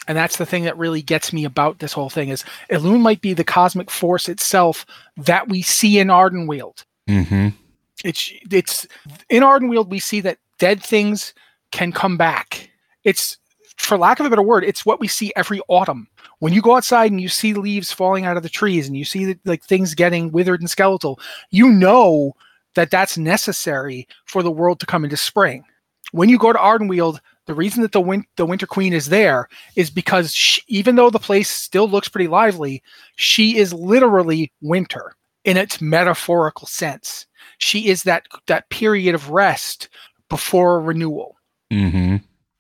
And 0.09 0.19
that's 0.19 0.37
the 0.37 0.47
thing 0.47 0.65
that 0.65 0.77
really 0.77 1.03
gets 1.03 1.33
me 1.33 1.45
about 1.45 1.79
this 1.79 1.93
whole 1.93 2.11
thing 2.11 2.29
is 2.29 2.45
Elune 2.71 3.01
might 3.01 3.21
be 3.21 3.35
the 3.35 3.45
cosmic 3.45 3.91
force 3.91 4.29
itself 4.29 4.85
that 5.17 5.49
we 5.49 5.63
see 5.63 5.99
in 5.99 6.09
Ardenweald. 6.09 6.85
Mm-hmm. 7.09 7.49
It's 8.05 8.33
it's 8.51 8.87
in 9.29 9.43
Ardenweald 9.43 9.89
we 9.89 10.01
see 10.01 10.21
that 10.21 10.39
dead 10.59 10.83
things 10.83 11.35
can 11.71 11.93
come 11.93 12.17
back. 12.17 12.71
It's 13.05 13.39
for 13.77 13.99
lack 13.99 14.21
of 14.21 14.27
a 14.27 14.31
better 14.31 14.43
word, 14.43 14.65
it's 14.65 14.87
what 14.87 15.01
we 15.01 15.09
see 15.09 15.33
every 15.37 15.61
autumn. 15.69 16.09
When 16.39 16.53
you 16.53 16.63
go 16.63 16.77
outside 16.77 17.11
and 17.11 17.21
you 17.21 17.29
see 17.29 17.55
leaves 17.55 17.93
falling 17.93 18.25
out 18.25 18.37
of 18.37 18.43
the 18.43 18.49
trees 18.49 18.87
and 18.87 18.97
you 18.97 19.05
see 19.05 19.37
like 19.45 19.65
things 19.65 19.95
getting 19.95 20.33
withered 20.33 20.61
and 20.61 20.71
skeletal, 20.71 21.21
you 21.51 21.71
know 21.71 22.35
that 22.75 22.91
that's 22.91 23.19
necessary 23.19 24.09
for 24.25 24.43
the 24.43 24.51
world 24.51 24.81
to 24.81 24.87
come 24.87 25.05
into 25.05 25.17
spring. 25.17 25.65
When 26.13 26.29
you 26.29 26.39
go 26.39 26.53
to 26.53 26.59
Ardenweald, 26.59 27.21
the 27.47 27.55
reason 27.55 27.83
that 27.83 27.93
the 27.93 28.01
win- 28.01 28.27
the 28.37 28.47
Winter 28.47 28.67
Queen 28.67 28.93
is 28.93 29.07
there 29.07 29.49
is 29.77 29.91
because 29.91 30.35
she, 30.35 30.63
even 30.69 30.97
though 30.97 31.11
the 31.11 31.19
place 31.19 31.49
still 31.49 31.89
looks 31.89 32.09
pretty 32.09 32.29
lively, 32.29 32.83
she 33.17 33.57
is 33.57 33.73
literally 33.73 34.53
winter 34.61 35.17
in 35.45 35.57
its 35.57 35.81
metaphorical 35.81 36.67
sense. 36.67 37.27
She 37.59 37.89
is 37.89 38.05
that 38.05 38.27
that 38.47 38.71
period 38.71 39.15
of 39.15 39.31
rest 39.31 39.89
before 40.29 40.81
renewal. 40.81 41.37
Mm-hmm. 41.73 42.17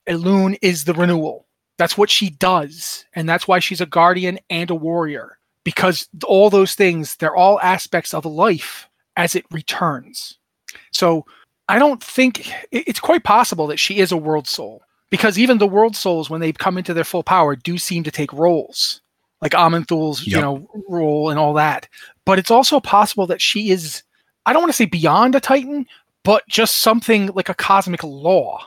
Elune 0.08 0.58
is 0.62 0.84
the 0.84 0.94
renewal. 0.94 1.46
That's 1.78 1.96
what 1.96 2.10
she 2.10 2.30
does, 2.30 3.04
and 3.14 3.28
that's 3.28 3.46
why 3.48 3.58
she's 3.58 3.80
a 3.80 3.86
guardian 3.86 4.38
and 4.50 4.70
a 4.70 4.74
warrior. 4.74 5.38
Because 5.64 6.08
all 6.24 6.50
those 6.50 6.74
things, 6.74 7.16
they're 7.16 7.36
all 7.36 7.60
aspects 7.60 8.12
of 8.12 8.24
life 8.24 8.88
as 9.16 9.36
it 9.36 9.44
returns. 9.50 10.38
So 10.90 11.24
I 11.72 11.78
don't 11.78 12.04
think 12.04 12.52
it's 12.70 13.00
quite 13.00 13.24
possible 13.24 13.66
that 13.68 13.78
she 13.78 13.96
is 13.96 14.12
a 14.12 14.16
world 14.18 14.46
soul 14.46 14.82
because 15.08 15.38
even 15.38 15.56
the 15.56 15.66
world 15.66 15.96
souls, 15.96 16.28
when 16.28 16.42
they 16.42 16.52
come 16.52 16.76
into 16.76 16.92
their 16.92 17.02
full 17.02 17.22
power, 17.22 17.56
do 17.56 17.78
seem 17.78 18.04
to 18.04 18.10
take 18.10 18.30
roles 18.34 19.00
like 19.40 19.54
Aman'Thul's, 19.54 20.26
yep. 20.26 20.36
you 20.36 20.42
know, 20.42 20.68
role 20.86 21.30
and 21.30 21.38
all 21.38 21.54
that. 21.54 21.88
But 22.26 22.38
it's 22.38 22.50
also 22.50 22.78
possible 22.78 23.26
that 23.26 23.40
she 23.40 23.70
is, 23.70 24.02
I 24.44 24.52
don't 24.52 24.60
want 24.60 24.68
to 24.68 24.76
say 24.76 24.84
beyond 24.84 25.34
a 25.34 25.40
Titan, 25.40 25.86
but 26.24 26.46
just 26.46 26.80
something 26.80 27.28
like 27.28 27.48
a 27.48 27.54
cosmic 27.54 28.04
law. 28.04 28.58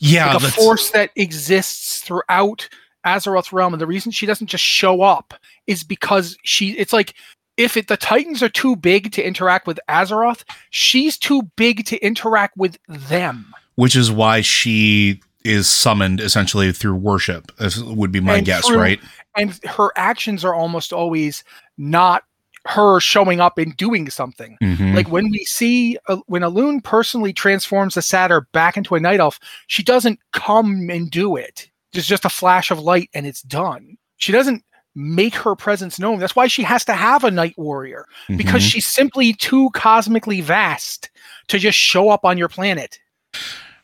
Yeah, 0.00 0.34
like 0.34 0.42
a 0.42 0.50
force 0.50 0.90
that 0.90 1.10
exists 1.14 2.00
throughout 2.00 2.68
Azeroth's 3.06 3.52
realm, 3.52 3.74
and 3.74 3.80
the 3.80 3.86
reason 3.86 4.10
she 4.10 4.26
doesn't 4.26 4.48
just 4.48 4.64
show 4.64 5.02
up 5.02 5.34
is 5.68 5.84
because 5.84 6.36
she. 6.42 6.72
It's 6.72 6.92
like 6.92 7.14
if 7.58 7.76
it, 7.76 7.88
the 7.88 7.96
Titans 7.96 8.42
are 8.42 8.48
too 8.48 8.76
big 8.76 9.12
to 9.12 9.22
interact 9.22 9.66
with 9.66 9.78
Azeroth, 9.88 10.44
she's 10.70 11.18
too 11.18 11.42
big 11.56 11.84
to 11.86 11.98
interact 11.98 12.56
with 12.56 12.78
them. 12.88 13.52
Which 13.74 13.96
is 13.96 14.10
why 14.10 14.40
she 14.40 15.20
is 15.44 15.68
summoned 15.68 16.20
essentially 16.20 16.72
through 16.72 16.94
worship, 16.96 17.52
would 17.78 18.12
be 18.12 18.20
my 18.20 18.36
and 18.36 18.46
guess, 18.46 18.66
through, 18.66 18.78
right? 18.78 19.00
And 19.36 19.58
her 19.64 19.92
actions 19.96 20.44
are 20.44 20.54
almost 20.54 20.92
always 20.92 21.44
not 21.76 22.24
her 22.66 23.00
showing 23.00 23.40
up 23.40 23.56
and 23.58 23.76
doing 23.76 24.10
something. 24.10 24.56
Mm-hmm. 24.62 24.94
Like 24.94 25.08
when 25.08 25.30
we 25.30 25.44
see 25.44 25.96
uh, 26.08 26.18
when 26.26 26.42
Elune 26.42 26.82
personally 26.82 27.32
transforms 27.32 27.96
a 27.96 28.02
satyr 28.02 28.42
back 28.52 28.76
into 28.76 28.94
a 28.94 29.00
night 29.00 29.20
elf, 29.20 29.40
she 29.68 29.82
doesn't 29.82 30.20
come 30.32 30.90
and 30.90 31.10
do 31.10 31.36
it. 31.36 31.70
There's 31.92 32.06
just 32.06 32.24
a 32.24 32.30
flash 32.30 32.70
of 32.70 32.78
light 32.78 33.10
and 33.14 33.26
it's 33.26 33.42
done. 33.42 33.96
She 34.16 34.32
doesn't 34.32 34.62
make 34.98 35.36
her 35.36 35.54
presence 35.54 35.98
known. 35.98 36.18
That's 36.18 36.34
why 36.34 36.48
she 36.48 36.64
has 36.64 36.84
to 36.86 36.92
have 36.92 37.22
a 37.22 37.30
night 37.30 37.56
warrior 37.56 38.06
mm-hmm. 38.24 38.36
because 38.36 38.62
she's 38.62 38.84
simply 38.84 39.32
too 39.32 39.70
cosmically 39.70 40.40
vast 40.40 41.08
to 41.46 41.58
just 41.58 41.78
show 41.78 42.10
up 42.10 42.24
on 42.24 42.36
your 42.36 42.48
planet. 42.48 42.98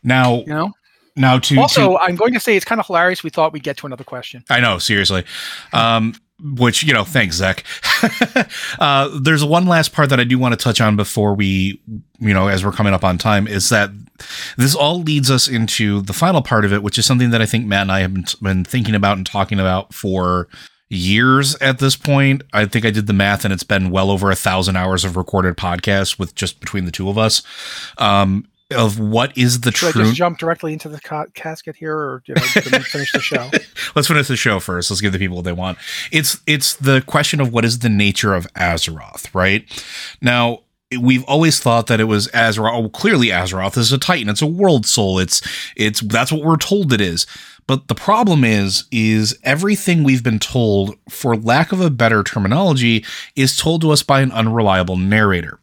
Now, 0.02 0.40
you 0.40 0.46
know. 0.46 0.72
Now, 1.16 1.38
to 1.38 1.60
also, 1.60 1.92
to, 1.92 1.98
I'm 1.98 2.16
going 2.16 2.34
to 2.34 2.40
say 2.40 2.56
it's 2.56 2.64
kind 2.64 2.80
of 2.80 2.88
hilarious. 2.88 3.22
We 3.22 3.30
thought 3.30 3.52
we'd 3.52 3.62
get 3.62 3.76
to 3.78 3.86
another 3.86 4.02
question. 4.02 4.42
I 4.50 4.58
know, 4.58 4.78
seriously. 4.78 5.24
Um, 5.72 6.14
which 6.42 6.82
you 6.82 6.92
know, 6.92 7.04
thanks, 7.04 7.36
Zach. 7.36 7.62
uh, 8.80 9.16
there's 9.22 9.44
one 9.44 9.66
last 9.66 9.92
part 9.92 10.08
that 10.08 10.18
I 10.18 10.24
do 10.24 10.36
want 10.36 10.58
to 10.58 10.62
touch 10.62 10.80
on 10.80 10.96
before 10.96 11.34
we, 11.34 11.80
you 12.18 12.34
know, 12.34 12.48
as 12.48 12.64
we're 12.64 12.72
coming 12.72 12.92
up 12.92 13.04
on 13.04 13.16
time, 13.18 13.46
is 13.46 13.68
that 13.68 13.90
this 14.56 14.74
all 14.74 15.00
leads 15.00 15.30
us 15.30 15.46
into 15.46 16.02
the 16.02 16.12
final 16.12 16.42
part 16.42 16.64
of 16.64 16.72
it, 16.72 16.82
which 16.82 16.98
is 16.98 17.06
something 17.06 17.30
that 17.30 17.40
I 17.40 17.46
think 17.46 17.66
Matt 17.66 17.82
and 17.82 17.92
I 17.92 18.00
have 18.00 18.12
been, 18.12 18.24
been 18.42 18.64
thinking 18.64 18.96
about 18.96 19.16
and 19.16 19.24
talking 19.24 19.60
about 19.60 19.94
for 19.94 20.48
years 20.88 21.56
at 21.56 21.78
this 21.78 21.96
point. 21.96 22.42
I 22.52 22.66
think 22.66 22.84
I 22.84 22.90
did 22.90 23.06
the 23.06 23.12
math 23.12 23.44
and 23.44 23.52
it's 23.52 23.64
been 23.64 23.90
well 23.90 24.10
over 24.10 24.30
a 24.30 24.36
thousand 24.36 24.76
hours 24.76 25.04
of 25.04 25.16
recorded 25.16 25.56
podcasts 25.56 26.18
with 26.18 26.34
just 26.34 26.60
between 26.60 26.84
the 26.84 26.92
two 26.92 27.08
of 27.08 27.18
us. 27.18 27.42
Um, 27.98 28.48
of 28.70 28.98
what 28.98 29.36
is 29.36 29.60
the 29.60 29.70
Should 29.70 29.92
true. 29.92 30.02
I 30.02 30.04
just 30.06 30.16
jump 30.16 30.38
directly 30.38 30.72
into 30.72 30.88
the 30.88 31.00
ca- 31.00 31.26
casket 31.34 31.76
here, 31.76 31.96
or 31.96 32.22
you 32.26 32.34
know, 32.34 32.40
finish 32.40 33.12
the 33.12 33.20
show? 33.20 33.50
Let's 33.94 34.08
finish 34.08 34.26
the 34.26 34.36
show 34.36 34.58
first. 34.58 34.90
Let's 34.90 35.00
give 35.00 35.12
the 35.12 35.18
people 35.18 35.36
what 35.36 35.44
they 35.44 35.52
want. 35.52 35.78
It's 36.10 36.40
it's 36.46 36.74
the 36.74 37.02
question 37.02 37.40
of 37.40 37.52
what 37.52 37.64
is 37.64 37.80
the 37.80 37.88
nature 37.88 38.34
of 38.34 38.50
Azeroth, 38.54 39.32
right? 39.34 39.64
Now 40.22 40.63
we've 41.00 41.24
always 41.24 41.60
thought 41.60 41.86
that 41.86 42.00
it 42.00 42.04
was 42.04 42.28
Azeroth. 42.28 42.92
Clearly 42.92 43.28
Azeroth 43.28 43.76
is 43.76 43.92
a 43.92 43.98
Titan. 43.98 44.28
It's 44.28 44.42
a 44.42 44.46
world 44.46 44.86
soul. 44.86 45.18
It's 45.18 45.40
it's 45.76 46.00
that's 46.00 46.32
what 46.32 46.42
we're 46.42 46.56
told 46.56 46.92
it 46.92 47.00
is. 47.00 47.26
But 47.66 47.88
the 47.88 47.94
problem 47.94 48.44
is, 48.44 48.84
is 48.90 49.38
everything 49.42 50.04
we've 50.04 50.22
been 50.22 50.38
told, 50.38 50.96
for 51.08 51.34
lack 51.34 51.72
of 51.72 51.80
a 51.80 51.88
better 51.88 52.22
terminology, 52.22 53.04
is 53.36 53.56
told 53.56 53.80
to 53.80 53.90
us 53.90 54.02
by 54.02 54.20
an 54.20 54.32
unreliable 54.32 54.98
narrator. 54.98 55.60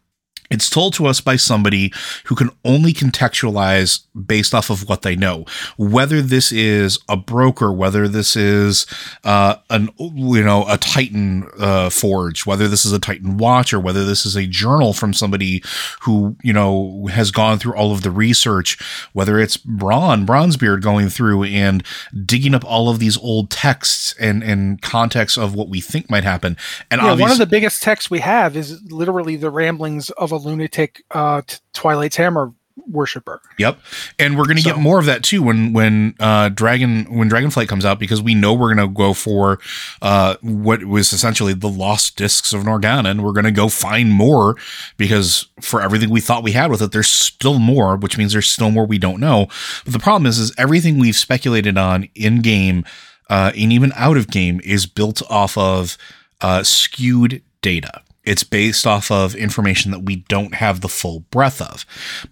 It's 0.51 0.69
told 0.69 0.93
to 0.95 1.07
us 1.07 1.21
by 1.21 1.37
somebody 1.37 1.93
who 2.25 2.35
can 2.35 2.51
only 2.65 2.93
contextualize 2.93 4.01
based 4.25 4.53
off 4.53 4.69
of 4.69 4.87
what 4.87 5.01
they 5.01 5.15
know. 5.15 5.45
Whether 5.77 6.21
this 6.21 6.51
is 6.51 6.99
a 7.07 7.15
broker, 7.15 7.71
whether 7.71 8.07
this 8.07 8.35
is 8.35 8.85
uh, 9.23 9.55
an 9.69 9.89
you 9.97 10.43
know 10.43 10.65
a 10.67 10.77
Titan 10.77 11.47
uh, 11.57 11.89
forge, 11.89 12.45
whether 12.45 12.67
this 12.67 12.85
is 12.85 12.91
a 12.91 12.99
Titan 12.99 13.37
watch, 13.37 13.73
or 13.73 13.79
whether 13.79 14.05
this 14.05 14.25
is 14.25 14.35
a 14.35 14.45
journal 14.45 14.93
from 14.93 15.13
somebody 15.13 15.63
who 16.01 16.35
you 16.43 16.53
know 16.53 17.07
has 17.11 17.31
gone 17.31 17.57
through 17.57 17.75
all 17.75 17.93
of 17.93 18.01
the 18.01 18.11
research, 18.11 18.77
whether 19.13 19.39
it's 19.39 19.57
Brann 19.57 20.25
Bronzebeard 20.25 20.81
going 20.81 21.09
through 21.09 21.45
and 21.45 21.83
digging 22.25 22.53
up 22.53 22.65
all 22.65 22.89
of 22.89 22.99
these 22.99 23.17
old 23.17 23.49
texts 23.49 24.13
and 24.19 24.43
and 24.43 24.81
context 24.81 25.37
of 25.37 25.55
what 25.55 25.69
we 25.69 25.79
think 25.79 26.09
might 26.09 26.25
happen. 26.25 26.57
And 26.89 27.01
yeah, 27.01 27.13
one 27.13 27.31
of 27.31 27.37
the 27.37 27.45
biggest 27.45 27.81
texts 27.81 28.11
we 28.11 28.19
have 28.19 28.57
is 28.57 28.81
literally 28.91 29.37
the 29.37 29.49
ramblings 29.49 30.09
of 30.11 30.31
a 30.31 30.40
lunatic 30.45 31.03
uh, 31.11 31.41
Twilight's 31.73 32.15
Hammer 32.15 32.53
worshiper. 32.87 33.41
Yep. 33.57 33.79
And 34.19 34.37
we're 34.37 34.45
going 34.45 34.57
to 34.57 34.63
so. 34.63 34.71
get 34.71 34.79
more 34.79 34.99
of 34.99 35.05
that 35.05 35.23
too 35.23 35.43
when 35.43 35.73
when 35.73 36.15
uh 36.19 36.49
Dragon 36.49 37.05
when 37.15 37.29
Dragonflight 37.29 37.67
comes 37.67 37.85
out 37.85 37.99
because 37.99 38.21
we 38.21 38.33
know 38.33 38.53
we're 38.53 38.73
going 38.73 38.87
to 38.87 38.93
go 38.93 39.13
for 39.13 39.59
uh 40.01 40.35
what 40.41 40.85
was 40.85 41.13
essentially 41.13 41.53
the 41.53 41.69
lost 41.69 42.17
discs 42.17 42.53
of 42.53 42.63
Norgannon 42.63 43.09
and 43.09 43.23
we're 43.23 43.33
going 43.33 43.45
to 43.45 43.51
go 43.51 43.69
find 43.69 44.11
more 44.11 44.55
because 44.97 45.47
for 45.59 45.81
everything 45.81 46.09
we 46.09 46.21
thought 46.21 46.43
we 46.43 46.53
had 46.53 46.71
with 46.71 46.81
it 46.81 46.91
there's 46.91 47.09
still 47.09 47.59
more 47.59 47.95
which 47.95 48.17
means 48.17 48.33
there's 48.33 48.49
still 48.49 48.71
more 48.71 48.85
we 48.85 48.97
don't 48.97 49.19
know. 49.19 49.47
But 49.83 49.93
the 49.93 49.99
problem 49.99 50.25
is 50.25 50.39
is 50.39 50.53
everything 50.57 50.99
we've 50.99 51.15
speculated 51.15 51.77
on 51.77 52.09
in 52.15 52.41
game 52.41 52.85
uh 53.29 53.51
and 53.55 53.71
even 53.71 53.91
out 53.95 54.17
of 54.17 54.29
game 54.29 54.61
is 54.63 54.85
built 54.85 55.21
off 55.29 55.57
of 55.57 55.97
uh 56.41 56.63
skewed 56.63 57.41
data 57.61 58.01
it's 58.23 58.43
based 58.43 58.85
off 58.85 59.09
of 59.09 59.35
information 59.35 59.91
that 59.91 60.03
we 60.03 60.17
don't 60.27 60.55
have 60.55 60.81
the 60.81 60.89
full 60.89 61.21
breadth 61.31 61.61
of. 61.61 61.85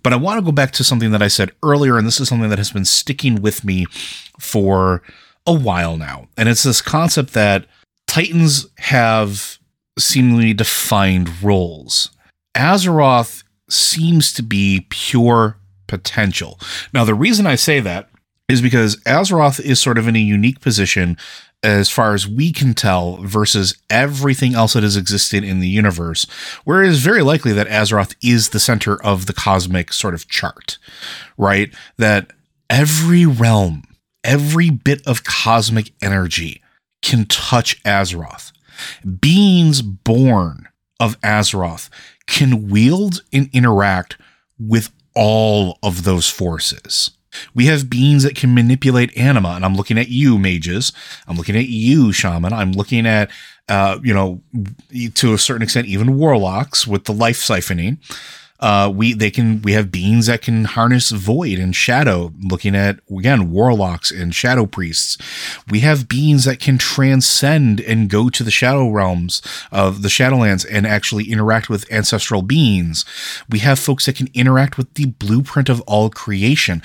But 0.03 0.13
I 0.13 0.17
want 0.17 0.39
to 0.39 0.45
go 0.45 0.51
back 0.51 0.71
to 0.73 0.83
something 0.83 1.11
that 1.11 1.21
I 1.21 1.27
said 1.27 1.51
earlier, 1.63 1.97
and 1.97 2.05
this 2.05 2.19
is 2.19 2.29
something 2.29 2.49
that 2.49 2.59
has 2.59 2.71
been 2.71 2.85
sticking 2.85 3.41
with 3.41 3.63
me 3.63 3.85
for 4.39 5.01
a 5.47 5.53
while 5.53 5.97
now. 5.97 6.27
And 6.37 6.47
it's 6.47 6.63
this 6.63 6.81
concept 6.81 7.33
that 7.33 7.65
Titans 8.07 8.67
have 8.77 9.57
seemingly 9.97 10.53
defined 10.53 11.41
roles. 11.41 12.09
Azeroth 12.55 13.43
seems 13.69 14.33
to 14.33 14.43
be 14.43 14.85
pure 14.89 15.57
potential. 15.87 16.59
Now, 16.93 17.03
the 17.03 17.15
reason 17.15 17.47
I 17.47 17.55
say 17.55 17.79
that 17.79 18.09
is 18.47 18.61
because 18.61 18.95
Azeroth 18.97 19.59
is 19.59 19.79
sort 19.79 19.97
of 19.97 20.07
in 20.07 20.15
a 20.15 20.19
unique 20.19 20.59
position 20.59 21.17
as 21.62 21.89
far 21.89 22.14
as 22.14 22.28
we 22.28 22.51
can 22.53 22.74
tell 22.74 23.18
versus 23.18 23.76
everything 23.89 24.55
else 24.55 24.74
that 24.74 24.84
has 24.84 24.95
existed 24.95 25.43
in 25.43 25.60
the 25.60 25.68
universe, 25.68 26.26
where 26.64 26.84
it 26.84 26.89
is 26.89 26.99
very 26.99 27.22
likely 27.22 27.51
that 27.51 27.68
Azeroth 27.68 28.16
is 28.24 28.49
the 28.49 28.60
center 28.60 29.01
of 29.03 29.26
the 29.26 29.34
cosmic 29.34 29.91
sort 29.91 30.14
of 30.14 30.28
chart, 30.28 30.78
right? 31.38 31.74
That 31.97 32.32
every 32.70 33.26
realm, 33.26 33.84
every 34.24 34.70
bit 34.70 35.05
of 35.05 35.24
cosmic 35.24 35.91
energy 36.01 36.62
can 37.01 37.26
touch 37.26 37.82
Azeroth. 37.84 38.51
Beings 39.20 39.82
born 39.82 40.68
of 40.99 41.20
Azeroth 41.22 41.89
can 42.26 42.70
wield 42.70 43.22
and 43.34 43.49
interact 43.51 44.18
with 44.57 44.91
all 45.16 45.78
of 45.84 46.03
those 46.03 46.30
forces. 46.30 47.12
We 47.53 47.65
have 47.67 47.89
beings 47.89 48.23
that 48.23 48.36
can 48.36 48.53
manipulate 48.53 49.15
anima, 49.17 49.49
and 49.49 49.65
I'm 49.65 49.75
looking 49.75 49.97
at 49.97 50.09
you, 50.09 50.38
mages. 50.38 50.91
I'm 51.27 51.38
looking 51.38 51.55
at 51.55 51.67
you, 51.67 52.11
shaman. 52.11 52.53
I'm 52.53 52.71
looking 52.71 53.05
at, 53.05 53.30
uh, 53.67 53.99
you 54.03 54.13
know, 54.13 54.41
to 55.15 55.34
a 55.34 55.38
certain 55.38 55.61
extent, 55.61 55.88
even 55.88 56.17
warlocks 56.17 56.88
with 56.88 57.05
the 57.05 57.13
life 57.13 57.39
siphoning 57.39 57.97
uh, 58.60 58.91
we 58.93 59.14
they 59.14 59.32
can 59.32 59.62
we 59.62 59.72
have 59.74 59.91
beings 59.91 60.26
that 60.26 60.41
can 60.41 60.66
harness 60.66 61.12
void 61.12 61.60
and 61.60 61.76
shadow. 61.76 62.34
Looking 62.41 62.76
at 62.76 62.99
again 63.10 63.51
warlocks 63.51 64.12
and 64.12 64.36
shadow 64.36 64.66
priests, 64.66 65.18
we 65.70 65.80
have 65.82 66.10
beings 66.10 66.45
that 66.45 66.60
can 66.60 66.78
transcend 66.78 67.80
and 67.80 68.10
go 68.10 68.30
to 68.30 68.43
the 68.43 68.51
shadow 68.51 68.89
realms 68.89 69.41
of 69.72 70.01
the 70.01 70.10
Shadowlands 70.10 70.66
and 70.70 70.86
actually 70.86 71.32
interact 71.32 71.70
with 71.70 71.89
ancestral 71.91 72.41
beings. 72.41 73.05
We 73.49 73.60
have 73.60 73.80
folks 73.80 74.05
that 74.05 74.16
can 74.16 74.30
interact 74.34 74.78
with 74.78 74.93
the 74.95 75.05
blueprint 75.05 75.70
of 75.70 75.82
all 75.82 76.10
creation. 76.10 76.82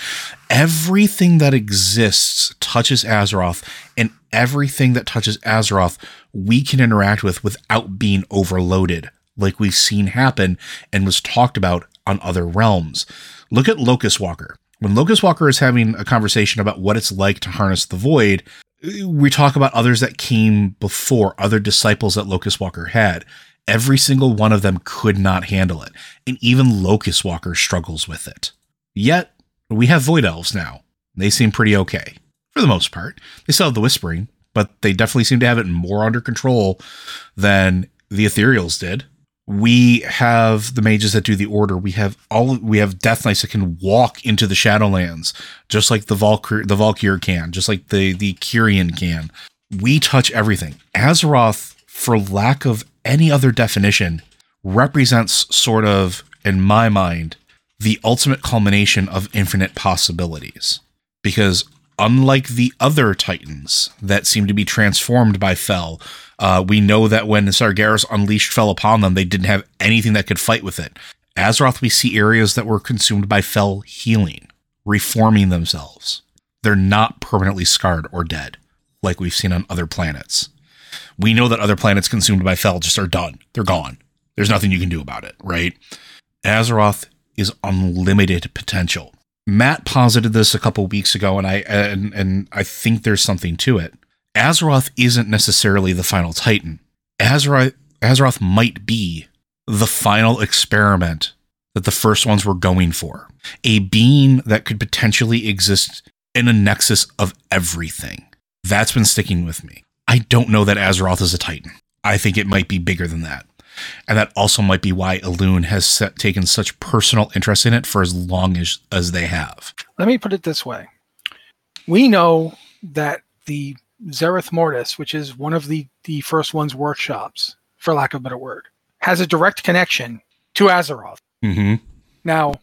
Everything 0.49 1.39
that 1.39 1.55
exists 1.55 2.55
touches 2.61 3.03
Azeroth, 3.03 3.65
and 3.97 4.11
everything 4.33 4.93
that 4.93 5.07
touches 5.07 5.39
Azeroth 5.39 5.99
we 6.33 6.63
can 6.63 6.81
interact 6.81 7.23
with 7.23 7.43
without 7.43 7.99
being 7.99 8.25
overloaded 8.31 9.11
like 9.37 9.59
we've 9.59 9.75
seen 9.75 10.09
happen 10.09 10.59
and 10.93 11.07
was 11.07 11.21
talked 11.21 11.57
about 11.57 11.87
on 12.07 12.21
other 12.23 12.47
realms. 12.47 13.07
Look 13.51 13.69
at 13.69 13.79
Locus-Walker. 13.79 14.57
When 14.79 14.95
Locus-Walker 14.95 15.49
is 15.49 15.61
having 15.61 15.95
a 15.95 16.05
conversation 16.05 16.61
about 16.61 16.81
what 16.81 16.97
it's 16.97 17.13
like 17.13 17.41
to 17.41 17.51
harness 17.51 17.87
the 17.87 17.97
void, 17.97 18.43
we 19.07 19.31
talk 19.31 19.57
about 19.57 19.73
others 19.73 20.01
that 20.01 20.19
came 20.19 20.71
before, 20.81 21.35
other 21.39 21.59
disciples 21.59 22.15
that 22.15 22.27
Locus-Walker 22.27 22.87
had. 22.87 23.25
Every 23.67 23.97
single 23.97 24.35
one 24.35 24.53
of 24.53 24.63
them 24.63 24.81
could 24.85 25.17
not 25.17 25.45
handle 25.45 25.83
it, 25.83 25.93
and 26.27 26.37
even 26.43 26.83
Locus-Walker 26.83 27.55
struggles 27.55 28.07
with 28.07 28.29
it. 28.29 28.53
Yet, 28.95 29.33
we 29.71 29.87
have 29.87 30.03
Void 30.03 30.27
Elves 30.27 30.55
now. 30.55 30.83
They 31.17 31.31
seem 31.31 31.51
pretty 31.51 31.75
okay, 31.75 32.17
for 32.51 32.61
the 32.61 32.67
most 32.67 32.93
part. 32.93 33.21
They 33.47 33.55
still 33.55 33.69
have 33.69 33.75
the 33.75 33.81
Whispering, 33.81 34.29
but 34.53 34.83
they 34.83 34.93
definitely 34.93 35.25
seem 35.25 35.41
to 35.41 35.47
have 35.47 35.59
it 35.59 35.67
more 35.67 36.05
under 36.05 36.21
control 36.21 36.79
than 37.37 37.89
the 38.11 38.27
Ethereals 38.27 38.79
did 38.79 39.05
we 39.47 40.01
have 40.01 40.75
the 40.75 40.83
mages 40.83 41.13
that 41.13 41.25
do 41.25 41.37
the 41.37 41.47
order. 41.47 41.77
We 41.77 41.93
have 41.93 42.17
all 42.31 42.57
we 42.57 42.79
have 42.79 42.99
death 42.99 43.25
knights 43.25 43.43
that 43.43 43.51
can 43.51 43.79
walk 43.81 44.25
into 44.25 44.47
the 44.47 44.55
Shadowlands, 44.55 45.33
just 45.69 45.91
like 45.91 46.07
the 46.07 46.15
Val'kyr 46.15 46.67
the 46.67 46.77
Val'kyr 46.77 47.21
can, 47.21 47.53
just 47.53 47.69
like 47.69 47.89
the 47.89 48.13
the 48.15 48.35
Kyrian 48.35 48.99
can. 48.99 49.31
We 49.81 50.01
touch 50.01 50.31
everything. 50.31 50.77
Azeroth, 50.95 51.75
for 51.87 52.19
lack 52.19 52.65
of 52.65 52.85
any 53.05 53.31
other 53.31 53.53
definition, 53.53 54.23
represents 54.63 55.55
sort 55.55 55.85
of, 55.85 56.23
in 56.45 56.61
my 56.61 56.89
mind, 56.89 57.37
the 57.79 57.99
ultimate 58.05 58.43
culmination 58.43 59.09
of 59.09 59.35
infinite 59.35 59.75
possibilities. 59.75 60.81
Because 61.23 61.65
unlike 61.99 62.49
the 62.49 62.73
other 62.81 63.15
Titans 63.15 63.91
that 64.01 64.27
seem 64.27 64.47
to 64.47 64.55
be 64.55 64.65
transformed 64.65 65.39
by 65.39 65.55
Fel, 65.55 66.01
uh, 66.39 66.65
we 66.67 66.81
know 66.81 67.09
that 67.09 67.29
when 67.29 67.47
Sargeras 67.47 68.05
unleashed 68.11 68.53
Fel 68.53 68.71
upon 68.71 69.01
them, 69.01 69.15
they 69.15 69.25
didn't 69.25 69.47
have 69.47 69.67
anything 69.81 70.13
that 70.15 70.27
could 70.27 70.41
fight 70.41 70.63
with 70.63 70.79
it. 70.79 70.99
Azeroth, 71.37 71.81
we 71.81 71.89
see 71.89 72.19
areas 72.19 72.55
that 72.55 72.67
were 72.67 72.81
consumed 72.81 73.29
by 73.29 73.41
Fel 73.41 73.81
healing, 73.81 74.49
reforming 74.85 75.49
themselves. 75.49 76.23
They're 76.63 76.77
not 76.77 77.21
permanently 77.21 77.65
scarred 77.65 78.07
or 78.13 78.25
dead, 78.25 78.57
like 79.03 79.21
we've 79.21 79.35
seen 79.35 79.53
on 79.53 79.67
other 79.69 79.87
planets. 79.87 80.49
We 81.19 81.35
know 81.35 81.49
that 81.49 81.61
other 81.61 81.77
planets 81.77 82.09
consumed 82.09 82.45
by 82.45 82.57
Fel 82.57 82.81
just 82.81 82.99
are 82.99 83.07
done. 83.07 83.39
They're 83.53 83.65
gone. 83.65 83.99
There's 84.37 84.51
nothing 84.51 84.71
you 84.71 84.81
can 84.81 84.89
do 84.89 85.01
about 85.01 85.25
it, 85.25 85.37
right? 85.43 85.75
Azeroth 86.45 87.07
is 87.37 87.53
unlimited 87.63 88.53
potential. 88.55 89.14
Matt 89.47 89.85
posited 89.85 90.33
this 90.33 90.55
a 90.55 90.59
couple 90.59 90.87
weeks 90.87 91.15
ago, 91.15 91.39
and 91.39 91.47
I 91.47 91.57
and, 91.69 92.13
and 92.15 92.49
I 92.53 92.63
think 92.63 93.03
there's 93.03 93.23
something 93.23 93.57
to 93.59 93.79
it. 93.79 93.95
Azeroth 94.35 94.91
isn't 94.97 95.29
necessarily 95.29 95.93
the 95.93 96.03
final 96.03 96.33
Titan. 96.33 96.81
Azeroth, 97.21 97.75
Azeroth 98.01 98.41
might 98.41 98.87
be 98.87 99.29
the 99.67 99.87
final 99.87 100.41
experiment 100.41 101.33
that 101.75 101.85
the 101.85 101.91
first 101.91 102.27
ones 102.27 102.45
were 102.45 102.55
going 102.55 102.93
for. 102.93 103.29
A 103.63 103.81
being 103.81 104.39
that 104.47 104.65
could 104.65 104.81
potentially 104.81 105.49
exist 105.49 106.09
in 106.35 106.49
a 106.49 106.53
nexus 106.53 107.07
of 107.19 107.35
everything. 107.51 108.27
That's 108.63 108.93
been 108.93 109.05
sticking 109.05 109.45
with 109.45 109.63
me. 109.63 109.85
I 110.09 110.19
don't 110.19 110.49
know 110.49 110.65
that 110.65 110.77
Azeroth 110.77 111.21
is 111.21 111.35
a 111.35 111.39
Titan. 111.39 111.73
I 112.03 112.19
think 112.19 112.37
it 112.37 112.47
might 112.47 112.69
be 112.69 112.79
bigger 112.79 113.07
than 113.07 113.23
that. 113.23 113.47
And 114.09 114.19
that 114.19 114.33
also 114.37 114.63
might 114.63 114.83
be 114.83 114.93
why 114.93 115.19
Elune 115.21 115.65
has 115.65 115.87
set, 115.87 116.17
taken 116.17 116.47
such 116.47 116.79
personal 116.81 117.31
interest 117.35 117.67
in 117.67 117.75
it 117.75 117.87
for 117.87 118.03
as 118.03 118.15
long 118.15 118.57
as, 118.57 118.79
as 118.93 119.13
they 119.13 119.27
have. 119.27 119.75
Let 119.99 120.09
me 120.09 120.19
put 120.19 120.33
it 120.33 120.43
this 120.43 120.65
way. 120.65 120.89
We 121.87 122.09
know 122.09 122.55
that 122.83 123.23
the 123.47 123.77
Zereth 124.07 124.53
Mortis, 124.53 124.99
which 124.99 125.15
is 125.15 125.37
one 125.37 125.53
of 125.53 125.69
the, 125.69 125.87
the 126.05 126.21
first 126.23 126.55
one's 126.55 126.75
workshops, 126.75 127.57
for 127.77 127.95
lack 127.95 128.15
of 128.15 128.21
a 128.21 128.23
better 128.23 128.39
word, 128.39 128.67
has 128.99 129.21
a 129.21 129.27
direct 129.27 129.63
connection 129.63 130.21
to 130.55 130.67
Azeroth. 130.67 131.19
Mm-hmm. 131.45 131.75
Now, 132.25 132.55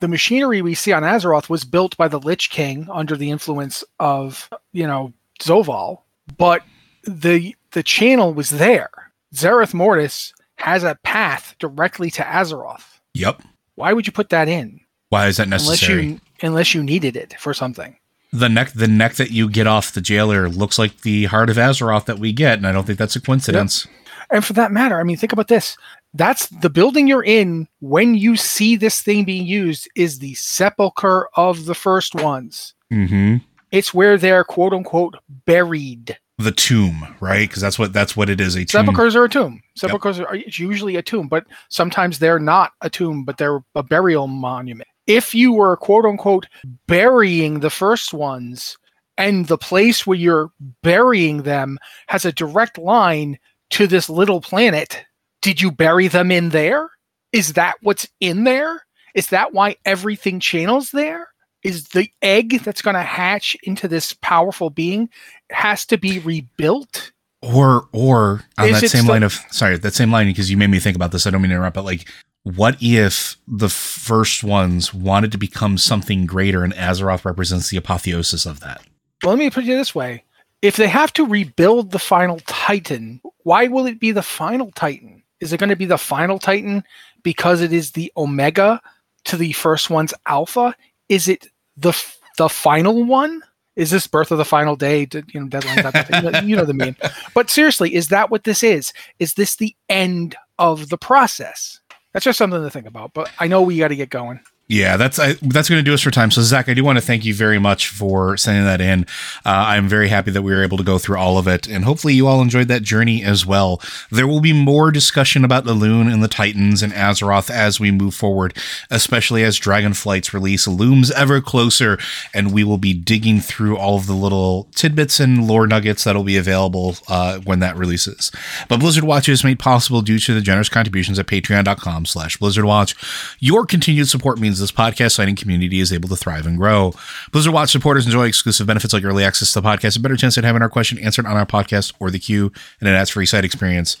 the 0.00 0.08
machinery 0.08 0.62
we 0.62 0.74
see 0.74 0.92
on 0.92 1.04
Azeroth 1.04 1.48
was 1.48 1.64
built 1.64 1.96
by 1.96 2.08
the 2.08 2.18
Lich 2.18 2.50
King 2.50 2.88
under 2.90 3.16
the 3.16 3.30
influence 3.30 3.84
of, 3.98 4.48
you 4.72 4.86
know, 4.86 5.12
Zovaal, 5.40 6.02
but 6.36 6.62
the 7.04 7.54
the 7.72 7.82
channel 7.82 8.34
was 8.34 8.50
there. 8.50 8.90
Zereth 9.34 9.74
Mortis 9.74 10.32
has 10.56 10.84
a 10.84 10.98
path 11.02 11.54
directly 11.58 12.10
to 12.12 12.22
Azeroth. 12.22 13.00
Yep. 13.14 13.42
Why 13.74 13.92
would 13.92 14.06
you 14.06 14.12
put 14.12 14.30
that 14.30 14.48
in? 14.48 14.80
Why 15.10 15.28
is 15.28 15.36
that 15.36 15.48
necessary? 15.48 16.06
Unless 16.06 16.20
you, 16.42 16.48
unless 16.48 16.74
you 16.74 16.82
needed 16.82 17.16
it 17.16 17.34
for 17.38 17.54
something 17.54 17.96
the 18.32 18.48
neck 18.48 18.72
the 18.72 18.88
neck 18.88 19.14
that 19.14 19.30
you 19.30 19.48
get 19.48 19.66
off 19.66 19.92
the 19.92 20.00
jailer 20.00 20.48
looks 20.48 20.78
like 20.78 21.02
the 21.02 21.24
heart 21.24 21.50
of 21.50 21.56
Azeroth 21.56 22.06
that 22.06 22.18
we 22.18 22.32
get, 22.32 22.58
and 22.58 22.66
I 22.66 22.72
don't 22.72 22.86
think 22.86 22.98
that's 22.98 23.16
a 23.16 23.20
coincidence. 23.20 23.86
Yep. 23.86 23.94
And 24.28 24.44
for 24.44 24.52
that 24.54 24.72
matter, 24.72 24.98
I 24.98 25.04
mean, 25.04 25.16
think 25.16 25.32
about 25.32 25.48
this: 25.48 25.76
That's 26.14 26.48
the 26.48 26.70
building 26.70 27.06
you're 27.06 27.24
in 27.24 27.68
when 27.80 28.14
you 28.14 28.36
see 28.36 28.76
this 28.76 29.00
thing 29.00 29.24
being 29.24 29.46
used 29.46 29.88
is 29.94 30.18
the 30.18 30.34
sepulcher 30.34 31.28
of 31.36 31.66
the 31.66 31.74
first 31.74 32.14
ones. 32.14 32.74
Mm-hmm. 32.92 33.36
It's 33.72 33.94
where 33.94 34.18
they're 34.18 34.44
quote 34.44 34.72
unquote 34.72 35.16
buried. 35.44 36.18
The 36.38 36.52
tomb, 36.52 37.16
right? 37.20 37.48
Because 37.48 37.62
that's 37.62 37.78
what 37.78 37.92
that's 37.92 38.14
what 38.16 38.28
it 38.28 38.40
is. 38.40 38.56
A 38.56 38.64
tomb. 38.64 38.66
Sepulchers 38.66 39.16
are 39.16 39.24
a 39.24 39.28
tomb. 39.28 39.62
Sepulchers 39.74 40.20
are 40.20 40.34
it's 40.34 40.58
usually 40.58 40.96
a 40.96 41.02
tomb, 41.02 41.28
but 41.28 41.46
sometimes 41.70 42.18
they're 42.18 42.38
not 42.38 42.72
a 42.82 42.90
tomb, 42.90 43.24
but 43.24 43.38
they're 43.38 43.64
a 43.74 43.82
burial 43.82 44.26
monument. 44.26 44.88
If 45.06 45.34
you 45.34 45.52
were 45.52 45.76
quote 45.76 46.04
unquote 46.04 46.46
burying 46.86 47.60
the 47.60 47.70
first 47.70 48.12
ones, 48.12 48.76
and 49.18 49.46
the 49.46 49.58
place 49.58 50.06
where 50.06 50.18
you're 50.18 50.50
burying 50.82 51.42
them 51.42 51.78
has 52.08 52.24
a 52.24 52.32
direct 52.32 52.78
line 52.78 53.38
to 53.70 53.86
this 53.86 54.10
little 54.10 54.40
planet, 54.40 55.04
did 55.42 55.60
you 55.60 55.70
bury 55.70 56.08
them 56.08 56.30
in 56.30 56.50
there? 56.50 56.90
Is 57.32 57.54
that 57.54 57.76
what's 57.82 58.08
in 58.20 58.44
there? 58.44 58.84
Is 59.14 59.28
that 59.28 59.54
why 59.54 59.76
everything 59.84 60.40
channels 60.40 60.90
there? 60.90 61.28
Is 61.62 61.88
the 61.88 62.10
egg 62.22 62.60
that's 62.62 62.82
going 62.82 62.94
to 62.94 63.02
hatch 63.02 63.56
into 63.62 63.88
this 63.88 64.14
powerful 64.14 64.70
being 64.70 65.08
has 65.50 65.86
to 65.86 65.98
be 65.98 66.18
rebuilt? 66.18 67.12
Or 67.42 67.88
or 67.92 68.44
on 68.58 68.68
Is 68.68 68.80
that 68.80 68.88
same 68.88 69.06
line 69.06 69.22
of 69.22 69.38
sorry, 69.50 69.76
that 69.76 69.94
same 69.94 70.10
line 70.10 70.26
because 70.26 70.50
you 70.50 70.56
made 70.56 70.70
me 70.70 70.80
think 70.80 70.96
about 70.96 71.12
this. 71.12 71.26
I 71.26 71.30
don't 71.30 71.42
mean 71.42 71.50
to 71.50 71.56
interrupt, 71.56 71.74
but 71.74 71.84
like 71.84 72.08
what 72.46 72.76
if 72.80 73.36
the 73.48 73.68
first 73.68 74.44
ones 74.44 74.94
wanted 74.94 75.32
to 75.32 75.38
become 75.38 75.76
something 75.76 76.26
greater 76.26 76.62
and 76.62 76.72
Azeroth 76.74 77.24
represents 77.24 77.70
the 77.70 77.76
apotheosis 77.76 78.46
of 78.46 78.60
that? 78.60 78.82
Well, 79.24 79.32
let 79.32 79.40
me 79.40 79.50
put 79.50 79.64
it 79.64 79.66
this 79.66 79.96
way. 79.96 80.22
If 80.62 80.76
they 80.76 80.86
have 80.86 81.12
to 81.14 81.26
rebuild 81.26 81.90
the 81.90 81.98
final 81.98 82.38
Titan, 82.46 83.20
why 83.42 83.66
will 83.66 83.86
it 83.86 83.98
be 83.98 84.12
the 84.12 84.22
final 84.22 84.70
Titan? 84.70 85.24
Is 85.40 85.52
it 85.52 85.58
going 85.58 85.70
to 85.70 85.76
be 85.76 85.86
the 85.86 85.98
final 85.98 86.38
Titan 86.38 86.84
because 87.24 87.60
it 87.60 87.72
is 87.72 87.90
the 87.90 88.12
Omega 88.16 88.80
to 89.24 89.36
the 89.36 89.50
first 89.52 89.90
one's 89.90 90.14
Alpha? 90.26 90.74
Is 91.08 91.26
it 91.26 91.48
the 91.76 92.00
the 92.38 92.48
final 92.48 93.04
one? 93.04 93.42
Is 93.76 93.90
this 93.90 94.06
Birth 94.06 94.30
of 94.32 94.38
the 94.38 94.44
Final 94.44 94.74
Day? 94.76 95.06
to- 95.06 95.22
You 95.32 95.40
know, 95.40 95.48
deadline. 95.48 95.76
that 95.76 95.92
type 95.92 95.94
of 95.94 96.06
thing. 96.08 96.24
You 96.24 96.30
know, 96.30 96.40
you 96.40 96.56
know 96.56 96.64
the 96.64 96.74
meme. 96.74 96.96
But 97.34 97.50
seriously, 97.50 97.94
is 97.94 98.08
that 98.08 98.30
what 98.30 98.44
this 98.44 98.62
is? 98.62 98.92
Is 99.18 99.34
this 99.34 99.56
the 99.56 99.76
end 99.88 100.34
of 100.58 100.88
the 100.88 100.96
process? 100.98 101.80
That's 102.12 102.24
just 102.24 102.38
something 102.38 102.62
to 102.62 102.70
think 102.70 102.86
about. 102.86 103.12
But 103.12 103.30
I 103.38 103.46
know 103.46 103.60
we 103.62 103.76
got 103.78 103.88
to 103.88 103.96
get 103.96 104.08
going. 104.10 104.40
Yeah, 104.68 104.96
that's 104.96 105.20
I, 105.20 105.34
that's 105.42 105.68
going 105.68 105.78
to 105.78 105.88
do 105.88 105.94
us 105.94 106.02
for 106.02 106.10
time. 106.10 106.32
So 106.32 106.42
Zach, 106.42 106.68
I 106.68 106.74
do 106.74 106.82
want 106.82 106.98
to 106.98 107.04
thank 107.04 107.24
you 107.24 107.32
very 107.32 107.60
much 107.60 107.86
for 107.88 108.36
sending 108.36 108.64
that 108.64 108.80
in. 108.80 109.02
Uh, 109.44 109.64
I'm 109.68 109.88
very 109.88 110.08
happy 110.08 110.32
that 110.32 110.42
we 110.42 110.52
were 110.52 110.64
able 110.64 110.76
to 110.76 110.82
go 110.82 110.98
through 110.98 111.18
all 111.18 111.38
of 111.38 111.46
it, 111.46 111.68
and 111.68 111.84
hopefully 111.84 112.14
you 112.14 112.26
all 112.26 112.42
enjoyed 112.42 112.66
that 112.66 112.82
journey 112.82 113.22
as 113.22 113.46
well. 113.46 113.80
There 114.10 114.26
will 114.26 114.40
be 114.40 114.52
more 114.52 114.90
discussion 114.90 115.44
about 115.44 115.66
the 115.66 115.72
Loon 115.72 116.08
and 116.08 116.20
the 116.20 116.26
Titans 116.26 116.82
and 116.82 116.92
Azeroth 116.92 117.48
as 117.48 117.78
we 117.78 117.92
move 117.92 118.16
forward, 118.16 118.56
especially 118.90 119.44
as 119.44 119.56
Dragonflight's 119.56 120.34
release 120.34 120.66
looms 120.66 121.12
ever 121.12 121.40
closer, 121.40 121.96
and 122.34 122.52
we 122.52 122.64
will 122.64 122.78
be 122.78 122.92
digging 122.92 123.38
through 123.38 123.76
all 123.76 123.96
of 123.96 124.08
the 124.08 124.14
little 124.14 124.64
tidbits 124.74 125.20
and 125.20 125.46
lore 125.46 125.68
nuggets 125.68 126.02
that'll 126.02 126.24
be 126.24 126.36
available 126.36 126.96
uh, 127.06 127.38
when 127.38 127.60
that 127.60 127.76
releases. 127.76 128.32
But 128.68 128.80
Blizzard 128.80 129.04
Watch 129.04 129.28
is 129.28 129.44
made 129.44 129.60
possible 129.60 130.02
due 130.02 130.18
to 130.18 130.34
the 130.34 130.40
generous 130.40 130.68
contributions 130.68 131.20
at 131.20 131.26
patreon.com 131.26 132.06
slash 132.06 132.36
Blizzard 132.38 132.64
Watch. 132.64 132.96
Your 133.38 133.64
continued 133.64 134.08
support 134.08 134.40
means 134.40 134.55
this 134.58 134.72
podcast 134.72 135.12
signing 135.12 135.36
community 135.36 135.80
is 135.80 135.92
able 135.92 136.08
to 136.08 136.16
thrive 136.16 136.46
and 136.46 136.58
grow. 136.58 136.92
Blizzard 137.32 137.52
Watch 137.52 137.70
supporters 137.70 138.06
enjoy 138.06 138.26
exclusive 138.26 138.66
benefits 138.66 138.92
like 138.92 139.04
early 139.04 139.24
access 139.24 139.52
to 139.52 139.60
the 139.60 139.68
podcast, 139.68 139.96
a 139.96 140.00
better 140.00 140.16
chance 140.16 140.36
at 140.38 140.44
having 140.44 140.62
our 140.62 140.68
question 140.68 140.98
answered 140.98 141.26
on 141.26 141.36
our 141.36 141.46
podcast 141.46 141.92
or 141.98 142.10
the 142.10 142.18
queue, 142.18 142.52
and 142.80 142.88
an 142.88 142.94
ads-free 142.94 143.26
site 143.26 143.44
experience. 143.44 143.96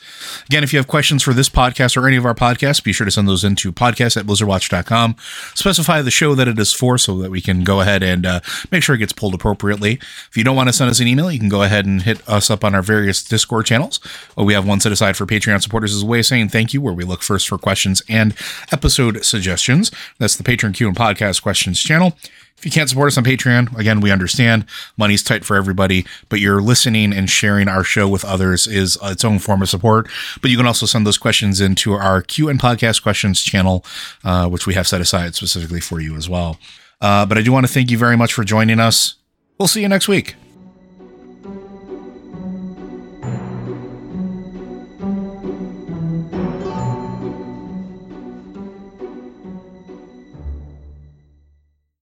Again, 0.46 0.62
if 0.62 0.72
you 0.72 0.78
have 0.78 0.86
questions 0.86 1.22
for 1.22 1.32
this 1.32 1.48
podcast 1.48 1.96
or 1.96 2.06
any 2.06 2.16
of 2.16 2.26
our 2.26 2.34
podcasts, 2.34 2.82
be 2.82 2.92
sure 2.92 3.04
to 3.04 3.10
send 3.10 3.28
those 3.28 3.44
into 3.44 3.72
podcast 3.72 4.16
at 4.16 4.26
blizzardwatch.com. 4.26 5.16
Specify 5.54 6.02
the 6.02 6.10
show 6.10 6.34
that 6.34 6.48
it 6.48 6.58
is 6.58 6.72
for 6.72 6.98
so 6.98 7.18
that 7.18 7.30
we 7.30 7.40
can 7.40 7.64
go 7.64 7.80
ahead 7.80 8.02
and 8.02 8.26
uh, 8.26 8.40
make 8.70 8.82
sure 8.82 8.94
it 8.94 8.98
gets 8.98 9.12
pulled 9.12 9.34
appropriately. 9.34 9.94
If 10.28 10.36
you 10.36 10.44
don't 10.44 10.56
want 10.56 10.68
to 10.68 10.72
send 10.72 10.90
us 10.90 11.00
an 11.00 11.06
email, 11.06 11.30
you 11.30 11.38
can 11.38 11.48
go 11.48 11.62
ahead 11.62 11.86
and 11.86 12.02
hit 12.02 12.26
us 12.28 12.50
up 12.50 12.64
on 12.64 12.74
our 12.74 12.82
various 12.82 13.22
Discord 13.22 13.66
channels. 13.66 14.00
We 14.36 14.54
have 14.54 14.66
one 14.66 14.80
set 14.80 14.92
aside 14.92 15.16
for 15.16 15.26
Patreon 15.26 15.62
supporters 15.62 15.94
as 15.94 16.02
a 16.02 16.06
way 16.06 16.20
of 16.20 16.26
saying 16.26 16.48
thank 16.50 16.72
you, 16.72 16.80
where 16.80 16.94
we 16.94 17.04
look 17.04 17.22
first 17.22 17.48
for 17.48 17.58
questions 17.58 18.02
and 18.08 18.34
episode 18.72 19.24
suggestions. 19.24 19.90
That's 20.18 20.36
the 20.36 20.44
Patreon 20.46 20.74
Q 20.74 20.86
and 20.86 20.96
Podcast 20.96 21.42
Questions 21.42 21.82
channel. 21.82 22.16
If 22.56 22.64
you 22.64 22.70
can't 22.70 22.88
support 22.88 23.08
us 23.08 23.18
on 23.18 23.24
Patreon, 23.24 23.76
again, 23.76 24.00
we 24.00 24.10
understand 24.10 24.64
money's 24.96 25.22
tight 25.22 25.44
for 25.44 25.56
everybody, 25.56 26.06
but 26.30 26.40
you're 26.40 26.62
listening 26.62 27.12
and 27.12 27.28
sharing 27.28 27.68
our 27.68 27.84
show 27.84 28.08
with 28.08 28.24
others 28.24 28.66
is 28.66 28.96
its 29.02 29.24
own 29.24 29.40
form 29.40 29.60
of 29.60 29.68
support. 29.68 30.08
But 30.40 30.50
you 30.50 30.56
can 30.56 30.66
also 30.66 30.86
send 30.86 31.06
those 31.06 31.18
questions 31.18 31.60
into 31.60 31.92
our 31.92 32.22
Q 32.22 32.48
and 32.48 32.58
Podcast 32.58 33.02
Questions 33.02 33.42
channel, 33.42 33.84
uh, 34.24 34.48
which 34.48 34.66
we 34.66 34.74
have 34.74 34.86
set 34.86 35.02
aside 35.02 35.34
specifically 35.34 35.80
for 35.80 36.00
you 36.00 36.16
as 36.16 36.28
well. 36.30 36.58
Uh, 37.00 37.26
but 37.26 37.36
I 37.36 37.42
do 37.42 37.52
want 37.52 37.66
to 37.66 37.72
thank 37.72 37.90
you 37.90 37.98
very 37.98 38.16
much 38.16 38.32
for 38.32 38.42
joining 38.44 38.80
us. 38.80 39.16
We'll 39.58 39.68
see 39.68 39.82
you 39.82 39.88
next 39.88 40.08
week. 40.08 40.36